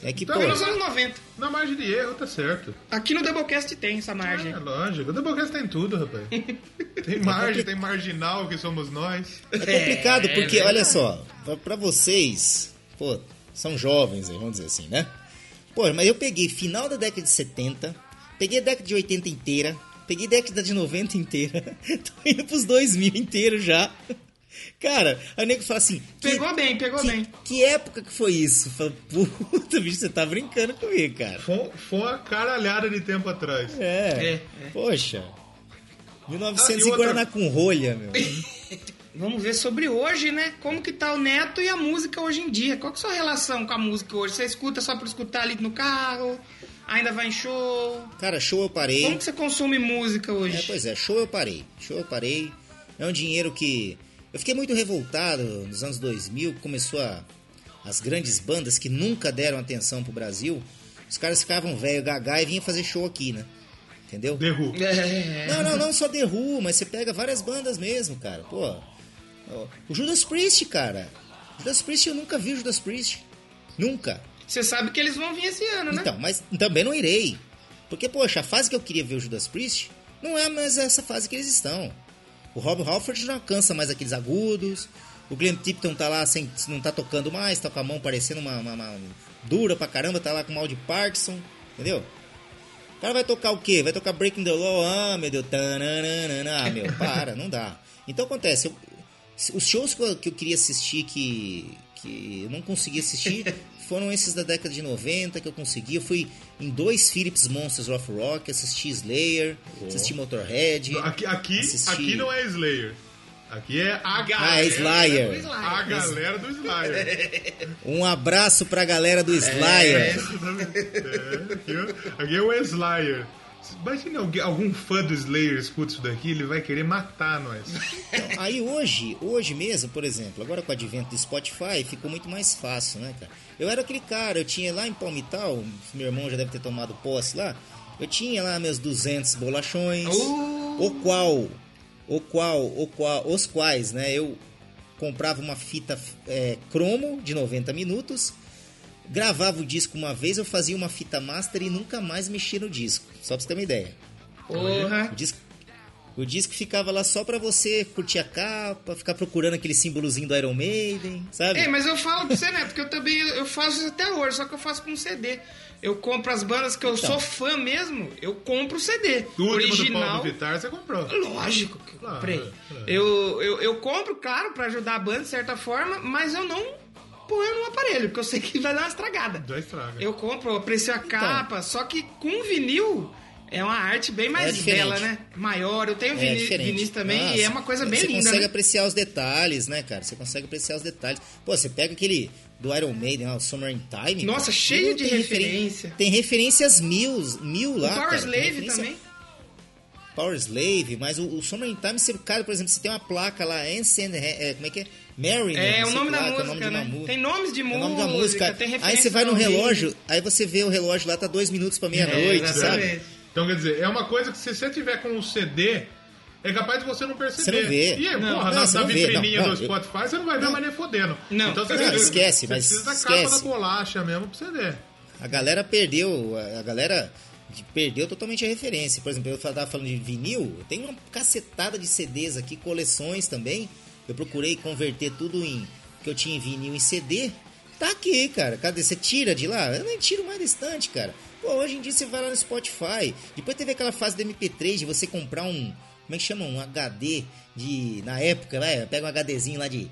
É 0.03 0.13
que, 0.13 0.27
Tá 0.27 0.35
pô. 0.35 0.41
vendo? 0.41 0.51
Nos 0.51 0.61
anos 0.61 0.79
90. 0.79 1.15
Na 1.39 1.49
margem 1.51 1.75
de 1.77 1.91
erro, 1.95 2.13
tá 2.15 2.27
certo. 2.27 2.75
Aqui 2.91 3.15
no 3.15 3.23
Doublecast 3.23 3.75
tem 3.77 3.97
essa 3.99 4.15
margem. 4.15 4.53
É, 4.53 4.57
lógico. 4.59 5.09
O 5.11 5.13
Doublecast 5.15 5.51
tem 5.53 5.67
tudo, 5.67 5.97
rapaz. 5.97 6.25
Tem 7.05 7.21
margem, 7.21 7.65
tem 7.65 7.77
marginal, 7.77 8.49
que 8.49 8.59
somos 8.59 8.91
nós. 8.91 9.41
É 9.53 9.59
complicado, 9.59 10.27
É, 10.27 10.35
porque, 10.35 10.59
é 10.59 10.65
olha 10.67 10.85
só, 10.85 11.25
pra- 11.45 11.57
pra 11.57 11.77
vocês, 11.77 12.75
pô, 12.99 13.19
são 13.55 13.79
jovens 13.79 14.29
aí, 14.29 14.35
vamos 14.37 14.53
dizer 14.57 14.67
assim, 14.67 14.89
né? 14.89 15.07
Pô, 15.79 15.95
mas 15.95 16.09
eu 16.09 16.15
peguei 16.17 16.49
final 16.49 16.89
da 16.89 16.97
década 16.97 17.23
de 17.23 17.31
70, 17.31 17.95
peguei 18.37 18.59
a 18.59 18.63
década 18.63 18.85
de 18.85 18.95
80 18.97 19.29
inteira, 19.29 19.77
peguei 20.09 20.27
a 20.27 20.31
década 20.31 20.61
de 20.61 20.75
90 20.75 21.17
inteira, 21.17 21.77
tô 21.87 22.13
indo 22.29 22.45
pros 22.47 22.65
2000 22.65 23.13
inteiro 23.15 23.61
já. 23.61 23.89
Cara, 24.81 25.21
aí 25.37 25.45
o 25.45 25.47
nego 25.47 25.63
fala 25.63 25.79
assim... 25.79 26.03
que- 26.21 26.31
Pegou 26.33 26.53
bem, 26.53 26.77
pegou 26.77 26.99
que, 27.01 27.07
bem. 27.07 27.27
Que 27.45 27.63
época 27.63 28.03
que 28.03 28.13
foi 28.13 28.33
isso? 28.33 28.71
Fala, 28.71 28.93
puta, 29.09 29.79
bicho, 29.79 29.99
você 30.01 30.09
tá 30.09 30.27
brincando 30.27 30.75
comigo, 30.75 31.17
cara. 31.17 31.39
Foi, 31.39 31.71
foi 31.77 31.99
uma 32.01 32.19
caralhada 32.19 32.91
de 32.91 33.01
tempo 33.01 33.29
atrás. 33.29 33.71
É, 33.79 34.41
É, 34.65 34.71
poxa. 34.73 35.23
1900 36.29 36.71
Ah, 36.71 36.73
e 36.73 36.91
outra- 36.91 36.97
Guaraná 36.97 37.25
com 37.25 37.47
rolha, 37.51 37.95
meu. 37.95 38.11
Vamos 39.19 39.43
ver 39.43 39.53
sobre 39.53 39.89
hoje, 39.89 40.31
né? 40.31 40.55
Como 40.61 40.81
que 40.81 40.93
tá 40.93 41.13
o 41.13 41.19
Neto 41.19 41.61
e 41.61 41.69
a 41.69 41.77
música 41.77 42.21
hoje 42.21 42.41
em 42.41 42.49
dia. 42.49 42.77
Qual 42.77 42.93
que 42.93 42.99
é 42.99 43.01
a 43.01 43.03
sua 43.03 43.13
relação 43.13 43.67
com 43.67 43.73
a 43.73 43.79
música 43.79 44.17
hoje? 44.17 44.35
Você 44.35 44.45
escuta 44.45 44.81
só 44.81 44.95
pra 44.95 45.09
escutar 45.09 45.43
ali 45.43 45.57
no 45.61 45.73
carro? 45.73 46.39
Ainda 46.87 47.11
vai 47.13 47.27
em 47.27 47.33
show? 47.33 48.01
Cara, 48.21 48.39
show 48.39 48.63
eu 48.63 48.71
parei. 48.71 49.03
Como 49.03 49.19
que 49.19 49.25
você 49.25 49.33
consome 49.33 49.77
música 49.77 50.33
hoje? 50.33 50.59
É, 50.59 50.63
pois 50.63 50.87
é, 50.87 50.95
show 50.95 51.19
eu 51.19 51.27
parei. 51.27 51.65
Show 51.81 51.99
eu 51.99 52.05
parei. 52.05 52.53
É 52.97 53.07
um 53.07 53.11
dinheiro 53.11 53.51
que. 53.51 53.99
Eu 54.33 54.39
fiquei 54.39 54.55
muito 54.55 54.73
revoltado 54.73 55.43
nos 55.43 55.83
anos 55.83 55.99
2000, 55.99 56.55
que 56.55 56.61
começou 56.61 57.01
a. 57.01 57.25
As 57.85 58.01
grandes 58.01 58.39
bandas 58.39 58.79
que 58.79 58.89
nunca 58.89 59.33
deram 59.33 59.59
atenção 59.59 60.05
pro 60.05 60.13
Brasil, 60.13 60.63
os 61.09 61.17
caras 61.17 61.41
ficavam 61.41 61.77
velho, 61.77 62.05
gaga 62.05 62.41
e 62.41 62.47
vinham 62.47 62.63
fazer 62.63 62.85
show 62.85 63.05
aqui, 63.05 63.33
né? 63.33 63.45
Entendeu? 64.07 64.35
Who. 64.35 64.77
É. 64.81 65.47
Não, 65.49 65.63
não, 65.63 65.77
não 65.77 65.93
só 65.93 66.07
Who, 66.07 66.63
mas 66.63 66.77
você 66.77 66.85
pega 66.85 67.13
várias 67.13 67.43
bandas 67.43 67.79
mesmo, 67.79 68.17
cara. 68.17 68.43
Pô, 68.45 68.77
o 69.89 69.95
Judas 69.95 70.25
Priest, 70.25 70.65
cara. 70.67 71.09
Judas 71.59 71.83
Priest, 71.83 72.09
eu 72.09 72.15
nunca 72.15 72.39
vi 72.39 72.53
o 72.53 72.57
Judas 72.57 72.79
Priest. 72.79 73.25
Nunca. 73.77 74.21
Você 74.47 74.63
sabe 74.63 74.91
que 74.91 74.99
eles 75.01 75.17
vão 75.17 75.35
vir 75.35 75.45
esse 75.47 75.65
ano, 75.67 75.93
né? 75.93 76.01
Então, 76.01 76.19
mas 76.19 76.43
também 76.59 76.85
não 76.85 76.95
irei. 76.95 77.39
Porque, 77.91 78.09
poxa, 78.09 78.41
a 78.41 78.43
fase 78.43 78.69
que 78.71 78.77
eu 78.77 78.81
queria 78.81 79.05
ver 79.05 79.17
o 79.17 79.21
Judas 79.21 79.47
Priest 79.49 79.91
não 80.23 80.37
é 80.39 80.49
mais 80.49 80.79
essa 80.79 81.03
fase 81.03 81.29
que 81.29 81.37
eles 81.37 81.49
estão. 81.49 81.93
O 82.55 82.61
Rob 82.61 82.83
Halford 82.83 83.25
não 83.25 83.35
alcança 83.35 83.75
mais 83.75 83.91
aqueles 83.91 84.13
agudos. 84.13 84.89
O 85.31 85.37
Glenn 85.37 85.57
Tipton 85.57 85.95
tá 85.95 86.09
lá 86.09 86.25
sem, 86.25 86.51
não 86.69 86.81
tá 86.81 86.91
tocando 86.91 87.31
mais, 87.31 87.59
tá 87.59 87.69
com 87.69 87.79
a 87.79 87.85
mão 87.85 88.01
parecendo 88.01 88.41
uma, 88.41 88.59
uma- 88.59 88.73
uma 88.73 88.97
dura 89.45 89.77
pra 89.77 89.87
caramba, 89.87 90.19
tá 90.19 90.33
lá 90.33 90.43
com 90.43 90.53
mal 90.53 90.67
de 90.67 90.75
Parkinson, 90.75 91.39
entendeu? 91.75 92.03
O 92.97 93.01
cara 93.01 93.13
vai 93.15 93.25
tocar 93.25 93.53
o 93.53 93.59
quê? 93.59 93.83
Vai 93.83 93.93
tocar 93.93 94.13
Breaking 94.13 94.43
the 94.45 94.51
Law? 94.53 94.85
Ah, 94.87 95.19
meu 95.19 95.31
Deus. 95.31 95.45
Tananana. 95.51 96.65
Ah, 96.67 96.71
meu, 96.71 96.93
para, 96.95 97.37
não 97.37 97.49
dá. 97.49 97.79
Então 98.09 98.25
acontece, 98.25 98.73
os 99.55 99.67
shows 99.67 99.95
que 99.95 100.03
eu, 100.03 100.17
que 100.17 100.29
eu 100.29 100.33
queria 100.33 100.55
assistir 100.55 101.05
que, 101.05 101.71
que 101.97 102.43
eu 102.45 102.51
não 102.51 102.61
consegui 102.63 102.99
assistir 103.01 103.55
foram 103.89 104.13
esses 104.13 104.35
da 104.35 104.43
década 104.43 104.69
de 104.75 104.83
90 104.83 105.41
que 105.41 105.49
eu 105.49 105.53
consegui. 105.53 105.95
Eu 105.95 106.03
fui 106.03 106.29
em 106.61 106.69
dois 106.69 107.09
Philips 107.11 107.49
Monsters 107.49 107.89
of 107.89 108.11
Rock, 108.13 108.51
assisti 108.51 108.89
Slayer, 108.91 109.57
assisti 109.87 110.13
Motorhead. 110.15 110.97
Aqui, 110.99 111.25
aqui, 111.25 111.59
assisti- 111.61 111.89
aqui 111.91 112.15
não 112.17 112.31
é 112.33 112.43
Slayer. 112.45 112.95
Aqui 113.51 113.81
é 113.81 113.93
a 113.93 114.01
Ah, 114.39 114.61
é 114.61 114.67
Slayer. 114.67 115.29
Do 115.31 115.37
Slayer. 115.37 115.65
A 115.65 115.83
galera 115.85 116.39
do 116.39 116.51
Slayer. 116.51 117.69
Um 117.87 118.05
abraço 118.05 118.67
pra 118.67 118.85
galera 118.85 119.25
do 119.25 119.33
É, 119.35 119.39
Slayer. 119.39 119.97
É, 119.97 121.55
aqui, 121.55 121.73
ó, 121.77 122.23
aqui 122.23 122.37
é 122.37 122.43
o 122.43 122.53
Slayer. 122.63 123.27
Imagina 123.83 124.21
algum 124.43 124.73
fã 124.73 125.03
do 125.03 125.15
Slayer 125.15 125.59
escuta 125.59 125.93
isso 125.93 126.03
daqui, 126.03 126.31
ele 126.31 126.45
vai 126.45 126.61
querer 126.61 126.85
matar 126.85 127.41
nós. 127.41 127.69
Então, 128.13 128.43
aí 128.43 128.61
hoje, 128.61 129.17
hoje 129.21 129.55
mesmo, 129.55 129.89
por 129.91 130.05
exemplo, 130.05 130.43
agora 130.43 130.63
com 130.63 130.71
o 130.71 130.75
advento 130.75 131.11
do 131.11 131.19
Spotify, 131.19 131.85
ficou 131.85 132.11
muito 132.11 132.29
mais 132.29 132.55
fácil, 132.55 133.01
né, 133.01 133.15
cara? 133.19 133.31
Eu 133.59 133.69
era 133.69 133.81
aquele 133.81 134.01
cara, 134.01 134.39
eu 134.39 134.45
tinha 134.45 134.73
lá 134.73 134.87
em 134.87 134.93
Palmital, 134.93 135.63
meu 135.95 136.07
irmão 136.07 136.31
já 136.31 136.37
deve 136.37 136.51
ter 136.51 136.61
tomado 136.61 136.95
posse 137.03 137.37
lá, 137.37 137.57
eu 137.99 138.07
tinha 138.07 138.43
lá 138.43 138.59
meus 138.59 138.79
200 138.79 139.35
bolachões, 139.37 140.09
Uh! 140.09 140.77
o 140.85 140.91
qual, 141.03 141.49
o 142.07 142.21
qual, 142.21 142.65
o 142.65 142.87
qual, 142.87 143.27
os 143.27 143.47
quais, 143.47 143.93
né, 143.93 144.13
eu 144.13 144.37
comprava 144.99 145.41
uma 145.41 145.57
fita 145.57 145.99
é, 146.27 146.59
cromo 146.71 147.21
de 147.23 147.35
90 147.35 147.73
minutos, 147.73 148.33
gravava 149.11 149.61
o 149.61 149.65
disco 149.65 149.97
uma 149.97 150.15
vez, 150.15 150.39
eu 150.39 150.45
fazia 150.45 150.77
uma 150.77 150.89
fita 150.89 151.21
master 151.21 151.63
e 151.63 151.71
nunca 151.71 152.01
mais 152.01 152.29
mexia 152.29 152.61
no 152.61 152.69
disco, 152.69 153.05
só 153.23 153.35
pra 153.35 153.41
você 153.43 153.49
ter 153.49 153.55
uma 153.55 153.63
ideia. 153.63 153.95
Porra. 154.47 155.09
O 155.13 155.15
disco, 155.15 155.39
o 156.17 156.25
disco 156.27 156.53
ficava 156.55 156.91
lá 156.91 157.05
só 157.05 157.23
pra 157.25 157.39
você 157.39 157.85
curtir 157.85 158.19
a 158.19 158.25
capa, 158.25 158.97
ficar 158.97 159.15
procurando 159.15 159.55
aquele 159.55 159.75
símbolozinho 159.75 160.27
do 160.27 160.37
Iron 160.37 160.55
Maiden, 160.55 161.27
sabe? 161.31 161.61
É, 161.61 161.69
mas 161.69 161.87
eu 161.87 161.97
falo 161.97 162.27
pra 162.27 162.37
você, 162.37 162.51
Neto, 162.51 162.75
que 162.75 162.81
eu 162.81 162.89
também 162.91 163.17
eu 163.19 163.47
faço 163.47 163.79
isso 163.79 163.89
até 163.89 164.11
hoje, 164.13 164.37
só 164.37 164.45
que 164.47 164.55
eu 164.55 164.59
faço 164.59 164.83
com 164.83 164.97
CD. 164.97 165.39
Eu 165.81 165.95
compro 165.95 166.33
as 166.33 166.43
bandas 166.43 166.75
que 166.75 166.85
eu 166.85 166.95
Então. 166.97 167.09
sou 167.11 167.21
fã 167.21 167.57
mesmo, 167.57 168.11
eu 168.21 168.35
compro 168.35 168.79
o 168.79 168.81
CD. 168.81 169.19
O 169.39 169.43
último 169.43 169.47
do 169.47 169.53
original. 169.53 170.03
Paulo 170.03 170.23
Vittar 170.25 170.61
você 170.61 170.69
comprou. 170.69 171.07
Lógico 171.35 171.79
que 171.79 171.95
eu 171.95 171.99
Claro, 172.01 172.15
comprei. 172.17 172.39
claro. 172.39 172.85
Eu, 172.89 173.41
eu, 173.43 173.63
eu 173.63 173.77
compro, 173.77 174.17
claro, 174.17 174.53
pra 174.55 174.67
ajudar 174.67 174.97
a 174.97 174.99
banda 174.99 175.21
de 175.21 175.29
certa 175.29 175.57
forma, 175.57 176.01
mas 176.01 176.35
eu 176.35 176.45
não 176.49 176.67
ponho 177.29 177.61
no 177.61 177.67
aparelho, 177.67 178.09
porque 178.09 178.21
eu 178.21 178.25
sei 178.25 178.41
que 178.41 178.59
vai 178.59 178.75
dar 178.75 178.81
uma 178.83 178.89
estragada. 178.89 179.45
Já 179.47 179.59
estraga. 179.59 180.03
Eu 180.03 180.13
compro, 180.15 180.51
eu 180.51 180.57
aprecio 180.57 180.93
a 180.93 180.97
Então. 180.97 181.09
capa, 181.09 181.63
só 181.63 181.85
que 181.85 182.03
com 182.19 182.43
vinil 182.45 183.11
é 183.51 183.63
uma 183.63 183.75
arte 183.77 184.11
bem 184.13 184.29
mais 184.29 184.55
diferente. 184.57 184.79
bela, 184.81 184.99
né? 185.01 185.19
Maior. 185.37 185.89
Eu 185.89 185.95
tenho 185.95 186.15
É 186.15 186.17
vinis 186.17 186.91
também 186.91 187.23
Nossa, 187.23 187.37
e 187.37 187.41
é 187.43 187.49
uma 187.49 187.63
coisa 187.63 187.87
bem 187.87 188.01
você 188.01 188.07
linda, 188.07 188.19
consegue 188.25 188.39
né? 188.41 188.45
apreciar 188.47 188.87
os 188.87 188.93
detalhes, 188.95 189.67
né, 189.69 189.83
cara? 189.83 190.03
Você 190.03 190.17
consegue 190.17 190.47
apreciar 190.47 190.77
os 190.77 190.83
detalhes. 190.83 191.21
Pô, 191.45 191.57
você 191.57 191.69
pega 191.69 191.93
aquele 191.95 192.31
do 192.61 192.75
Iron 192.77 192.93
Maiden, 192.93 193.29
ó, 193.29 193.37
o 193.37 193.41
Summer 193.41 193.71
in 193.71 193.81
Time. 193.89 194.25
Nossa, 194.25 194.47
cara. 194.47 194.53
cheio 194.53 194.95
de 194.97 195.05
tem 195.09 195.17
referen- 195.19 195.45
referência. 195.47 195.95
Tem 195.97 196.11
referências 196.11 196.81
mil, 196.81 197.21
mil 197.41 197.73
O 197.75 197.79
lá, 197.79 197.91
Power 197.95 198.09
cara. 198.11 198.17
Slave 198.23 198.67
também. 198.67 198.97
Power 200.15 200.35
Slave, 200.37 200.97
mas 200.99 201.19
o, 201.19 201.27
o 201.37 201.43
Summer 201.43 201.69
in 201.69 201.77
Time, 201.77 201.99
você, 201.99 202.13
cara, 202.15 202.43
por 202.43 202.53
exemplo, 202.53 202.71
você 202.73 202.81
tem 202.81 202.91
uma 202.91 202.99
placa 202.99 203.45
lá, 203.45 203.63
Ancient, 203.63 204.13
é, 204.15 204.55
como 204.55 204.67
é 204.67 204.71
que 204.71 204.81
é? 204.81 204.87
Mary, 205.19 205.57
É, 205.57 205.81
não 205.83 205.89
o 205.89 205.95
nome 205.95 206.11
lá, 206.11 206.19
da 206.21 206.27
é 206.27 206.31
o 206.31 206.33
música, 206.33 206.45
nome 206.47 206.61
de 206.61 206.67
uma 206.67 206.71
né? 206.79 206.85
música. 206.85 207.07
Tem 207.07 207.17
nomes 207.19 207.53
de 207.53 207.61
É 207.61 207.65
o 207.65 207.67
música, 207.67 207.89
nome 207.89 207.97
da 207.97 208.07
música. 208.07 208.55
tem 208.55 208.67
Aí 208.69 208.73
referência 208.75 209.03
você 209.03 209.11
vai 209.11 209.25
no 209.25 209.33
relógio, 209.35 209.95
aí 210.07 210.21
você 210.21 210.47
vê 210.47 210.63
o 210.63 210.69
relógio 210.69 211.09
lá, 211.09 211.17
tá 211.17 211.27
dois 211.27 211.51
minutos 211.51 211.77
pra 211.79 211.89
meia-noite, 211.89 212.45
É, 212.45 212.47
sabe? 212.47 212.59
exatamente. 212.85 213.01
Então, 213.33 213.47
quer 213.47 213.57
dizer, 213.57 213.81
é 213.81 213.89
uma 213.89 214.05
coisa 214.05 214.31
que 214.33 214.39
se 214.39 214.55
você 214.55 214.71
tiver 214.71 215.03
com 215.03 215.09
um 215.09 215.21
CD, 215.23 215.83
é 216.45 216.53
capaz 216.53 216.81
de 216.81 216.87
você 216.87 217.05
não 217.05 217.17
perceber. 217.17 217.43
Você 217.45 217.63
não 217.63 217.69
vê. 217.69 217.97
E 217.99 218.09
aí, 218.09 218.21
Não, 218.21 218.35
porra, 218.39 218.51
não, 218.51 218.61
na, 218.61 218.67
você 218.67 218.79
na 218.79 218.85
vitrininha 218.85 219.43
do 219.43 219.49
eu- 219.49 219.57
Spotify, 219.57 220.09
você 220.09 220.19
não 220.19 220.25
vai 220.27 220.39
ver 220.39 220.45
Não. 220.45 220.53
mais 220.53 220.65
nem 220.67 220.75
fodendo. 220.75 221.19
Não. 221.31 221.51
Então 221.51 221.67
você, 221.67 221.73
Não, 221.75 221.79
precisa- 221.83 222.05
esquece, 222.05 222.47
você 222.47 222.47
mas 222.47 222.67
precisa 222.69 222.85
da 222.85 222.95
capa 222.95 223.15
esquece. 223.17 223.43
da 223.45 223.51
bolacha 223.51 224.05
mesmo 224.05 224.29
pra 224.29 224.39
você 224.39 224.51
ver. 224.53 224.79
A 225.21 225.27
galera 225.27 225.65
perdeu, 225.65 226.37
a 226.59 226.63
galera 226.63 227.13
de- 227.51 227.65
perdeu 227.75 228.07
totalmente 228.07 228.45
a 228.45 228.49
referência. 228.49 229.03
Por 229.03 229.11
exemplo, 229.11 229.31
eu 229.33 229.39
tava 229.39 229.67
falando 229.67 229.89
de 229.89 229.97
vinil, 229.97 230.55
eu 230.59 230.65
tenho 230.69 230.85
uma 230.85 230.95
cacetada 231.11 231.77
de 231.77 231.89
CDs 231.89 232.37
aqui, 232.37 232.55
coleções 232.57 233.27
também. 233.27 233.69
Eu 234.09 234.15
procurei 234.15 234.57
converter 234.57 235.13
tudo 235.13 235.45
em 235.45 235.69
que 236.03 236.09
eu 236.09 236.15
tinha 236.15 236.37
em 236.37 236.41
vinil 236.41 236.75
em 236.75 236.81
CD. 236.81 237.31
Tá 237.79 237.91
aqui, 237.91 238.29
cara. 238.29 238.57
Cadê? 238.57 238.83
Você 238.83 238.97
tira 238.97 239.35
de 239.35 239.47
lá? 239.47 239.71
Eu 239.77 239.85
nem 239.85 239.99
tiro 239.99 240.25
mais 240.25 240.39
da 240.39 240.45
estante, 240.45 240.89
cara. 240.89 241.15
Pô, 241.43 241.53
hoje 241.53 241.77
em 241.77 241.81
dia 241.81 241.93
você 241.93 242.07
vai 242.07 242.23
lá 242.23 242.31
no 242.31 242.37
Spotify. 242.37 243.15
Depois 243.37 243.57
teve 243.57 243.73
aquela 243.73 243.93
fase 243.93 244.17
do 244.17 244.25
MP3 244.25 244.79
de 244.79 244.85
você 244.85 245.07
comprar 245.07 245.45
um. 245.45 245.73
Como 246.07 246.15
é 246.15 246.19
que 246.19 246.25
chama? 246.25 246.45
Um 246.47 246.59
HD 246.59 247.23
de. 247.55 248.03
Na 248.05 248.19
época, 248.19 248.59
né? 248.59 248.87
Pega 248.87 249.07
um 249.07 249.11
HDzinho 249.11 249.61
lá 249.61 249.69
de 249.69 249.89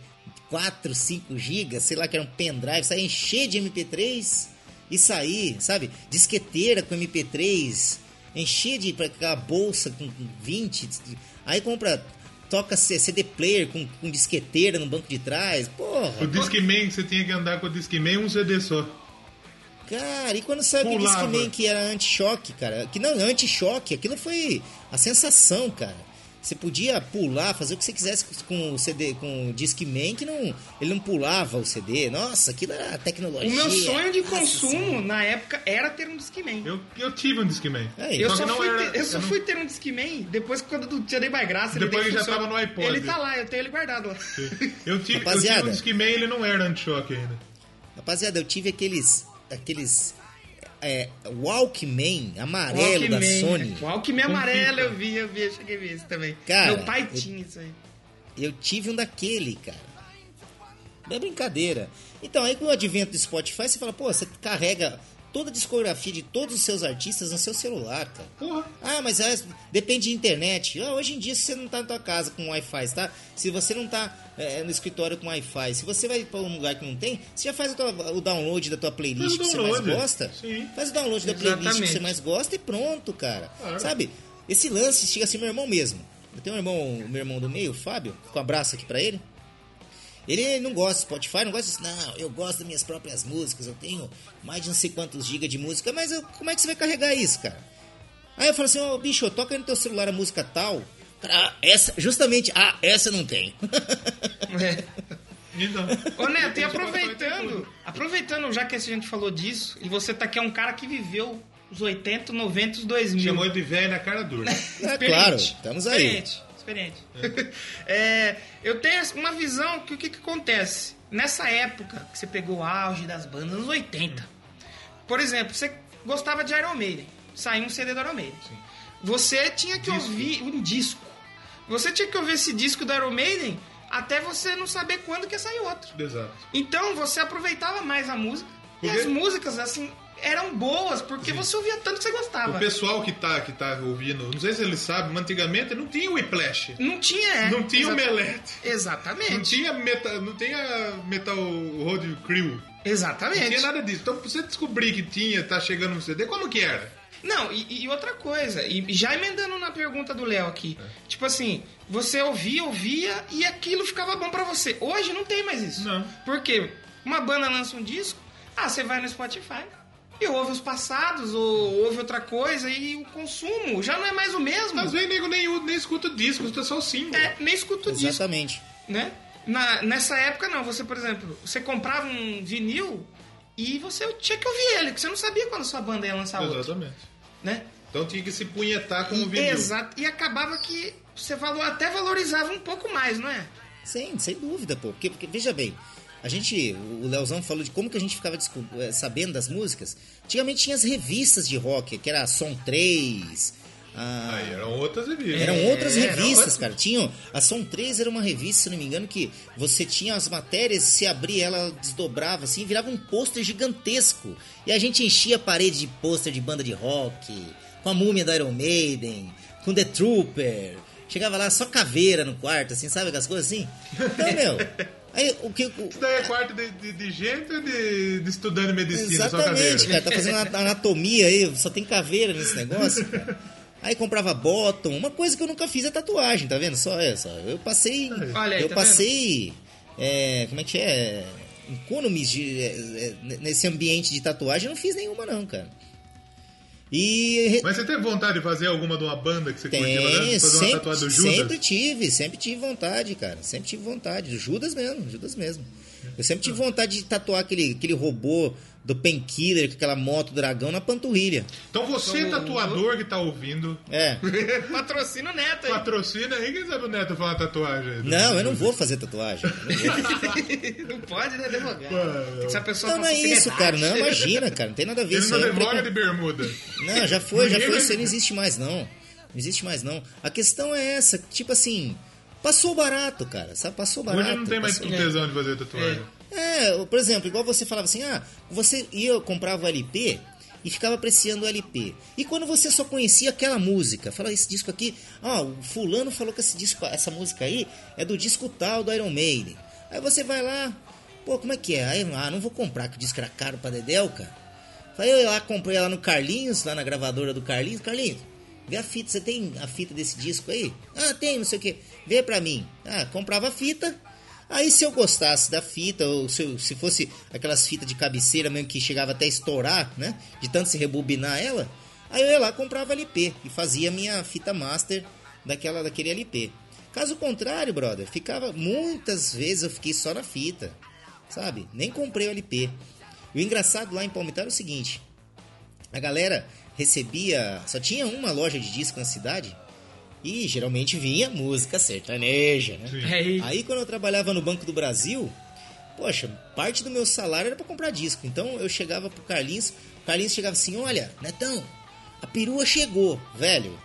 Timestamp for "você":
16.90-17.02, 26.46-26.54, 27.84-27.92, 63.68-63.78, 64.12-64.26, 71.42-71.54, 73.50-73.74, 75.84-76.08, 77.34-77.48, 79.44-79.58, 81.92-82.00, 96.60-96.66, 109.88-110.12, 122.18-122.26, 125.54-125.72, 129.04-129.50, 131.68-131.92, 134.20-134.56, 136.96-137.20, 141.32-141.56, 142.04-142.12, 154.28-154.42, 161.88-162.20, 164.44-164.76, 168.68-168.84, 180.64-180.82, 181.44-181.60, 183.78-184.12, 185.00-185.08, 191.14-191.36, 209.56-209.84, 247.76-247.84, 249.60-249.68, 261.86-262.20, 287.44-287.64, 288.50-288.86, 292.46-292.70, 300.00-300.24, 309.10-309.20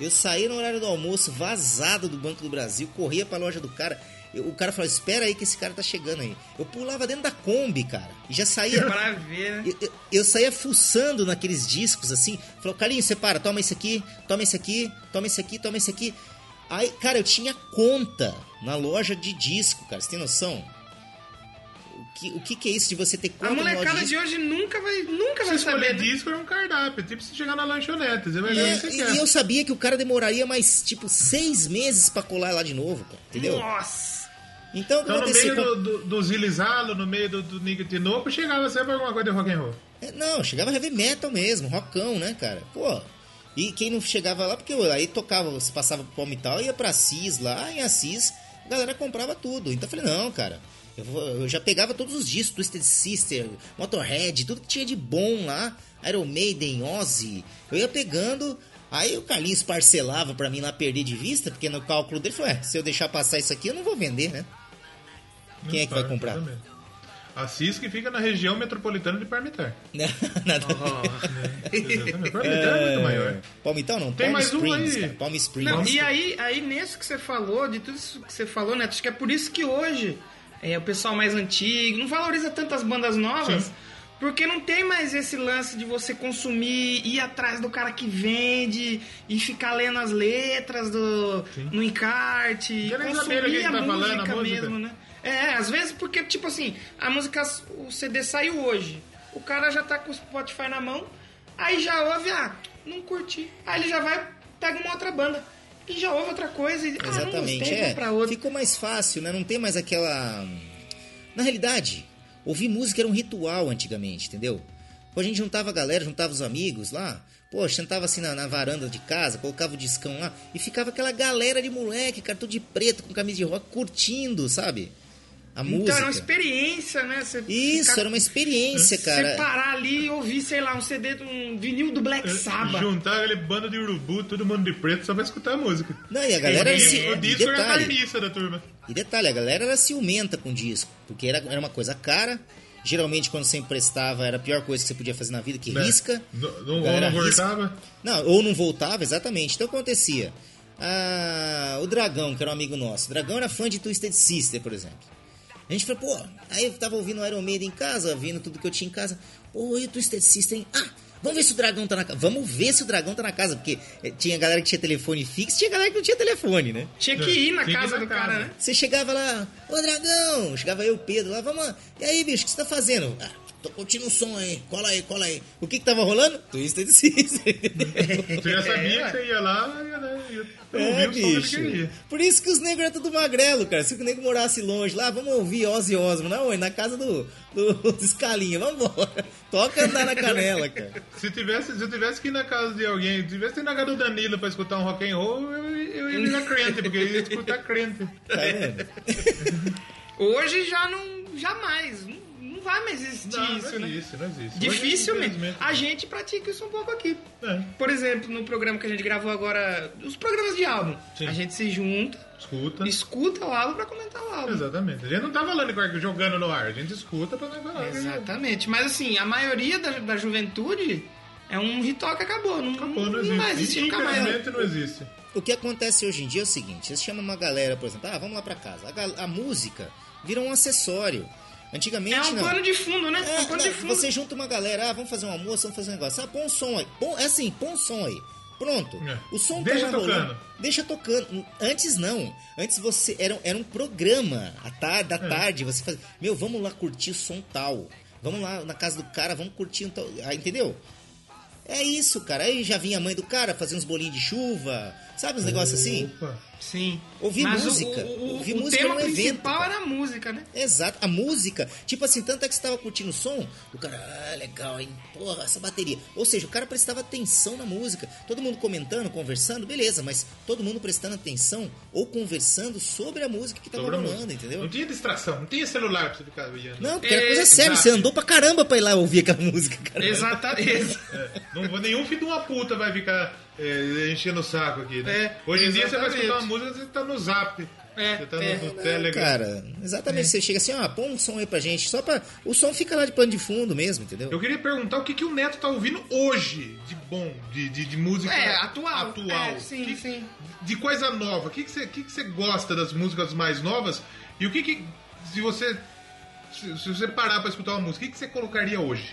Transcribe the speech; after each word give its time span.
Eu 0.00 0.10
saía 0.10 0.48
no 0.48 0.56
horário 0.56 0.80
do 0.80 0.86
almoço, 0.86 1.30
vazado 1.32 2.08
do 2.08 2.16
Banco 2.16 2.42
do 2.42 2.48
Brasil, 2.48 2.88
corria 2.96 3.26
pra 3.26 3.38
loja 3.38 3.60
do 3.60 3.68
cara. 3.68 4.00
Eu- 4.34 4.48
o 4.48 4.54
cara 4.54 4.72
falava: 4.72 4.92
"Espera 4.92 5.24
aí 5.26 5.34
que 5.34 5.44
esse 5.44 5.56
cara 5.58 5.74
tá 5.74 5.82
chegando 5.82 6.22
aí". 6.22 6.36
Eu 6.58 6.64
pulava 6.64 7.06
dentro 7.06 7.22
da 7.24 7.30
Kombi, 7.30 7.84
cara, 7.84 8.10
e 8.30 8.34
já 8.34 8.46
saía 8.46 8.82
pra 8.86 9.12
ver, 9.12 9.52
né? 9.52 9.62
eu, 9.66 9.76
eu- 9.80 9.92
eu 10.12 10.24
saía 10.24 10.50
fuçando 10.52 11.26
naqueles 11.26 11.66
discos 11.66 12.10
assim. 12.12 12.38
Falou, 12.60 12.74
Carlinhos, 12.76 13.04
separa, 13.04 13.38
toma 13.38 13.60
esse 13.60 13.72
aqui, 13.72 14.02
toma 14.26 14.42
esse 14.42 14.56
aqui, 14.56 14.90
toma 15.12 15.26
esse 15.26 15.40
aqui, 15.40 15.58
toma 15.58 15.76
esse 15.76 15.90
aqui. 15.90 16.14
Aí, 16.70 16.88
cara, 17.00 17.18
eu 17.18 17.22
tinha 17.24 17.52
conta 17.52 18.34
na 18.62 18.74
loja 18.76 19.14
de 19.14 19.32
disco, 19.34 19.84
cara. 19.88 20.00
Você 20.00 20.08
tem 20.10 20.18
noção? 20.18 20.64
O 21.94 22.14
que, 22.14 22.28
o 22.30 22.40
que, 22.40 22.56
que 22.56 22.68
é 22.68 22.72
isso 22.72 22.88
de 22.88 22.94
você 22.94 23.16
ter 23.18 23.28
A 23.28 23.30
conta 23.48 23.54
na 23.54 23.62
loja 23.62 23.74
molecada 23.74 23.98
de 24.00 24.04
de 24.06 24.10
disco? 24.12 24.22
hoje 24.24 24.38
nunca 24.38 24.80
vai, 24.80 25.02
nunca 25.02 25.44
vai 25.44 25.58
Se 25.58 25.64
saber. 25.64 25.94
né? 25.94 26.02
disco 26.02 26.30
é 26.30 26.36
um 26.36 26.44
cardápio, 26.44 27.04
tipo 27.04 27.22
se 27.22 27.34
chegar 27.34 27.56
na 27.56 27.64
lanchonete, 27.64 28.30
você 28.30 28.40
vai 28.40 28.54
ver 28.54 28.62
o 28.62 28.66
É, 28.66 28.74
que 28.74 28.80
você 28.80 28.86
e, 28.88 28.96
quer. 28.96 29.14
e 29.14 29.18
eu 29.18 29.26
sabia 29.26 29.64
que 29.64 29.72
o 29.72 29.76
cara 29.76 29.96
demoraria 29.96 30.46
mais, 30.46 30.82
tipo, 30.82 31.08
seis 31.08 31.66
meses 31.66 32.08
pra 32.08 32.22
colar 32.22 32.52
lá 32.52 32.62
de 32.62 32.72
novo, 32.74 33.04
cara. 33.04 33.18
Entendeu? 33.30 33.58
Nossa! 33.58 34.11
Então, 34.74 35.02
Então 35.02 35.20
no 35.20 35.32
meio 35.32 35.54
do, 35.54 35.76
do, 35.82 35.98
do 36.04 36.22
Zilizalo, 36.22 36.94
no 36.94 37.06
meio 37.06 37.28
do, 37.28 37.42
do 37.42 37.60
Nick 37.60 37.84
Tinoco, 37.84 38.30
chegava 38.30 38.68
sempre 38.70 38.92
alguma 38.92 39.12
coisa 39.12 39.30
de 39.30 39.36
rock 39.36 39.50
and 39.50 39.58
roll. 39.60 39.74
É, 40.00 40.12
Não, 40.12 40.42
chegava 40.42 40.72
heavy 40.72 40.90
metal 40.90 41.30
mesmo, 41.30 41.68
rockão, 41.68 42.18
né, 42.18 42.34
cara? 42.38 42.62
Pô. 42.72 43.00
E 43.54 43.70
quem 43.72 43.90
não 43.90 44.00
chegava 44.00 44.46
lá, 44.46 44.56
porque 44.56 44.72
aí 44.72 45.06
tocava, 45.06 45.50
você 45.50 45.70
passava 45.70 46.02
pro 46.04 46.12
Palmital, 46.16 46.60
ia 46.62 46.72
pra 46.72 46.88
Assis 46.88 47.38
lá, 47.38 47.70
em 47.70 47.82
Assis, 47.82 48.32
a 48.64 48.68
galera 48.70 48.94
comprava 48.94 49.34
tudo. 49.34 49.70
Então 49.70 49.86
eu 49.86 49.90
falei, 49.90 50.04
não, 50.06 50.32
cara, 50.32 50.58
eu, 50.96 51.04
vou- 51.04 51.22
eu 51.22 51.48
já 51.48 51.60
pegava 51.60 51.92
todos 51.92 52.14
os 52.14 52.26
discos, 52.26 52.54
Twisted 52.54 52.82
Sister, 52.82 53.50
Motorhead, 53.76 54.46
tudo 54.46 54.62
que 54.62 54.66
tinha 54.68 54.86
de 54.86 54.96
bom 54.96 55.44
lá, 55.44 55.76
Iron 56.06 56.24
Maiden, 56.24 56.82
Ozzy, 56.82 57.44
eu 57.70 57.76
ia 57.76 57.88
pegando. 57.88 58.58
Aí 58.90 59.16
o 59.18 59.22
Carlinhos 59.22 59.62
parcelava 59.62 60.34
pra 60.34 60.48
mim 60.50 60.60
lá 60.60 60.72
perder 60.72 61.02
de 61.04 61.14
vista, 61.14 61.50
porque 61.50 61.68
no 61.68 61.80
cálculo 61.82 62.20
dele 62.20 62.34
falou, 62.34 62.50
é, 62.52 62.62
se 62.62 62.76
eu 62.78 62.82
deixar 62.82 63.08
passar 63.08 63.38
isso 63.38 63.52
aqui, 63.52 63.68
eu 63.68 63.74
não 63.74 63.82
vou 63.82 63.96
vender, 63.96 64.30
né? 64.30 64.44
Quem 65.68 65.80
é 65.80 65.86
que 65.86 65.94
vai 65.94 66.04
comprar? 66.04 66.36
Exatamente. 66.36 66.72
Assis 67.34 67.78
que 67.78 67.88
fica 67.88 68.10
na 68.10 68.18
região 68.18 68.56
metropolitana 68.58 69.18
de 69.18 69.24
Parmitar. 69.24 69.74
Nada. 70.44 70.66
Exatamente. 71.72 72.12
Parmitar 72.30 72.76
é 72.76 72.86
muito 72.86 73.02
maior. 73.02 73.36
Palmital 73.64 74.00
não, 74.00 74.12
Tem 74.12 74.26
Palm 74.26 74.32
mais 74.34 74.52
um 74.52 74.58
Springs, 74.58 74.96
aí. 74.96 75.00
cara, 75.02 75.14
Palm 75.14 75.34
Springs. 75.34 75.72
Não, 75.72 75.86
e 75.86 75.98
aí, 76.00 76.36
aí 76.38 76.60
nisso 76.60 76.98
que 76.98 77.06
você 77.06 77.16
falou, 77.16 77.68
de 77.68 77.80
tudo 77.80 77.96
isso 77.96 78.20
que 78.20 78.32
você 78.32 78.44
falou, 78.44 78.76
Neto, 78.76 78.90
acho 78.90 79.02
que 79.02 79.08
é 79.08 79.12
por 79.12 79.30
isso 79.30 79.50
que 79.50 79.64
hoje 79.64 80.18
é, 80.62 80.76
o 80.76 80.82
pessoal 80.82 81.16
mais 81.16 81.34
antigo 81.34 81.98
não 81.98 82.06
valoriza 82.06 82.50
tantas 82.50 82.82
bandas 82.82 83.16
novas. 83.16 83.64
Sim. 83.64 83.72
Porque 84.20 84.46
não 84.46 84.60
tem 84.60 84.84
mais 84.84 85.14
esse 85.14 85.36
lance 85.36 85.76
de 85.76 85.84
você 85.84 86.14
consumir, 86.14 87.04
ir 87.04 87.18
atrás 87.18 87.58
do 87.58 87.68
cara 87.68 87.90
que 87.90 88.06
vende 88.06 89.00
e 89.28 89.40
ficar 89.40 89.72
lendo 89.74 89.98
as 89.98 90.12
letras 90.12 90.90
do, 90.90 91.44
no 91.72 91.82
encarte, 91.82 92.92
consumir 93.04 93.42
que 93.50 93.64
a 93.64 93.72
tá 93.72 93.78
a 93.78 93.82
música 93.82 94.36
música. 94.36 94.36
mesmo, 94.36 94.78
né? 94.78 94.92
É, 95.22 95.54
às 95.54 95.70
vezes 95.70 95.92
porque, 95.92 96.24
tipo 96.24 96.46
assim, 96.46 96.76
a 96.98 97.08
música, 97.08 97.42
o 97.78 97.90
CD 97.92 98.22
saiu 98.22 98.64
hoje, 98.64 99.02
o 99.32 99.40
cara 99.40 99.70
já 99.70 99.82
tá 99.82 99.98
com 99.98 100.10
o 100.10 100.14
Spotify 100.14 100.68
na 100.68 100.80
mão, 100.80 101.06
aí 101.56 101.80
já 101.80 102.02
ouve, 102.14 102.30
ah, 102.30 102.54
não 102.84 103.02
curti. 103.02 103.48
Aí 103.64 103.80
ele 103.80 103.88
já 103.88 104.00
vai, 104.00 104.28
pega 104.58 104.80
uma 104.80 104.92
outra 104.92 105.12
banda 105.12 105.44
e 105.88 105.98
já 105.98 106.12
ouve 106.12 106.30
outra 106.30 106.48
coisa 106.48 106.86
e, 106.86 106.96
ah, 106.98 107.02
não 107.02 107.10
Exatamente, 107.10 107.58
gostei, 107.60 107.78
é. 107.78 107.94
pra 107.94 108.10
outra. 108.10 108.28
Ficou 108.28 108.50
mais 108.50 108.76
fácil, 108.76 109.22
né? 109.22 109.32
Não 109.32 109.44
tem 109.44 109.58
mais 109.58 109.76
aquela. 109.76 110.46
Na 111.34 111.42
realidade, 111.42 112.04
ouvir 112.44 112.68
música 112.68 113.00
era 113.00 113.08
um 113.08 113.12
ritual 113.12 113.68
antigamente, 113.68 114.28
entendeu? 114.28 114.60
Pô, 115.14 115.20
a 115.20 115.22
gente 115.22 115.36
juntava 115.36 115.70
a 115.70 115.72
galera, 115.72 116.04
juntava 116.04 116.32
os 116.32 116.42
amigos 116.42 116.90
lá, 116.90 117.22
pô, 117.50 117.68
sentava 117.68 118.06
assim 118.06 118.20
na, 118.20 118.34
na 118.34 118.46
varanda 118.46 118.88
de 118.88 118.98
casa, 119.00 119.38
colocava 119.38 119.74
o 119.74 119.76
discão 119.76 120.18
lá 120.18 120.32
e 120.54 120.58
ficava 120.58 120.90
aquela 120.90 121.12
galera 121.12 121.60
de 121.60 121.68
moleque, 121.70 122.22
cara, 122.22 122.38
tudo 122.38 122.50
de 122.50 122.60
preto, 122.60 123.02
com 123.02 123.12
camisa 123.12 123.36
de 123.36 123.44
rock, 123.44 123.66
curtindo, 123.70 124.48
sabe? 124.48 124.90
A 125.54 125.60
Então 125.60 125.78
música. 125.78 125.92
era 125.96 126.04
uma 126.06 126.10
experiência, 126.10 127.02
né? 127.02 127.22
Você 127.22 127.44
Isso, 127.46 127.90
ficar- 127.90 128.00
era 128.00 128.08
uma 128.08 128.16
experiência, 128.16 128.96
Você 128.96 129.04
cara. 129.04 129.36
parar 129.36 129.74
ali 129.74 130.06
e 130.06 130.10
ouvir, 130.10 130.40
sei 130.40 130.62
lá, 130.62 130.74
um 130.74 130.80
CD, 130.80 131.14
de 131.14 131.22
um 131.24 131.58
vinil 131.58 131.92
do 131.92 132.00
Black 132.00 132.26
Sabbath. 132.30 132.80
Juntar 132.80 133.18
aquele 133.18 133.36
bando 133.36 133.68
de 133.68 133.78
urubu, 133.78 134.24
todo 134.24 134.46
mundo 134.46 134.64
de 134.64 134.72
preto, 134.72 135.04
só 135.04 135.12
pra 135.12 135.22
escutar 135.22 135.52
a 135.52 135.56
música. 135.58 135.94
Não, 136.10 136.22
e 136.24 136.34
a 136.34 136.40
galera 136.40 136.74
o 136.74 136.78
se. 136.80 136.88
disco, 136.90 137.10
o 137.10 137.14
e 137.14 137.16
disco 137.18 137.42
era 137.42 137.52
a 137.52 137.56
detalhe, 137.62 137.84
carniça 137.86 138.20
da 138.20 138.30
turma. 138.30 138.62
E 138.88 138.94
detalhe, 138.94 139.28
a 139.28 139.32
galera 139.32 139.64
era 139.64 139.76
ciumenta 139.76 140.38
com 140.38 140.54
disco, 140.54 140.90
porque 141.06 141.26
era, 141.26 141.38
era 141.46 141.60
uma 141.60 141.68
coisa 141.68 141.94
cara. 141.94 142.40
Geralmente, 142.84 143.28
quando 143.30 143.44
você 143.44 143.58
emprestava, 143.58 144.26
era 144.26 144.38
a 144.38 144.40
pior 144.40 144.62
coisa 144.62 144.82
que 144.82 144.88
você 144.88 144.94
podia 144.94 145.14
fazer 145.14 145.32
na 145.32 145.40
vida, 145.42 145.58
que 145.58 145.70
Né? 145.70 145.82
risca. 145.84 146.20
Não, 146.32 146.50
não, 146.62 146.74
ou 146.82 147.00
não 147.00 147.10
risca. 147.10 147.44
voltava. 147.46 147.76
Não, 148.02 148.26
ou 148.26 148.42
não 148.42 148.54
voltava, 148.54 149.02
exatamente. 149.04 149.54
Então, 149.54 149.66
o 149.66 149.70
que 149.70 149.76
acontecia? 149.76 150.32
Ah, 150.80 151.78
o 151.82 151.86
Dragão, 151.86 152.34
que 152.34 152.42
era 152.42 152.50
um 152.50 152.54
amigo 152.54 152.76
nosso. 152.76 153.06
O 153.06 153.10
Dragão 153.10 153.36
era 153.36 153.48
fã 153.50 153.68
de 153.68 153.78
Twisted 153.78 154.12
Sister, 154.12 154.60
por 154.62 154.72
exemplo. 154.72 155.11
A 155.72 155.78
gente 155.78 155.86
falou, 155.86 156.00
pô, 156.02 156.26
aí 156.50 156.66
eu 156.66 156.72
tava 156.74 156.96
ouvindo 156.96 157.22
o 157.22 157.26
Iron 157.26 157.40
Maiden 157.40 157.68
em 157.68 157.70
casa, 157.70 158.10
ouvindo 158.10 158.40
tudo 158.40 158.58
que 158.58 158.66
eu 158.66 158.70
tinha 158.70 158.88
em 158.88 158.92
casa. 158.92 159.18
Pô, 159.52 159.78
e 159.78 159.86
o 159.86 159.88
Twisted 159.88 160.20
Sister, 160.20 160.58
hein? 160.58 160.66
Ah, 160.74 160.84
vamos 161.22 161.36
ver 161.38 161.42
se 161.44 161.52
o 161.52 161.56
Dragão 161.56 161.86
tá 161.86 161.96
na 161.96 162.04
casa. 162.04 162.18
Vamos 162.18 162.50
ver 162.50 162.74
se 162.74 162.82
o 162.82 162.86
Dragão 162.86 163.14
tá 163.14 163.22
na 163.22 163.32
casa, 163.32 163.56
porque 163.56 163.78
eh, 164.04 164.12
tinha 164.18 164.36
galera 164.36 164.60
que 164.60 164.68
tinha 164.68 164.78
telefone 164.78 165.24
fixo, 165.24 165.58
tinha 165.58 165.70
galera 165.70 165.90
que 165.90 165.96
não 165.96 166.02
tinha 166.02 166.16
telefone, 166.16 166.72
né? 166.74 166.86
Tinha 166.98 167.16
que 167.16 167.30
ir 167.30 167.52
na 167.52 167.64
casa 167.64 167.96
na 167.96 168.04
do 168.04 168.06
casa. 168.06 168.20
cara, 168.20 168.38
né? 168.40 168.50
Você 168.58 168.74
chegava 168.74 169.12
lá, 169.14 169.48
ô 169.68 169.80
Dragão, 169.80 170.56
chegava 170.58 170.84
eu, 170.84 170.98
Pedro, 170.98 171.32
lá, 171.32 171.40
vamos 171.40 171.64
lá. 171.64 171.74
E 171.98 172.04
aí, 172.04 172.22
bicho, 172.22 172.42
o 172.42 172.44
que 172.44 172.50
você 172.50 172.56
tá 172.58 172.66
fazendo? 172.66 173.16
Ah, 173.18 173.30
tô 173.62 173.70
curtindo 173.70 174.06
o 174.06 174.10
som 174.10 174.36
aí, 174.36 174.62
cola 174.68 174.88
aí, 174.88 175.02
cola 175.02 175.24
aí. 175.24 175.42
O 175.60 175.66
que 175.66 175.78
que 175.78 175.84
tava 175.84 176.02
rolando? 176.02 176.38
Twisted 176.50 176.88
Sister. 176.88 177.56
Você 178.42 178.50
já 178.50 178.62
sabia 178.62 179.04
que 179.04 179.10
você 179.12 179.26
ia 179.26 179.40
lá 179.40 179.82
e 179.82 179.88
ia, 179.88 179.98
né, 179.98 180.22
ia 180.30 180.46
É, 180.80 181.06
ouvir 181.06 181.06
o 181.06 181.06
som 181.06 181.12
que 181.12 181.20
ele 181.24 181.36
bicho. 181.40 181.56
queria. 181.56 181.90
Por 182.08 182.20
isso 182.20 182.42
que 182.42 182.50
os 182.50 182.58
negros 182.58 182.80
eram 182.86 182.92
tudo 182.92 183.12
magrelo, 183.12 183.64
cara. 183.66 183.84
Se 183.84 183.94
o 183.94 183.98
nego 184.04 184.22
morasse 184.22 184.60
longe 184.60 184.94
lá, 184.96 185.10
vamos 185.10 185.32
ouvir 185.34 185.66
Ozzy 185.66 185.94
Osbourne. 185.96 186.28
Não, 186.36 186.52
é 186.52 186.56
na 186.56 186.70
casa 186.70 186.96
do, 186.96 187.26
do, 187.54 187.74
do 187.92 188.04
Escalinha, 188.04 188.58
vambora. 188.58 189.24
Toca 189.50 189.84
andar 189.84 190.06
na 190.06 190.14
canela, 190.16 190.68
cara. 190.68 190.92
Se, 191.18 191.30
tivesse, 191.30 191.76
se 191.76 191.82
eu 191.82 191.90
tivesse 191.90 192.20
que 192.20 192.28
ir 192.28 192.32
na 192.32 192.44
casa 192.44 192.74
de 192.74 192.84
alguém, 192.86 193.22
se 193.22 193.28
tivesse 193.28 193.54
que 193.54 193.60
ir 193.60 193.64
na 193.64 193.74
casa 193.74 193.86
do 193.92 193.96
Danilo 193.96 194.38
pra 194.38 194.48
escutar 194.48 194.78
um 194.78 194.82
rock 194.84 195.08
and 195.08 195.16
roll, 195.16 195.52
eu, 195.52 195.64
eu 195.76 196.10
ia 196.10 196.18
ligar 196.18 196.42
crente, 196.46 196.82
porque 196.82 196.96
eu 196.98 197.06
ia 197.06 197.20
escutar 197.20 197.58
crente. 197.58 198.08
Tá 198.26 198.36
vendo? 198.36 198.86
Hoje 200.18 200.64
já 200.68 200.88
não. 200.88 201.22
Jamais. 201.36 202.06
Não 202.06 202.16
vai 202.62 202.84
mais 202.84 203.00
existir 203.02 203.36
Não, 203.36 203.56
isso, 203.58 203.72
não 203.72 203.78
né? 203.80 203.88
existe, 203.88 204.16
não 204.16 204.26
existe. 204.26 204.58
Dificilmente. 204.58 205.36
Hoje, 205.36 205.54
A 205.60 205.72
gente 205.72 206.06
pratica 206.06 206.50
isso 206.50 206.64
um 206.64 206.68
pouco 206.68 206.90
aqui. 206.90 207.16
É. 207.42 207.60
Por 207.78 207.90
exemplo, 207.90 208.30
no 208.32 208.44
programa 208.44 208.78
que 208.78 208.86
a 208.86 208.88
gente 208.90 209.02
gravou 209.02 209.30
agora, 209.30 209.92
os 210.04 210.16
programas 210.16 210.56
de 210.56 210.64
álbum, 210.64 210.96
Sim. 211.16 211.26
a 211.26 211.32
gente 211.32 211.52
se 211.54 211.70
junta, 211.70 212.18
Escuta. 212.38 212.88
escuta 212.88 213.44
o 213.44 213.52
álbum 213.52 213.74
pra 213.74 213.86
comentar 213.86 214.22
o 214.22 214.34
álbum. 214.34 214.52
Exatamente. 214.52 215.04
A 215.04 215.08
gente 215.08 215.22
não 215.22 215.30
tá 215.30 215.44
falando 215.44 216.00
jogando 216.00 216.38
no 216.38 216.50
ar, 216.50 216.66
a 216.66 216.72
gente 216.72 216.92
escuta 216.92 217.36
pra 217.36 217.48
não 217.48 217.62
falar. 217.62 217.88
Exatamente. 217.88 218.68
Mas 218.68 218.86
assim, 218.86 219.18
a 219.18 219.24
maioria 219.24 219.78
da, 219.78 219.90
da 219.98 220.16
juventude 220.16 221.04
é 221.48 221.58
um 221.58 221.82
ritual 221.82 222.16
que 222.16 222.22
acabou. 222.22 222.62
Não, 222.62 222.74
Acabou, 222.74 223.04
não 223.04 223.12
não 223.12 223.18
existe. 223.20 223.36
vai 223.36 223.50
existir 223.52 223.80
nunca 223.82 223.98
mais. 223.98 224.46
Não 224.46 224.60
existe. 224.60 225.06
O 225.34 225.40
que 225.40 225.52
acontece 225.52 226.06
hoje 226.06 226.24
em 226.24 226.28
dia 226.28 226.42
é 226.42 226.44
o 226.44 226.46
seguinte: 226.46 226.88
você 226.88 226.96
chama 226.96 227.20
uma 227.20 227.36
galera, 227.36 227.76
por 227.76 227.86
exemplo, 227.86 228.08
ah, 228.12 228.18
vamos 228.18 228.34
lá 228.34 228.42
pra 228.42 228.54
casa. 228.54 228.86
A, 229.18 229.24
a 229.24 229.26
música 229.26 229.90
vira 230.24 230.40
um 230.40 230.50
acessório. 230.52 231.28
Antigamente 231.72 232.14
É 232.14 232.22
um 232.22 232.32
não. 232.34 232.42
pano 232.44 232.62
de 232.62 232.74
fundo, 232.74 233.10
né? 233.10 233.18
É, 233.20 233.40
um 233.40 233.44
pano 233.46 233.62
não, 233.62 233.68
de 233.68 233.74
fundo. 233.74 233.94
Você 233.96 234.10
junta 234.10 234.34
uma 234.34 234.46
galera, 234.46 234.90
ah, 234.90 234.92
vamos 234.92 235.08
fazer 235.10 235.26
um 235.26 235.32
almoço, 235.32 235.62
vamos 235.62 235.76
fazer 235.76 235.90
um 235.90 235.94
negócio. 235.94 236.22
Ah, 236.22 236.26
põe 236.26 236.44
um 236.44 236.48
som 236.48 236.78
aí. 236.78 236.86
Põe, 237.00 237.22
é 237.22 237.24
assim, 237.24 237.50
põe 237.52 237.70
um 237.70 237.76
som 237.76 238.04
aí. 238.04 238.20
Pronto. 238.58 238.96
É. 239.08 239.18
O 239.34 239.38
som 239.38 239.62
Deixa 239.62 239.86
tá 239.90 239.96
rolando. 239.96 240.12
tocando. 240.34 240.40
Deixa 240.60 240.84
tocando. 240.84 241.46
Antes 241.60 241.96
não. 241.96 242.32
Antes 242.56 242.78
você 242.78 243.16
era, 243.18 243.40
era 243.42 243.58
um 243.58 243.64
programa. 243.64 244.54
À 244.62 244.70
tarde, 244.70 245.08
da 245.08 245.16
É. 245.16 245.28
tarde, 245.28 245.64
você 245.64 245.82
fazia. 245.82 246.00
Meu, 246.20 246.36
vamos 246.36 246.60
lá 246.62 246.70
curtir 246.70 247.10
o 247.10 247.14
som 247.14 247.42
tal. 247.52 247.88
Vamos 248.22 248.40
lá 248.40 248.64
na 248.64 248.74
casa 248.74 248.98
do 249.02 249.04
cara, 249.10 249.34
vamos 249.34 249.52
curtir 249.54 249.86
um 249.86 249.90
tal. 249.90 250.06
Ah, 250.24 250.32
entendeu? 250.34 250.76
É 251.64 251.82
isso, 251.82 252.20
cara. 252.20 252.44
Aí 252.44 252.62
já 252.62 252.76
vinha 252.78 252.98
a 252.98 253.00
mãe 253.00 253.14
do 253.14 253.22
cara 253.22 253.54
fazer 253.54 253.74
uns 253.76 253.84
bolinhos 253.84 254.14
de 254.14 254.20
chuva, 254.20 254.94
sabe 255.22 255.38
uns 255.40 255.44
negócios 255.46 255.80
assim? 255.80 256.10
Sim. 256.60 257.00
Ouvir 257.20 257.42
Mas 257.42 257.64
música. 257.64 258.04
O, 258.04 258.08
o, 258.20 258.28
Ouvir 258.34 258.52
o 258.54 258.60
música 258.60 258.82
tema 258.82 258.94
num 258.94 259.00
evento, 259.00 259.14
principal 259.16 259.58
cara. 259.58 259.74
era 259.74 259.82
a 259.82 259.86
música, 259.86 260.32
né? 260.32 260.44
Exato, 260.54 260.96
a 261.00 261.08
música, 261.08 261.68
tipo 261.86 262.04
assim, 262.04 262.22
tanto 262.22 262.44
é 262.44 262.48
que 262.48 262.54
você 262.54 262.62
tava 262.62 262.78
curtindo 262.78 263.10
o 263.10 263.12
som, 263.12 263.44
o 263.74 263.78
cara, 263.78 263.96
ah, 264.32 264.36
legal, 264.36 264.80
hein? 264.80 264.88
Porra, 265.12 265.42
essa 265.42 265.58
bateria. 265.58 265.98
Ou 266.14 266.24
seja, 266.24 266.46
o 266.46 266.48
cara 266.48 266.64
prestava 266.64 267.00
atenção 267.00 267.56
na 267.56 267.64
música. 267.66 268.08
Todo 268.28 268.40
mundo 268.40 268.58
comentando, 268.58 269.10
conversando, 269.10 269.66
beleza, 269.66 270.04
mas 270.04 270.24
todo 270.46 270.62
mundo 270.62 270.78
prestando 270.78 271.16
atenção 271.16 271.68
ou 271.92 272.06
conversando 272.06 272.78
sobre 272.78 273.24
a 273.24 273.28
música 273.28 273.60
que 273.60 273.68
tava 273.68 273.82
rolando, 273.90 274.32
entendeu? 274.32 274.60
Não 274.60 274.68
tinha 274.68 274.86
distração, 274.86 275.40
não 275.40 275.46
tinha 275.46 275.66
celular 275.66 276.10
pra 276.10 276.14
você 276.18 276.24
ficar 276.24 276.48
olhando. 276.48 276.80
Não, 276.80 277.00
porque 277.00 277.12
era 277.12 277.24
É, 277.24 277.26
coisa 277.26 277.44
séria, 277.46 277.72
exato. 277.72 277.82
você 277.82 277.90
andou 277.90 278.12
pra 278.12 278.22
caramba 278.22 278.64
pra 278.64 278.78
ir 278.78 278.82
lá 278.82 278.94
ouvir 278.94 279.20
aquela 279.20 279.40
música, 279.50 279.76
cara. 279.90 280.04
Exatamente. 280.06 280.96
É, 281.12 281.40
não 281.54 281.68
vou- 281.68 281.80
nenhum 281.80 282.04
filho 282.06 282.20
de 282.20 282.24
uma 282.26 282.40
puta 282.40 282.76
vai 282.76 282.92
ficar 282.92 283.36
é, 283.58 284.10
enchendo 284.12 284.40
o 284.40 284.42
saco 284.42 284.82
aqui, 284.82 285.02
né? 285.02 285.12
É, 285.24 285.36
Hoje 285.46 285.66
em 285.66 285.72
dia 285.72 285.88
você 285.88 285.96
vai 285.96 286.06
exatamente. 286.08 286.26
escutar 286.26 286.38
uma 286.38 286.46
música, 286.58 286.74
você 286.74 286.86
tá 286.86 287.04
no 287.04 287.18
zap. 287.18 287.68
É, 287.94 288.16
você 288.16 288.26
tá 288.26 288.36
no, 288.38 288.42
é. 288.42 288.56
no 288.56 288.64
Não, 288.68 288.74
Telegram. 288.82 289.22
cara, 289.22 289.64
exatamente, 289.82 290.28
você 290.28 290.40
chega 290.40 290.56
assim, 290.56 290.72
ó, 290.72 290.88
põe 290.88 291.10
um 291.12 291.18
som 291.18 291.38
aí 291.38 291.44
pra 291.46 291.60
gente, 291.60 291.90
só 291.90 292.00
pra... 292.00 292.22
O 292.42 292.54
som 292.54 292.72
fica 292.72 292.96
lá 292.96 293.04
de 293.04 293.12
pano 293.12 293.30
de 293.30 293.38
fundo 293.38 293.76
mesmo, 293.76 294.04
entendeu? 294.04 294.30
Eu 294.30 294.40
queria 294.40 294.56
perguntar 294.58 294.96
o 294.98 295.04
que, 295.04 295.12
que 295.12 295.24
o 295.26 295.34
Neto 295.34 295.58
tá 295.58 295.68
ouvindo 295.68 296.02
hoje 296.08 296.78
de 296.88 296.94
bom, 297.10 297.30
de, 297.52 297.68
de, 297.68 297.84
de 297.84 297.96
música 297.98 298.32
É, 298.32 298.56
atual. 298.56 299.08
atual. 299.10 299.28
É, 299.50 299.58
sim, 299.60 299.84
Que- 299.84 299.96
sim. 299.96 300.24
De 300.62 300.76
coisa 300.76 301.10
nova. 301.10 301.48
O 301.48 301.50
que, 301.50 301.64
que, 301.64 301.70
você, 301.70 301.84
o 301.84 301.88
que, 301.88 302.02
que 302.04 302.10
você 302.12 302.24
gosta 302.24 302.74
das 302.74 302.92
músicas 302.94 303.34
mais 303.34 303.60
novas? 303.62 304.00
E 304.40 304.46
o 304.46 304.50
que 304.50 304.62
que, 304.62 304.84
se 305.34 305.42
você, 305.42 305.76
se, 306.50 306.78
se 306.78 306.88
você 306.88 307.06
parar 307.08 307.40
pra 307.40 307.50
escutar 307.50 307.72
uma 307.72 307.80
música, 307.82 308.04
o 308.04 308.08
que, 308.08 308.12
que 308.14 308.18
você 308.18 308.26
colocaria 308.28 308.80
hoje? 308.80 309.12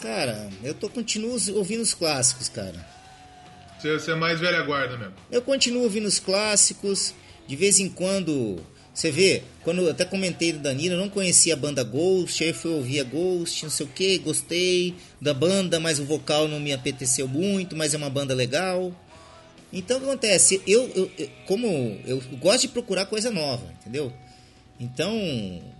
Cara, 0.00 0.48
eu 0.62 0.72
tô 0.72 0.88
continuo 0.88 1.36
ouvindo 1.56 1.82
os 1.82 1.92
clássicos, 1.92 2.48
cara. 2.48 2.86
Você, 3.78 3.92
você 3.98 4.10
é 4.10 4.14
mais 4.14 4.40
velha 4.40 4.62
guarda 4.62 4.96
mesmo. 4.96 5.14
Eu 5.30 5.42
continuo 5.42 5.82
ouvindo 5.84 6.06
os 6.06 6.18
clássicos. 6.18 7.14
De 7.46 7.56
vez 7.56 7.78
em 7.80 7.88
quando, 7.88 8.56
você 8.92 9.10
vê, 9.10 9.42
quando 9.64 9.80
eu 9.82 9.90
até 9.90 10.04
comentei 10.04 10.52
do 10.52 10.58
Danilo, 10.58 10.94
eu 10.96 10.98
não 10.98 11.08
conhecia 11.08 11.54
a 11.54 11.56
banda 11.56 11.82
Ghost, 11.82 12.44
aí 12.44 12.52
fui 12.52 12.70
ouvir 12.72 13.00
a 13.00 13.04
Ghost, 13.04 13.62
não 13.64 13.70
sei 13.70 13.86
o 13.86 13.88
que, 13.88 14.18
gostei 14.18 14.94
da 15.18 15.32
banda, 15.32 15.80
mas 15.80 15.98
o 15.98 16.04
vocal 16.04 16.46
não 16.46 16.60
me 16.60 16.72
apeteceu 16.74 17.26
muito, 17.26 17.74
mas 17.74 17.94
é 17.94 17.96
uma 17.96 18.10
banda 18.10 18.34
legal. 18.34 18.92
Então 19.72 19.96
o 19.96 20.00
que 20.00 20.06
acontece? 20.06 20.60
Eu, 20.66 20.90
eu- 20.94 21.10
eu- 21.18 21.30
como 21.46 21.66
eu 22.06 22.20
gosto 22.38 22.62
de 22.62 22.68
procurar 22.68 23.06
coisa 23.06 23.30
nova, 23.30 23.72
entendeu? 23.80 24.12
Então, 24.80 25.12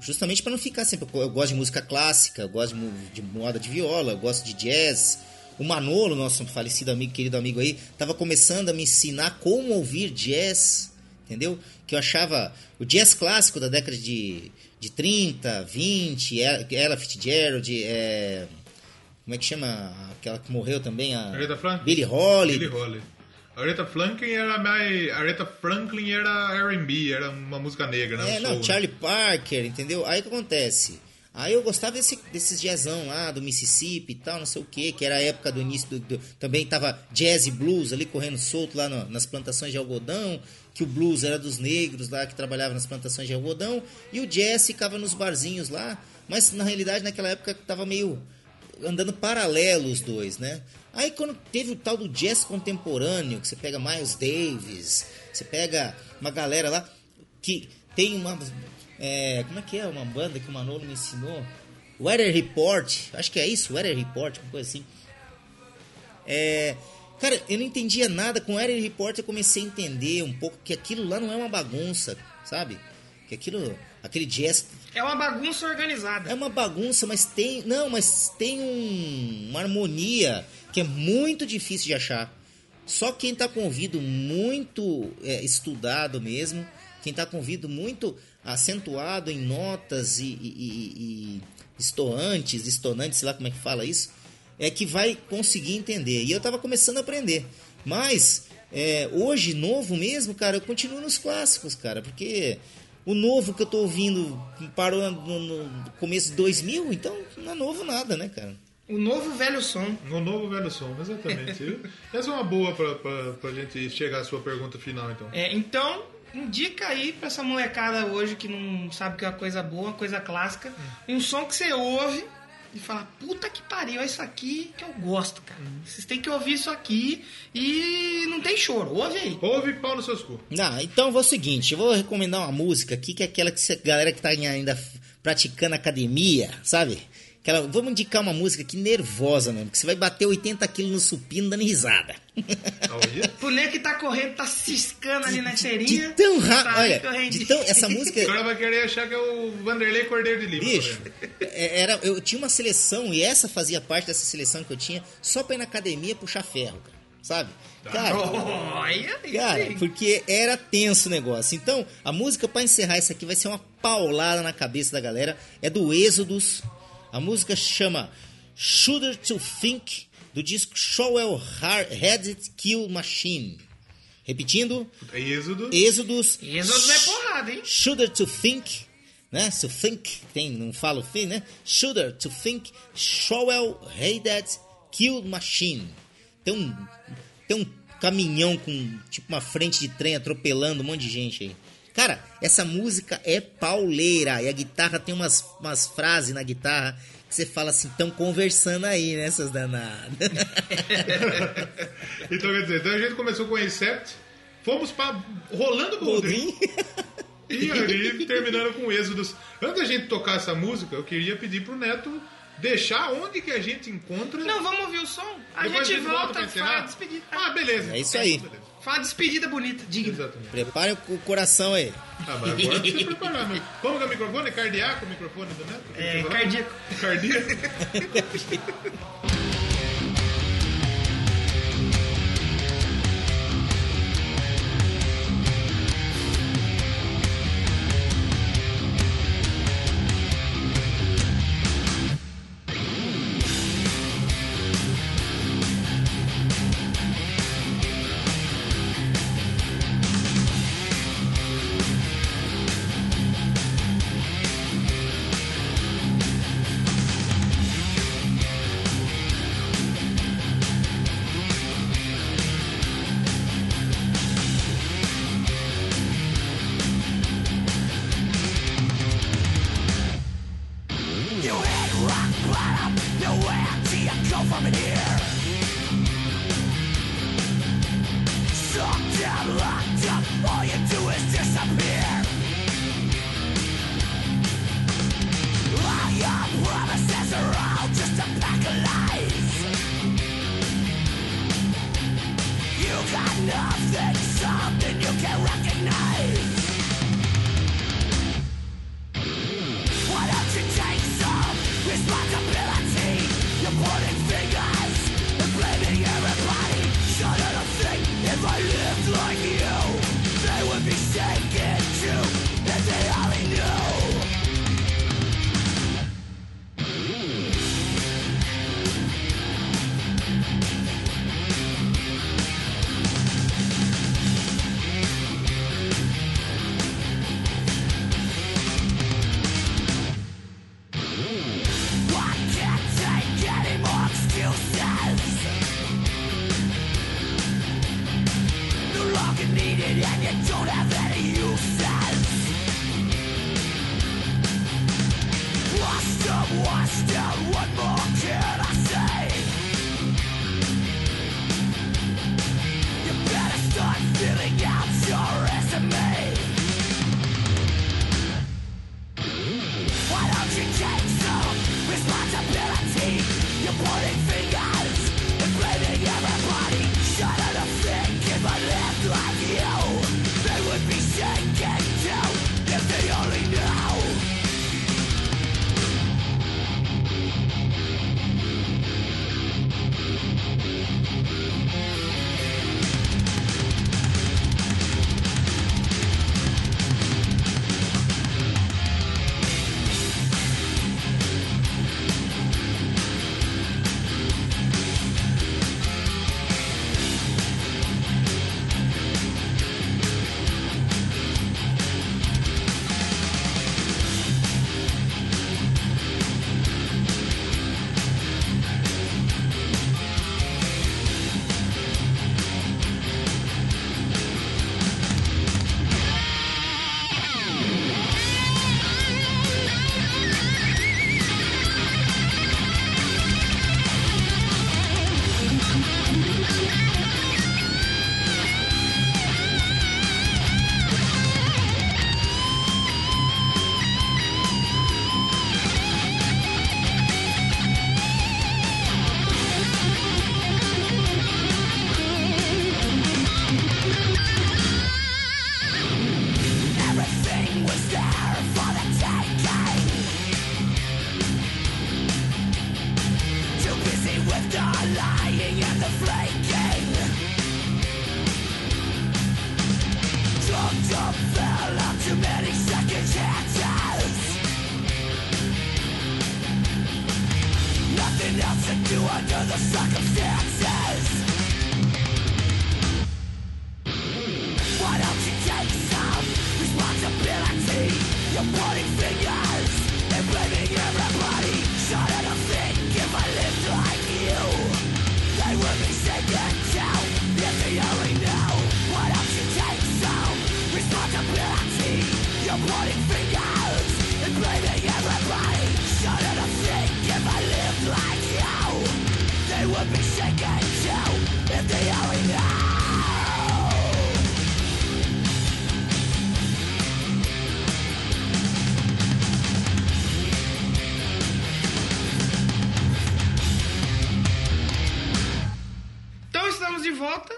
justamente 0.01 0.43
para 0.43 0.51
não 0.53 0.59
ficar 0.59 0.85
sempre. 0.85 1.07
Eu 1.15 1.31
gosto 1.31 1.51
de 1.51 1.55
música 1.55 1.81
clássica, 1.81 2.43
eu 2.43 2.49
gosto 2.49 2.75
de, 3.13 3.23
moda 3.23 3.59
de 3.59 3.69
viola, 3.69 4.13
eu 4.13 4.19
gosto 4.19 4.45
de 4.45 4.55
jazz. 4.55 5.19
O 5.59 5.65
Manolo, 5.65 6.15
nosso 6.15 6.45
falecido 6.47 6.91
amigo, 6.91 7.13
querido 7.13 7.37
amigo 7.37 7.61
aí, 7.61 7.77
estava 7.93 8.15
começando 8.15 8.69
a 8.69 8.73
me 8.73 8.85
ensinar 8.85 9.39
como 9.41 9.73
ouvir 9.75 10.11
jazz, 10.11 10.93
entendeu? 11.27 11.59
Que 11.87 11.95
eu 11.95 11.99
achava 11.99 12.53
o 12.79 12.85
jazz 12.85 13.15
clássico 13.15 13.59
da 13.59 13.69
década 13.69 13.97
de, 13.97 14.53
de 14.79 14.91
30, 14.91 15.65
20, 15.65 16.41
Ella 16.41 16.97
Fitzgerald, 16.97 17.85
é, 17.85 18.47
como 19.25 19.35
é 19.35 19.39
que 19.39 19.45
chama 19.45 19.93
aquela 20.13 20.39
que 20.39 20.51
morreu 20.51 20.81
também? 20.81 21.15
A 21.15 21.33
Aretha 21.33 21.57
Franklin? 21.57 21.85
Billie 21.85 22.07
Holiday. 22.07 22.59
Billie 22.59 22.83
Holiday. 22.83 23.03
Aretha 23.55 23.85
Franklin 23.85 24.31
era 24.31 24.59
mais. 24.59 25.11
Aretha 25.11 25.45
Franklin 25.45 26.13
era 26.13 26.55
R&B, 26.55 27.13
era 27.13 27.29
uma 27.31 27.59
música 27.59 27.87
negra, 27.89 28.17
né? 28.17 28.37
É, 28.37 28.39
Um 28.39 28.43
não, 28.43 28.51
soul, 28.51 28.59
né? 28.61 28.65
Charlie 28.65 28.89
Parker, 28.89 29.67
entendeu? 29.67 30.07
Aí 30.07 30.21
o 30.21 30.23
que 30.23 30.29
acontece? 30.29 31.01
Aí 31.41 31.53
eu 31.53 31.63
gostava 31.63 31.93
desse, 31.93 32.19
desses 32.33 32.61
jazzão 32.61 33.07
lá 33.07 33.31
do 33.31 33.41
Mississippi 33.41 34.11
e 34.11 34.15
tal, 34.17 34.41
não 34.41 34.47
sei 34.47 34.61
o 34.61 34.65
que, 34.65 34.91
que 34.91 35.05
era 35.05 35.15
a 35.15 35.23
época 35.23 35.53
do 35.53 35.61
início 35.61 35.89
do, 35.89 36.01
do- 36.01 36.19
Também 36.41 36.67
tava 36.67 37.01
jazz 37.13 37.47
e 37.47 37.53
blues 37.53 37.93
ali 37.93 38.05
correndo 38.05 38.37
solto 38.37 38.77
lá 38.77 38.89
no- 38.89 39.09
nas 39.09 39.25
plantações 39.25 39.71
de 39.71 39.79
algodão, 39.79 40.41
que 40.75 40.83
o 40.83 40.87
blues 40.87 41.23
era 41.23 41.39
dos 41.39 41.59
negros 41.59 42.09
lá 42.09 42.27
que 42.27 42.35
trabalhavam 42.35 42.75
nas 42.75 42.87
plantações 42.87 43.29
de 43.29 43.35
algodão, 43.35 43.81
e 44.13 44.19
o 44.19 44.27
jazz 44.27 44.67
ficava 44.67 44.99
nos 44.99 45.15
barzinhos 45.15 45.69
lá, 45.69 45.97
mas 46.29 46.51
na 46.51 46.65
realidade 46.65 47.05
naquela 47.05 47.29
época 47.29 47.55
tava 47.55 47.87
meio 47.87 48.21
andando 48.85 49.13
paralelo 49.13 49.91
os 49.93 50.01
dois, 50.01 50.39
né? 50.39 50.61
Aí 50.93 51.13
quando 51.13 51.35
teve 51.53 51.71
o 51.71 51.77
tal 51.77 51.97
do 51.97 52.09
jazz 52.09 52.43
contemporâneo, 52.43 53.41
que 53.41 53.47
você 53.47 53.55
pega 53.55 53.79
Miles 53.79 54.17
Davis, 54.17 55.07
você 55.33 55.45
pega 55.45 55.97
uma 56.21 56.33
galera 56.33 56.69
lá 56.69 56.89
que 57.41 57.69
tem 57.95 58.17
uma. 58.17 58.37
É, 58.99 59.45
como 59.47 59.59
é 59.59 59.63
que 59.63 59.79
é 59.79 59.87
uma 59.87 60.05
banda 60.05 60.39
que 60.41 60.49
o 60.49 60.53
Manolo 60.53 60.85
me 60.85 60.93
ensinou? 60.93 61.45
Weather 62.01 62.33
Report, 62.33 62.95
acho 63.15 63.31
que 63.33 63.41
é 63.41 63.47
isso, 63.47 63.75
Weather 63.75 63.97
Report, 63.97 64.39
uma 64.39 64.51
coisa 64.51 64.69
assim. 64.69 64.85
É, 66.27 66.77
cara, 67.21 67.41
eu 67.49 67.59
não 67.59 67.65
entendia 67.65 68.09
nada 68.09 68.41
com 68.41 68.53
o 68.53 68.57
Weather 68.57 68.81
Report, 68.83 69.17
eu 69.19 69.25
comecei 69.25 69.63
a 69.63 69.67
entender 69.67 70.23
um 70.23 70.33
pouco 70.33 70.59
que 70.65 70.73
aquilo 70.73 71.07
lá 71.09 71.19
não 71.19 71.33
é 71.33 71.37
uma 71.37 71.49
bagunça, 71.49 72.17
sabe? 72.45 72.79
Que 73.29 73.35
aquilo, 73.35 73.77
aquele 74.03 74.27
jazz 74.27 74.67
É 74.95 75.03
uma 75.03 75.15
bagunça 75.17 75.67
organizada. 75.67 76.31
é 76.31 76.35
uma 76.35 76.49
bagunça, 76.49 77.07
mas 77.07 77.25
tem. 77.25 77.63
Não, 77.63 77.91
mas 77.91 78.33
tem 78.39 78.61
um- 78.61 79.47
uma 79.51 79.61
harmonia 79.61 80.47
que 80.73 80.81
é 80.81 80.85
muito 80.85 81.45
difícil 81.47 81.87
de 81.89 81.95
achar. 81.95 82.33
Só 82.87 83.13
quem 83.13 83.35
tá 83.35 83.47
com 83.49 83.61
ouvido 83.65 84.01
muito 84.01 85.13
é, 85.23 85.43
estudado 85.45 86.21
mesmo, 86.23 86.67
quem 87.03 87.13
tá 87.13 87.27
com 87.27 87.37
ouvido 87.37 87.69
muito 87.69 88.17
acentuado 88.45 89.31
em 89.31 89.39
notas 89.39 90.19
e, 90.21 90.25
e- 90.25 90.55
e- 90.57 90.93
e 90.97 91.43
estoantes, 91.79 92.67
estonantes, 92.67 93.19
sei 93.19 93.27
lá 93.27 93.35
como 93.35 93.47
é 93.49 93.51
que 93.51 93.59
fala 93.59 93.85
isso, 93.85 94.11
é 94.59 94.71
que 94.71 94.85
vai 94.87 95.17
conseguir 95.29 95.77
entender. 95.77 96.25
E 96.25 96.33
eu 96.33 96.41
tava 96.41 96.59
começando 96.59 96.97
a 96.97 97.01
aprender. 97.01 97.47
Mas 97.85 98.47
é, 98.73 99.09
hoje, 99.13 99.55
novo 99.55 99.97
mesmo, 99.97 100.35
cara, 100.35 100.57
eu 100.57 100.61
continuo 100.61 101.01
nos 101.01 101.17
clássicos, 101.19 101.75
cara, 101.75 102.03
porque 102.03 102.59
o 103.07 103.15
novo 103.15 103.55
que 103.55 103.63
eu 103.63 103.67
tô 103.67 103.79
ouvindo 103.79 104.41
parou 104.75 105.09
no, 105.11 105.39
no 105.39 105.91
começo 106.01 106.31
de 106.31 106.35
2000, 106.37 106.93
então 106.93 107.17
não 107.37 107.53
é 107.53 107.55
novo 107.55 107.85
nada, 107.85 108.17
né, 108.17 108.29
cara? 108.29 108.55
O 108.89 108.97
novo 108.99 109.35
velho 109.37 109.61
som. 109.63 109.87
No 110.09 110.19
novo 110.21 110.49
velho 110.49 110.71
som, 110.71 110.97
exatamente. 111.01 111.79
Essa 112.13 112.31
é 112.31 112.33
uma 112.33 112.43
boa 112.43 112.75
pra, 112.75 112.95
pra, 112.97 113.33
pra 113.35 113.53
gente 113.53 113.89
chegar 113.91 114.21
à 114.21 114.25
sua 114.25 114.41
pergunta 114.41 114.79
final, 114.79 115.11
então. 115.11 115.29
É, 115.33 115.55
então, 115.55 116.03
indica 116.35 116.89
aí 116.89 117.13
pra 117.13 117.29
essa 117.29 117.43
molecada 117.43 118.07
hoje 118.07 118.37
que 118.37 118.49
não 118.49 118.91
sabe 118.93 119.15
o 119.15 119.19
que 119.19 119.25
é 119.25 119.29
uma 119.29 119.37
coisa 119.37 119.63
boa, 119.63 119.89
uma 119.89 119.93
coisa 119.93 120.21
clássica, 120.21 120.73
um 121.09 121.21
som 121.21 121.45
que 121.45 121.55
você 121.55 121.73
ouve 121.73 122.25
e 122.75 122.79
fala, 122.79 123.09
puta 123.19 123.49
que 123.49 123.63
pariu, 123.63 124.01
é 124.01 124.05
isso 124.05 124.21
aqui 124.21 124.73
que 124.77 124.85
eu 124.85 124.93
gosto, 125.01 125.41
cara. 125.43 125.61
Vocês 125.85 126.05
têm 126.05 126.21
que 126.21 126.29
ouvir 126.29 126.53
isso 126.53 126.71
aqui 126.71 127.25
e 127.55 128.27
não 128.29 128.41
tem 128.41 128.57
choro, 128.57 128.95
ouve 128.95 129.19
aí. 129.19 129.39
Ouve 129.41 129.73
pau 129.75 129.97
nos 129.97 130.05
seus 130.05 130.23
cu. 130.23 130.39
Não, 130.51 130.81
então 130.81 131.11
vou 131.11 131.23
o 131.23 131.25
seguinte, 131.25 131.73
eu 131.73 131.79
vou 131.79 131.93
recomendar 131.95 132.43
uma 132.43 132.53
música 132.53 132.95
aqui, 132.95 133.15
que 133.15 133.23
é 133.23 133.27
aquela 133.27 133.51
que 133.51 133.73
a 133.73 133.77
galera 133.77 134.13
que 134.13 134.21
tá 134.21 134.29
ainda 134.29 134.79
praticando 135.23 135.75
academia, 135.75 136.51
sabe? 136.63 136.99
Aquela, 137.49 137.67
vamos 137.67 137.93
indicar 137.93 138.21
uma 138.21 138.35
música 138.35 138.63
aqui 138.63 138.77
nervosa 138.77 139.55
mesmo, 139.55 139.71
que 139.71 139.79
você 139.79 139.87
vai 139.87 139.95
bater 139.95 140.27
80 140.27 140.69
quilos 140.69 140.93
no 140.93 141.01
supino 141.01 141.49
dando 141.49 141.63
risada. 141.63 142.15
Nego 142.37 143.73
que 143.73 143.79
tá 143.79 143.95
correndo, 143.95 144.35
tá 144.35 144.47
ciscando 144.47 145.25
ali 145.25 145.41
na 145.41 145.57
cheirinha. 145.57 146.09
De 146.09 146.15
tão 146.15 146.39
rápido, 146.41 146.73
tá 147.01 147.09
olha, 147.11 147.31
de 147.31 147.47
tão, 147.47 147.59
essa 147.63 147.89
música... 147.89 148.21
O 148.21 148.27
cara 148.27 148.43
vai 148.43 148.55
querer 148.55 148.85
achar 148.85 149.09
que 149.09 149.15
é 149.15 149.19
o 149.19 149.51
Vanderlei 149.65 150.05
Cordeiro 150.05 150.41
de 150.41 150.47
Lima. 150.47 150.63
Bicho, 150.63 151.01
tá 151.01 151.27
é- 151.41 151.81
era, 151.81 151.99
eu 152.03 152.21
tinha 152.21 152.39
uma 152.39 152.51
seleção, 152.51 153.15
e 153.15 153.23
essa 153.23 153.49
fazia 153.49 153.81
parte 153.81 154.09
dessa 154.09 154.27
seleção 154.27 154.63
que 154.63 154.75
eu 154.75 154.77
tinha, 154.77 155.03
só 155.23 155.43
pra 155.43 155.55
ir 155.55 155.59
na 155.59 155.65
academia 155.65 156.15
puxar 156.15 156.43
ferro, 156.43 156.79
cara, 156.85 156.99
sabe? 157.23 157.51
Cara, 157.91 158.15
Olha 158.15 158.85
aí. 159.25 159.33
Cara, 159.33 159.67
sim. 159.69 159.79
porque 159.79 160.23
era 160.29 160.59
tenso 160.59 161.09
o 161.09 161.11
negócio. 161.11 161.57
Então, 161.57 161.87
a 162.05 162.13
música 162.13 162.47
pra 162.47 162.63
encerrar 162.63 162.99
isso 162.99 163.11
aqui 163.11 163.25
vai 163.25 163.35
ser 163.35 163.49
uma 163.49 163.59
paulada 163.81 164.43
na 164.43 164.53
cabeça 164.53 164.93
da 164.93 165.01
galera. 165.01 165.39
É 165.63 165.71
do 165.71 165.95
Êxodos. 165.95 166.63
A 167.13 167.21
música 167.21 167.57
chama 167.57 168.11
Shudder 168.55 169.17
to 169.17 169.39
Think, 169.39 170.07
do 170.35 170.43
disco 170.43 170.77
Showell 170.77 171.41
Headed 171.91 172.39
Kill 172.57 172.89
Machine. 172.89 173.59
Repetindo, 174.25 174.87
Êxodo. 175.13 175.71
Êxodos. 175.73 176.39
Êxodos 176.43 176.91
é 176.91 176.99
porrada, 176.99 177.53
hein? 177.53 177.63
Shudder 177.65 178.11
to 178.11 178.27
Think, 178.27 178.87
né? 179.33 179.51
To 179.51 179.69
Think, 179.69 180.21
tem, 180.35 180.51
não 180.51 180.73
falo 180.73 181.03
think, 181.03 181.27
né? 181.27 181.43
Shudder 181.65 182.13
to 182.13 182.29
Think, 182.29 182.71
Showell 182.95 183.81
Headed 183.97 184.47
Kill 184.93 185.23
Machine. 185.23 185.89
Tem 186.45 186.55
um, 186.55 186.77
tem 187.47 187.57
um 187.57 187.67
caminhão 188.01 188.57
com 188.59 188.99
tipo 189.11 189.29
uma 189.29 189.41
frente 189.41 189.81
de 189.81 189.89
trem 189.89 190.15
atropelando 190.15 190.83
um 190.83 190.87
monte 190.87 191.01
de 191.01 191.11
gente 191.11 191.45
aí. 191.45 191.57
Cara, 191.99 192.23
essa 192.41 192.65
música 192.65 193.21
é 193.25 193.41
pauleira 193.41 194.41
e 194.41 194.49
a 194.49 194.53
guitarra 194.53 195.01
tem 195.01 195.13
umas, 195.13 195.45
umas 195.59 195.89
frases 195.89 196.33
na 196.33 196.45
guitarra 196.45 196.97
que 197.29 197.35
você 197.35 197.45
fala 197.45 197.71
assim, 197.71 197.89
estão 197.89 198.09
conversando 198.09 198.87
aí, 198.87 199.17
né, 199.17 199.25
essas 199.25 199.51
danadas. 199.51 200.13
então, 202.31 202.53
quer 202.53 202.63
dizer, 202.63 202.79
então 202.79 202.93
a 202.93 202.99
gente 203.01 203.17
começou 203.17 203.49
com 203.49 203.55
o 203.55 203.59
Incept, 203.59 204.15
fomos 204.65 204.93
para 204.93 205.21
Rolando 205.53 205.99
Boldrin. 205.99 206.57
e 207.51 207.69
ali 207.69 208.25
terminando 208.27 208.75
com 208.75 208.87
o 208.87 208.93
Êxodos. 208.93 209.35
Antes 209.61 209.83
da 209.83 209.85
gente 209.85 210.07
tocar 210.07 210.37
essa 210.37 210.55
música, 210.55 210.95
eu 210.95 211.03
queria 211.03 211.35
pedir 211.35 211.65
pro 211.65 211.75
Neto 211.75 212.23
deixar 212.59 213.11
onde 213.11 213.43
que 213.43 213.51
a 213.51 213.61
gente 213.61 213.91
encontra. 213.91 214.45
Não, 214.45 214.63
vamos 214.63 214.83
ouvir 214.83 214.99
o 214.99 215.07
som? 215.07 215.41
A, 215.57 215.67
gente, 215.67 215.81
a 215.81 215.83
gente, 215.83 216.01
volta, 216.03 216.19
volta 216.19 216.33
pra 216.35 216.45
encerrar. 216.45 216.89
Ah, 217.33 217.51
beleza. 217.51 217.93
É 217.93 217.99
isso 217.99 218.17
aí. 218.17 218.39
Beleza. 218.39 218.68
Fala 218.81 218.99
uma 218.99 219.03
despedida 219.03 219.49
bonita, 219.49 219.85
diga. 219.89 220.11
Exatamente. 220.11 220.51
Prepare 220.51 220.97
o 221.09 221.19
coração 221.19 221.75
aí. 221.75 221.93
Ah, 222.21 222.39
mas 222.41 222.53
agora 222.53 222.81
precisa 222.81 223.05
preparar, 223.05 223.49
né? 223.49 223.63
Como 223.81 223.97
que 223.97 224.03
é 224.03 224.07
o 224.07 224.09
microfone? 224.09 224.49
É 224.49 224.51
cardíaco 224.53 225.05
o 225.05 225.09
microfone 225.09 225.53
do 225.55 225.65
Neto? 225.65 225.85
É, 225.97 226.23
cardíaco. 226.25 226.71
Cardíaco. 227.01 227.49
and 340.05 340.23
you 340.23 340.49
don't 340.49 340.69
have 340.69 340.93
any 341.05 341.23
uses 341.31 341.79
Washed 345.81 346.31
up, 346.31 346.49
washed 346.67 347.17
up. 347.17 347.37
what 347.55 347.78
Então 516.31 516.81
de 516.81 516.91
volta. 516.93 517.35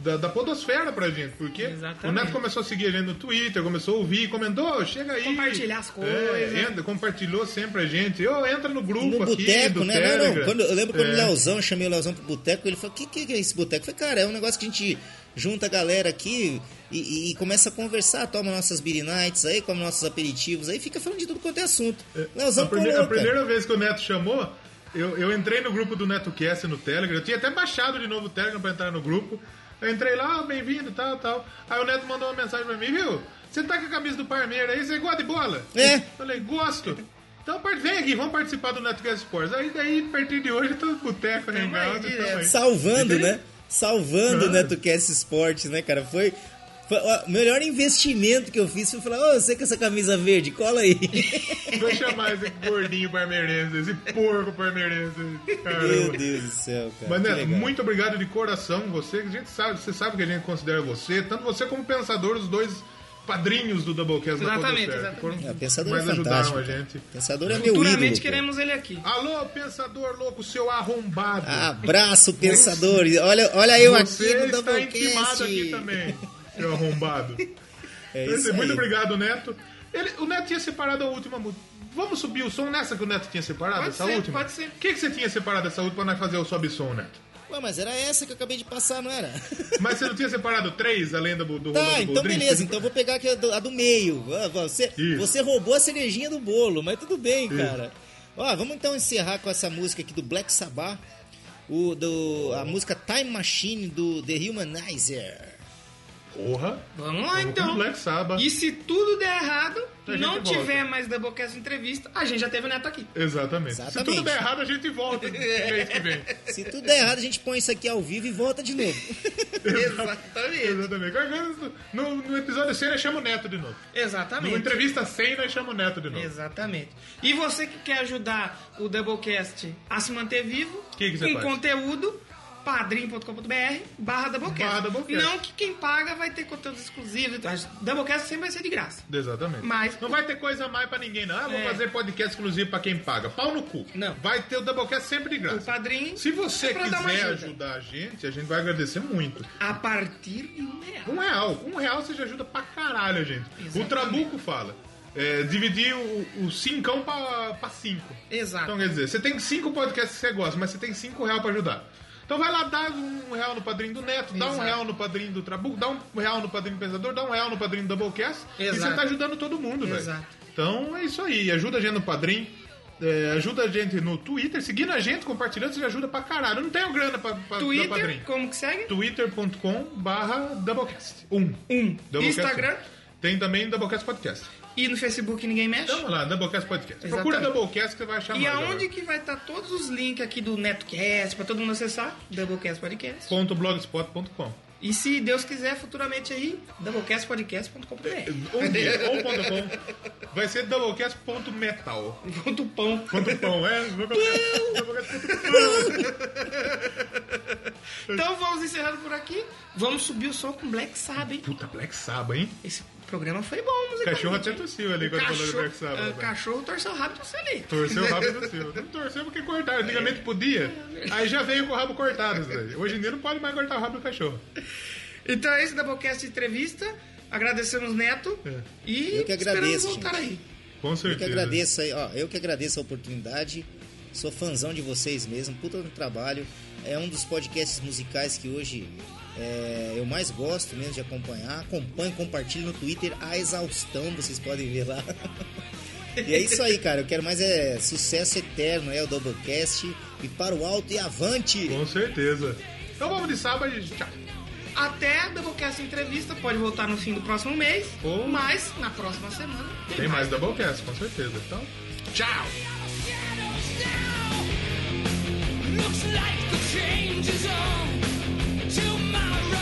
Da, 0.03 0.17
da 0.17 0.29
podosfera 0.29 0.91
pra 0.93 1.11
gente, 1.11 1.35
porque 1.37 1.63
Exatamente. 1.63 2.07
o 2.07 2.13
Neto 2.13 2.33
começou 2.33 2.61
a 2.63 2.65
seguir 2.65 2.87
a 2.87 2.91
gente 2.91 3.05
no 3.07 3.15
Twitter, 3.15 3.63
começou 3.63 3.95
a 3.95 3.99
ouvir, 3.99 4.29
comentou, 4.29 4.85
chega 4.85 5.13
aí. 5.13 5.23
Compartilhar 5.23 5.79
as 5.79 5.89
É, 5.91 5.93
coisas. 5.93 6.59
entra, 6.59 6.83
compartilhou 6.83 7.47
sempre 7.47 7.83
a 7.83 7.87
gente. 7.87 8.27
Ô, 8.27 8.45
entra 8.47 8.69
no 8.69 8.83
grupo 8.83 9.07
No 9.07 9.23
aqui 9.23 9.37
boteco, 9.37 9.75
do 9.75 9.85
né? 9.85 9.95
Não, 9.95 10.01
Telegram. 10.03 10.35
não. 10.35 10.45
Quando, 10.45 10.61
eu 10.63 10.75
lembro 10.75 10.95
quando 10.95 11.09
É. 11.09 11.13
o 11.13 11.17
Leozão, 11.17 11.57
eu 11.57 11.63
chamei 11.63 11.87
o 11.87 11.91
Leozão 11.91 12.13
pro 12.13 12.25
boteco, 12.25 12.67
ele 12.67 12.75
falou: 12.77 12.91
o 12.91 12.95
que, 12.99 13.07
que 13.27 13.33
é 13.33 13.39
esse 13.39 13.55
boteco? 13.55 13.89
Eu 13.89 13.95
falei, 13.95 14.09
cara, 14.11 14.21
é 14.23 14.27
um 14.27 14.33
negócio 14.33 14.59
que 14.59 14.67
a 14.67 14.69
gente 14.69 14.99
junta 15.37 15.67
a 15.67 15.69
galera 15.69 16.09
aqui 16.09 16.61
e, 16.91 16.99
e- 16.99 17.31
e 17.31 17.35
começa 17.37 17.69
a 17.69 17.73
conversar, 17.73 18.27
toma 18.27 18.51
nossas 18.51 18.81
beer 18.81 19.05
nights 19.05 19.45
aí, 19.47 19.61
come 19.63 19.81
nossos 19.81 20.03
aperitivos 20.05 20.69
aí, 20.69 20.79
fica 20.81 21.01
falando 21.01 21.21
de 21.21 21.27
tudo 21.27 21.39
quanto 21.39 21.59
é 21.59 21.63
assunto. 21.63 22.05
Leozão 22.35 22.65
a, 22.65 22.67
prime- 22.69 22.87
colou, 22.91 23.03
a 23.03 23.07
primeira 23.07 23.45
vez 23.45 23.65
que 23.65 23.73
o 23.73 23.79
Neto 23.79 24.01
chamou, 24.01 24.53
eu, 24.95 25.17
eu 25.17 25.33
entrei 25.33 25.61
no 25.61 25.73
grupo 25.73 25.95
do 25.97 26.07
NetoCast 26.07 26.67
no 26.67 26.77
Telegram. 26.77 27.17
Eu 27.17 27.25
tinha 27.25 27.37
até 27.37 27.51
baixado 27.51 27.99
de 27.99 28.07
novo 28.09 28.27
o 28.27 28.29
Telegram 28.29 28.61
pra 28.61 28.73
entrar 28.73 28.91
no 28.91 29.01
grupo. 29.01 29.41
Eu 29.83 29.91
entrei 29.91 30.15
lá, 30.15 30.39
ah, 30.39 30.43
bem-vindo, 30.45 30.93
tal, 30.93 31.19
tal. 31.19 31.45
Aí 31.69 31.81
o 31.81 31.85
Neto 31.85 32.07
mandou 32.07 32.29
uma 32.29 32.41
mensagem 32.41 32.65
pra 32.65 32.77
mim, 32.77 32.93
viu? 32.93 33.21
Você 33.51 33.65
tá 33.65 33.79
com 33.79 33.87
a 33.87 33.89
camisa 33.89 34.17
do 34.17 34.25
Parmeira 34.25 34.73
aí, 34.73 34.85
você 34.85 34.97
gosta 35.01 35.17
de 35.17 35.25
bola? 35.25 35.61
É. 35.75 35.99
Falei, 36.17 36.39
gosto. 36.39 36.97
Então 37.43 37.61
vem 37.83 37.99
aqui, 37.99 38.15
vamos 38.15 38.31
participar 38.31 38.71
do 38.71 38.81
NetoCast 38.81 39.25
Sports. 39.25 39.53
Aí 39.53 39.71
daí, 39.75 40.07
a 40.09 40.13
partir 40.13 40.41
de 40.41 40.53
hoje, 40.53 40.71
eu 40.71 40.79
tô 40.79 40.87
no 40.87 40.99
boteco, 40.99 41.51
tamo 41.53 41.77
aí. 41.77 42.45
Salvando, 42.45 43.19
né? 43.19 43.41
Salvando 43.69 44.47
o. 44.47 44.51
NetoCast 44.51 45.11
Esportes, 45.11 45.69
né, 45.69 45.83
cara? 45.83 46.05
Foi. 46.05 46.33
O 46.99 47.31
melhor 47.31 47.63
investimento 47.63 48.51
que 48.51 48.59
eu 48.59 48.69
fiz 48.69 48.91
foi 48.91 49.01
falar, 49.01 49.19
ô, 49.19 49.41
você 49.41 49.55
com 49.57 49.63
essa 49.63 49.77
camisa 49.77 50.17
verde, 50.17 50.51
cola 50.51 50.81
aí. 50.81 50.99
Vou 51.81 51.95
chamar 51.95 52.35
esse 52.35 52.51
gordinho 52.67 53.11
parmeirense, 53.11 53.77
esse 53.79 53.95
porco 54.13 54.53
parmeirense. 54.53 55.19
Meu. 55.19 56.13
Deus 56.13 56.43
do 56.43 56.51
céu, 56.51 56.93
cara. 57.01 57.19
Mas, 57.19 57.23
legal. 57.23 57.47
muito 57.59 57.83
obrigado 57.83 58.19
de 58.19 58.27
coração 58.27 58.81
você. 58.91 59.19
A 59.19 59.29
gente 59.29 59.49
sabe, 59.51 59.79
você 59.81 59.93
sabe 59.93 60.17
que 60.17 60.23
a 60.23 60.27
gente 60.27 60.43
considera 60.45 60.83
você, 60.83 61.23
tanto 61.23 61.45
você 61.45 61.67
como 61.67 61.83
o 61.83 61.85
Pensador, 61.85 62.37
os 62.37 62.49
dois 62.49 62.71
padrinhos 63.27 63.85
do 63.85 63.95
Doublecast 63.95 64.45
da 64.45 64.55
Exatamente, 64.55 64.87
Podosfera, 64.87 65.13
exatamente. 65.13 65.47
É, 65.47 65.51
o 65.51 65.55
Pensador 65.55 65.97
é 65.97 66.01
ajudaram 66.01 66.45
fantástico. 66.45 66.59
a 66.59 66.63
gente. 66.63 66.99
Pensador 67.13 67.51
é 67.51 67.55
meu 67.55 67.63
ídolo. 67.67 67.77
Futuramente 67.79 68.21
cara. 68.21 68.35
queremos 68.35 68.59
ele 68.59 68.73
aqui. 68.73 68.99
Alô, 69.05 69.45
Pensador 69.47 70.17
louco, 70.19 70.43
seu 70.43 70.69
arrombado. 70.71 71.47
Abraço, 71.49 72.35
pensador. 72.35 73.05
Olha, 73.23 73.51
olha 73.55 73.81
eu 73.81 73.93
você 73.93 74.25
aqui 74.25 74.35
no 74.35 74.59
está 74.59 74.81
intimado 74.81 75.39
Doublecast. 75.39 75.43
aqui 75.45 75.71
também, 75.71 76.15
seu 76.57 76.73
arrombado. 76.73 77.37
É 78.15 78.27
isso 78.27 78.53
Muito 78.55 78.71
aí. 78.71 78.73
obrigado, 78.73 79.17
Neto. 79.17 79.57
Ele- 79.93 80.11
o 80.19 80.27
Neto 80.27 80.47
tinha 80.47 80.61
separado 80.61 81.05
a 81.05 81.09
última 81.11 81.39
música. 81.39 81.63
Vamos 81.95 82.19
subir 82.21 82.43
o 82.43 82.51
som 82.51 82.71
nessa 82.71 82.97
que 82.97 83.03
o 83.03 83.07
Neto 83.07 83.29
tinha 83.31 83.43
separado? 83.43 83.83
Pode 83.83 83.91
essa 83.91 84.05
ser, 84.07 84.17
última? 84.17 84.39
pode 84.39 84.53
ser. 84.53 84.69
O 84.69 84.71
que, 84.81 84.95
que 84.95 84.99
você 85.01 85.11
tinha 85.11 85.29
separado 85.29 85.69
dessa 85.69 85.83
última 85.83 86.05
pra 86.05 86.13
nós 86.15 86.19
fazer 86.19 86.37
o 86.39 86.45
sobe 86.45 86.71
som, 86.71 86.93
Neto? 86.95 87.21
Ué, 87.51 87.61
mas 87.61 87.79
era 87.79 87.91
essa 87.95 88.25
que 88.25 88.33
eu 88.33 88.37
acabei 88.37 88.57
de 88.57 88.65
passar, 88.65 89.03
não 89.03 89.11
era? 89.11 89.31
Mas 89.79 89.99
você 89.99 90.07
não 90.07 90.15
tinha 90.15 90.29
separado 90.31 90.71
três, 90.71 91.13
além 91.13 91.37
do, 91.37 91.45
do 91.59 91.71
Tá, 91.71 91.81
Rolando 91.83 92.03
então 92.03 92.15
Boldrin? 92.15 92.39
beleza. 92.39 92.63
Então 92.65 92.79
eu 92.79 92.81
vou 92.81 92.91
pegar 92.91 93.17
aqui 93.17 93.29
a 93.29 93.35
do, 93.35 93.53
a 93.53 93.61
do 93.61 93.71
meio. 93.71 94.25
Você, 94.55 94.91
Isso. 94.97 95.19
você 95.19 95.43
roubou 95.43 95.75
a 95.75 95.81
cerejinha 95.81 96.31
do 96.31 96.39
bolo, 96.39 96.83
mas 96.83 96.99
tudo 96.99 97.19
bem, 97.19 97.51
cara. 97.51 97.93
Ó, 98.39 98.57
vamos 98.57 98.75
então 98.77 98.97
encerrar 98.97 99.39
com 99.39 99.51
essa 99.51 99.69
música 99.69 100.01
aqui 100.01 100.15
do 100.15 100.23
Black 100.23 100.51
Sabbath. 100.51 100.99
O, 101.69 101.95
do, 101.95 102.53
a 102.55 102.65
música 102.65 102.95
Time 103.07 103.31
Machine 103.31 103.87
do 103.89 104.23
The 104.23 104.33
Humanizer. 104.49 105.52
Porra. 106.35 106.83
Vamos 106.97 107.27
lá 107.27 107.43
então. 107.43 107.75
Black 107.75 107.99
Sabbath. 107.99 108.41
E 108.41 108.49
se 108.51 108.73
tudo 108.73 109.19
der 109.19 109.43
errado, 109.43 109.81
A 110.09 110.13
não 110.17 110.35
volta. 110.35 110.51
tiver 110.51 110.85
mais 110.85 111.07
Doublecast 111.07 111.59
entrevista, 111.59 112.11
a 112.15 112.25
gente 112.25 112.41
já 112.41 112.49
teve 112.49 112.67
o 112.67 112.69
Neto 112.69 112.89
aqui. 112.89 113.07
Exatamente. 113.15 113.77
Se 113.77 113.83
Exatamente. 113.83 114.07
tudo 114.17 114.23
der 114.25 114.37
errado, 114.37 114.61
a 114.61 114.65
gente 114.65 114.89
volta 114.91 115.27
no 115.29 115.33
mês 115.39 115.89
que 115.91 116.01
vem. 116.01 116.23
Se 116.47 116.65
tudo 116.65 116.83
der 116.83 116.99
errado, 117.01 117.19
a 117.19 117.23
gente 117.23 117.39
põe 117.41 117.59
isso 117.59 117.71
aqui 117.71 117.89
ao 117.89 118.01
vivo 118.03 118.27
e 118.27 118.33
volta 118.33 118.63
de 118.63 118.75
novo. 118.75 118.93
Exatamente. 119.65 120.67
Exatamente. 120.67 121.73
No, 121.93 122.17
no 122.17 122.37
episódio 122.39 122.75
100, 122.75 122.89
nós 122.91 123.01
chama 123.01 123.19
o 123.19 123.23
Neto 123.23 123.49
de 123.49 123.59
novo. 123.59 123.75
No 123.95 124.01
Exatamente. 124.01 124.57
entrevista 124.57 125.05
100, 125.05 125.37
nós 125.37 125.53
chama 125.53 125.71
o 125.71 125.75
Neto 125.75 126.01
de 126.01 126.11
novo. 126.11 126.25
Exatamente. 126.25 126.89
E 127.23 127.33
você 127.35 127.67
que 127.67 127.79
quer 127.81 127.99
ajudar 127.99 128.73
o 128.79 128.89
Doublecast 128.89 129.75
a 129.89 130.01
se 130.01 130.13
manter 130.13 130.43
vivo, 130.45 130.83
Que 130.97 131.11
que 131.11 131.19
você 131.19 131.27
com 131.29 131.41
faz? 131.41 131.45
conteúdo, 131.45 132.21
padrim.com.br 132.65 133.83
barra 133.99 134.29
Doublecast. 134.31 134.63
Barra 134.65 134.81
Doublecast. 134.81 135.25
Não 135.25 135.39
que 135.39 135.53
quem 135.53 135.75
paga 135.75 136.15
vai 136.15 136.31
ter 136.31 136.45
conteúdo 136.45 136.79
exclusivo. 136.79 137.37
A 137.47 137.55
Doublecast 137.83 138.29
sempre 138.29 138.43
vai 138.43 138.51
ser 138.51 138.63
de 138.63 138.69
graça. 138.69 139.03
Exatamente. 139.13 139.65
Mas- 139.65 140.01
Não 140.01 140.09
vai 140.09 140.25
ter 140.25 140.37
coisa 140.39 140.69
mais 140.69 140.89
pra 140.89 140.99
ninguém, 140.99 141.27
não. 141.27 141.37
Ah, 141.37 141.49
vou 141.49 141.59
É. 141.59 141.65
fazer 141.65 141.91
podcast 141.91 142.33
exclusivo 142.35 142.71
pra 142.71 142.81
quem 142.81 142.99
paga. 142.99 143.29
Pau 143.31 143.55
no 143.55 143.63
cu. 143.63 143.87
Não. 143.95 144.15
Vai 144.23 144.43
ter 144.43 144.57
o 144.57 144.61
Doublecast 144.63 145.09
sempre 145.09 145.31
de 145.31 145.39
graça. 145.39 145.59
O 145.59 145.65
padrinho 145.65 146.17
Se 146.17 146.31
você 146.31 146.69
é 146.69 146.75
quiser 146.75 146.97
ajuda. 146.97 147.33
ajudar 147.33 147.73
a 147.75 147.81
gente, 147.81 148.27
a 148.27 148.31
gente 148.31 148.47
vai 148.47 148.61
agradecer 148.61 149.01
muito. 149.01 149.45
A 149.61 149.75
partir 149.75 150.43
de 150.49 150.63
um 150.63 150.81
real. 150.81 151.05
Um 151.09 151.19
real. 151.19 151.61
Um 151.67 151.77
real 151.77 152.03
você 152.03 152.15
já 152.15 152.25
ajuda 152.25 152.45
pra 152.45 152.63
caralho 152.63 153.25
gente. 153.25 153.45
O 153.59 153.61
Exatamente. 153.63 153.89
Trabuco 153.89 154.39
fala. 154.39 154.75
é, 155.15 155.43
dividir 155.43 155.95
o, 155.95 156.27
o 156.47 156.51
cincão 156.51 157.03
pra, 157.03 157.53
pra 157.61 157.69
cinco. 157.69 158.17
Exato. 158.31 158.65
Então 158.65 158.79
quer 158.79 158.89
dizer, 158.89 159.09
você 159.09 159.21
tem 159.21 159.39
cinco 159.39 159.71
podcasts 159.71 160.15
que 160.19 160.27
você 160.27 160.33
gosta, 160.33 160.59
mas 160.59 160.71
você 160.71 160.79
tem 160.79 160.95
cinco 160.95 161.25
reais 161.25 161.43
pra 161.43 161.51
ajudar. 161.51 161.85
Então 162.33 162.43
vai 162.43 162.51
lá, 162.51 162.65
dá 162.65 162.89
um 162.91 163.35
real 163.35 163.55
no 163.55 163.61
padrinho 163.61 163.93
do 163.93 164.01
Neto, 164.01 164.33
dá 164.33 164.51
um 164.51 164.59
real 164.59 164.87
no 164.87 164.95
padrinho 164.95 165.33
do 165.33 165.43
Trabuco, 165.43 165.77
dá 165.77 165.91
um 165.91 165.99
real 166.19 166.41
no 166.41 166.49
padrinho 166.49 166.79
do 166.79 166.81
Pensador, 166.81 167.13
dá 167.13 167.23
um 167.25 167.31
real 167.31 167.51
no 167.51 167.59
padrinho 167.59 167.87
do 167.87 167.95
Doublecast. 167.95 168.41
E 168.59 168.63
Exato. 168.63 168.91
você 168.91 168.97
tá 168.97 169.03
ajudando 169.03 169.37
todo 169.37 169.61
mundo, 169.61 169.85
velho. 169.87 169.99
Exato. 169.99 170.25
Então 170.51 170.97
é 170.97 171.05
isso 171.05 171.21
aí. 171.21 171.51
Ajuda 171.51 171.77
a 171.77 171.81
gente 171.83 171.93
no 171.93 172.01
padrinho. 172.01 172.47
é, 173.03 173.33
ajuda 173.37 173.65
a 173.65 173.69
gente 173.69 174.01
no 174.01 174.17
Twitter, 174.17 174.63
seguindo 174.63 174.93
a 174.93 174.99
gente, 175.01 175.27
compartilhando, 175.27 175.75
você 175.75 175.85
ajuda 175.85 176.09
pra 176.09 176.23
caralho. 176.23 176.61
Eu 176.61 176.63
não 176.63 176.71
tenho 176.71 176.91
grana 176.91 177.19
pra, 177.19 177.35
pra 177.35 177.59
Twitter, 177.59 177.91
padrinho 177.91 178.25
como 178.25 178.49
que 178.49 178.57
segue? 178.57 178.85
twitter.com 178.85 179.89
barra 179.97 180.55
Doublecast. 180.55 181.27
Um. 181.31 181.53
Um. 181.69 181.97
Doublecast 182.11 182.41
Instagram? 182.41 182.77
Tem 183.21 183.39
também 183.39 183.69
Doublecast 183.69 184.07
Podcast. 184.07 184.47
E 184.77 184.89
no 184.89 184.97
Facebook 184.97 185.47
ninguém 185.47 185.69
mexe? 185.69 185.93
Então 185.93 186.09
lá, 186.11 186.25
Doublecast 186.25 186.67
Podcast. 186.69 187.07
Procura 187.09 187.37
Exatamente. 187.37 187.59
Doublecast 187.61 187.93
que 187.93 187.99
você 187.99 188.07
vai 188.07 188.17
achar 188.19 188.37
E 188.39 188.47
aonde 188.47 188.89
que 188.89 189.03
vai 189.03 189.19
estar 189.19 189.37
todos 189.37 189.71
os 189.71 189.89
links 189.89 190.25
aqui 190.25 190.41
do 190.41 190.57
NetoCast, 190.57 191.37
pra 191.37 191.45
todo 191.45 191.61
mundo 191.61 191.73
acessar? 191.73 192.17
Doublecast 192.31 192.81
Podcast. 192.81 193.29
Ponto 193.29 193.55
blogspot.com. 193.55 194.53
E 194.81 194.93
se 194.93 195.21
Deus 195.21 195.45
quiser, 195.45 195.77
futuramente 195.77 196.33
aí, 196.33 196.59
doublecastpodcast.com.br. 196.81 198.57
Um 198.57 198.69
dia, 198.69 199.11
ou 199.11 199.23
ponto 199.23 199.45
.com. 199.45 200.35
Vai 200.35 200.49
ser 200.49 200.67
doublecast.metal. 200.67 202.23
Ponto 202.43 202.65
pão. 202.67 202.99
Ponto 202.99 203.39
.com, 203.39 203.67
é? 203.67 203.87
Então 208.09 208.37
vamos 208.37 208.65
encerrando 208.65 208.99
por 208.99 209.13
aqui. 209.13 209.45
Vamos 209.77 210.03
subir 210.03 210.27
o 210.27 210.35
som 210.35 210.53
com 210.53 210.69
Black 210.69 210.99
Sabbath, 210.99 211.33
hein? 211.33 211.41
Puta, 211.45 211.67
Black 211.69 211.95
Sabbath, 211.95 212.37
hein? 212.37 212.49
Esse 212.65 212.83
programa 213.13 213.43
foi 213.43 213.61
bom, 213.63 213.95
O 214.01 214.05
cachorro 214.05 214.35
até 214.37 214.53
tossiu 214.53 214.93
ali 214.95 215.11
quando 215.11 215.23
falou 215.23 215.47
do 215.47 215.53
Black 215.53 215.77
Sabbath. 215.77 215.99
velho. 216.01 216.15
cachorro 216.15 216.63
torceu 216.63 216.93
o 216.93 216.97
rabo 216.97 217.15
de 217.15 217.21
você 217.21 217.37
ali. 217.37 217.61
Torceu 217.69 218.03
o 218.03 218.07
rabo 218.07 218.33
do 218.41 218.49
seu. 218.51 218.75
Não 218.75 218.83
torceu 218.85 219.25
porque 219.25 219.43
cortaram. 219.43 219.83
Antigamente 219.85 220.21
podia. 220.21 220.73
Aí 221.11 221.29
já 221.29 221.43
veio 221.43 221.67
com 221.67 221.73
o 221.75 221.77
rabo 221.77 221.95
cortado. 221.95 222.41
isso 222.41 222.49
daí. 222.49 222.75
Hoje 222.75 222.97
em 222.97 223.01
dia 223.01 223.11
não 223.11 223.19
pode 223.19 223.39
mais 223.39 223.55
cortar 223.55 223.77
o 223.77 223.81
rabo 223.81 223.99
do 223.99 224.03
cachorro. 224.03 224.41
Então 225.29 225.53
é 225.53 225.63
esse 225.63 225.75
Doublecast 225.75 226.27
entrevista. 226.27 226.87
Agradecemos 227.31 227.95
Neto. 227.95 228.39
E 228.87 229.17
Eu 229.17 229.25
que 229.25 229.33
agradeço, 229.33 229.67
esperamos 229.67 229.83
voltar 229.85 230.15
gente. 230.15 230.31
aí. 230.31 230.39
Com 230.81 230.91
Eu 230.91 230.97
certeza. 230.97 231.19
que 231.19 231.25
agradeço 231.25 231.81
aí, 231.81 231.93
ó, 231.93 232.09
eu 232.15 232.29
que 232.29 232.37
agradeço 232.37 232.79
a 232.81 232.83
oportunidade. 232.83 233.65
Sou 234.13 234.33
fãzão 234.33 234.75
de 234.75 234.83
vocês 234.83 235.27
mesmo, 235.27 235.55
puta 235.57 235.77
no 235.79 235.91
trabalho. 235.91 236.47
É 236.85 236.99
um 236.99 237.09
dos 237.09 237.25
podcasts 237.25 237.79
musicais 237.81 238.37
que 238.37 238.49
hoje 238.49 238.89
é, 239.39 239.95
eu 239.97 240.05
mais 240.05 240.31
gosto 240.31 240.77
mesmo 240.77 240.93
de 240.95 241.01
acompanhar. 241.01 241.61
Acompanho, 241.61 242.13
compartilho 242.13 242.67
no 242.67 242.73
Twitter 242.73 243.13
a 243.21 243.37
exaustão, 243.39 244.11
vocês 244.13 244.39
podem 244.39 244.71
ver 244.71 244.87
lá. 244.87 245.03
e 246.17 246.35
é 246.35 246.39
isso 246.41 246.63
aí, 246.63 246.79
cara. 246.79 247.01
Eu 247.01 247.07
quero 247.07 247.23
mais 247.23 247.41
é 247.41 247.79
sucesso 247.81 248.39
eterno, 248.39 248.93
é 248.93 249.03
o 249.03 249.07
Doublecast. 249.07 249.95
E 250.23 250.29
para 250.29 250.55
o 250.55 250.65
alto 250.65 250.93
e 250.93 250.99
avante! 250.99 251.69
Com 251.69 251.87
certeza. 251.87 252.57
Então 252.95 253.09
vamos 253.09 253.29
de 253.29 253.37
sábado 253.37 253.77
e 253.77 253.83
tchau. 253.83 254.07
Até 254.77 255.19
a 255.21 255.29
Doublecast 255.31 255.83
entrevista. 255.83 256.35
Pode 256.37 256.59
voltar 256.59 256.87
no 256.89 256.97
fim 256.97 257.15
do 257.15 257.21
próximo 257.23 257.57
mês. 257.57 257.87
Ou- 258.05 258.29
Mas 258.29 258.73
na 258.79 258.91
próxima 258.91 259.31
semana 259.31 259.69
Tem 259.97 260.09
mais 260.09 260.29
Doublecast, 260.29 260.83
com 260.83 260.95
certeza. 260.95 261.33
Então, 261.47 261.61
tchau! 262.15 262.47
Looks 265.77 266.05
like 266.05 266.51
the 266.51 266.59
change 266.71 267.29
is 267.31 267.47
on. 267.47 268.12
tomorrow. 268.75 269.62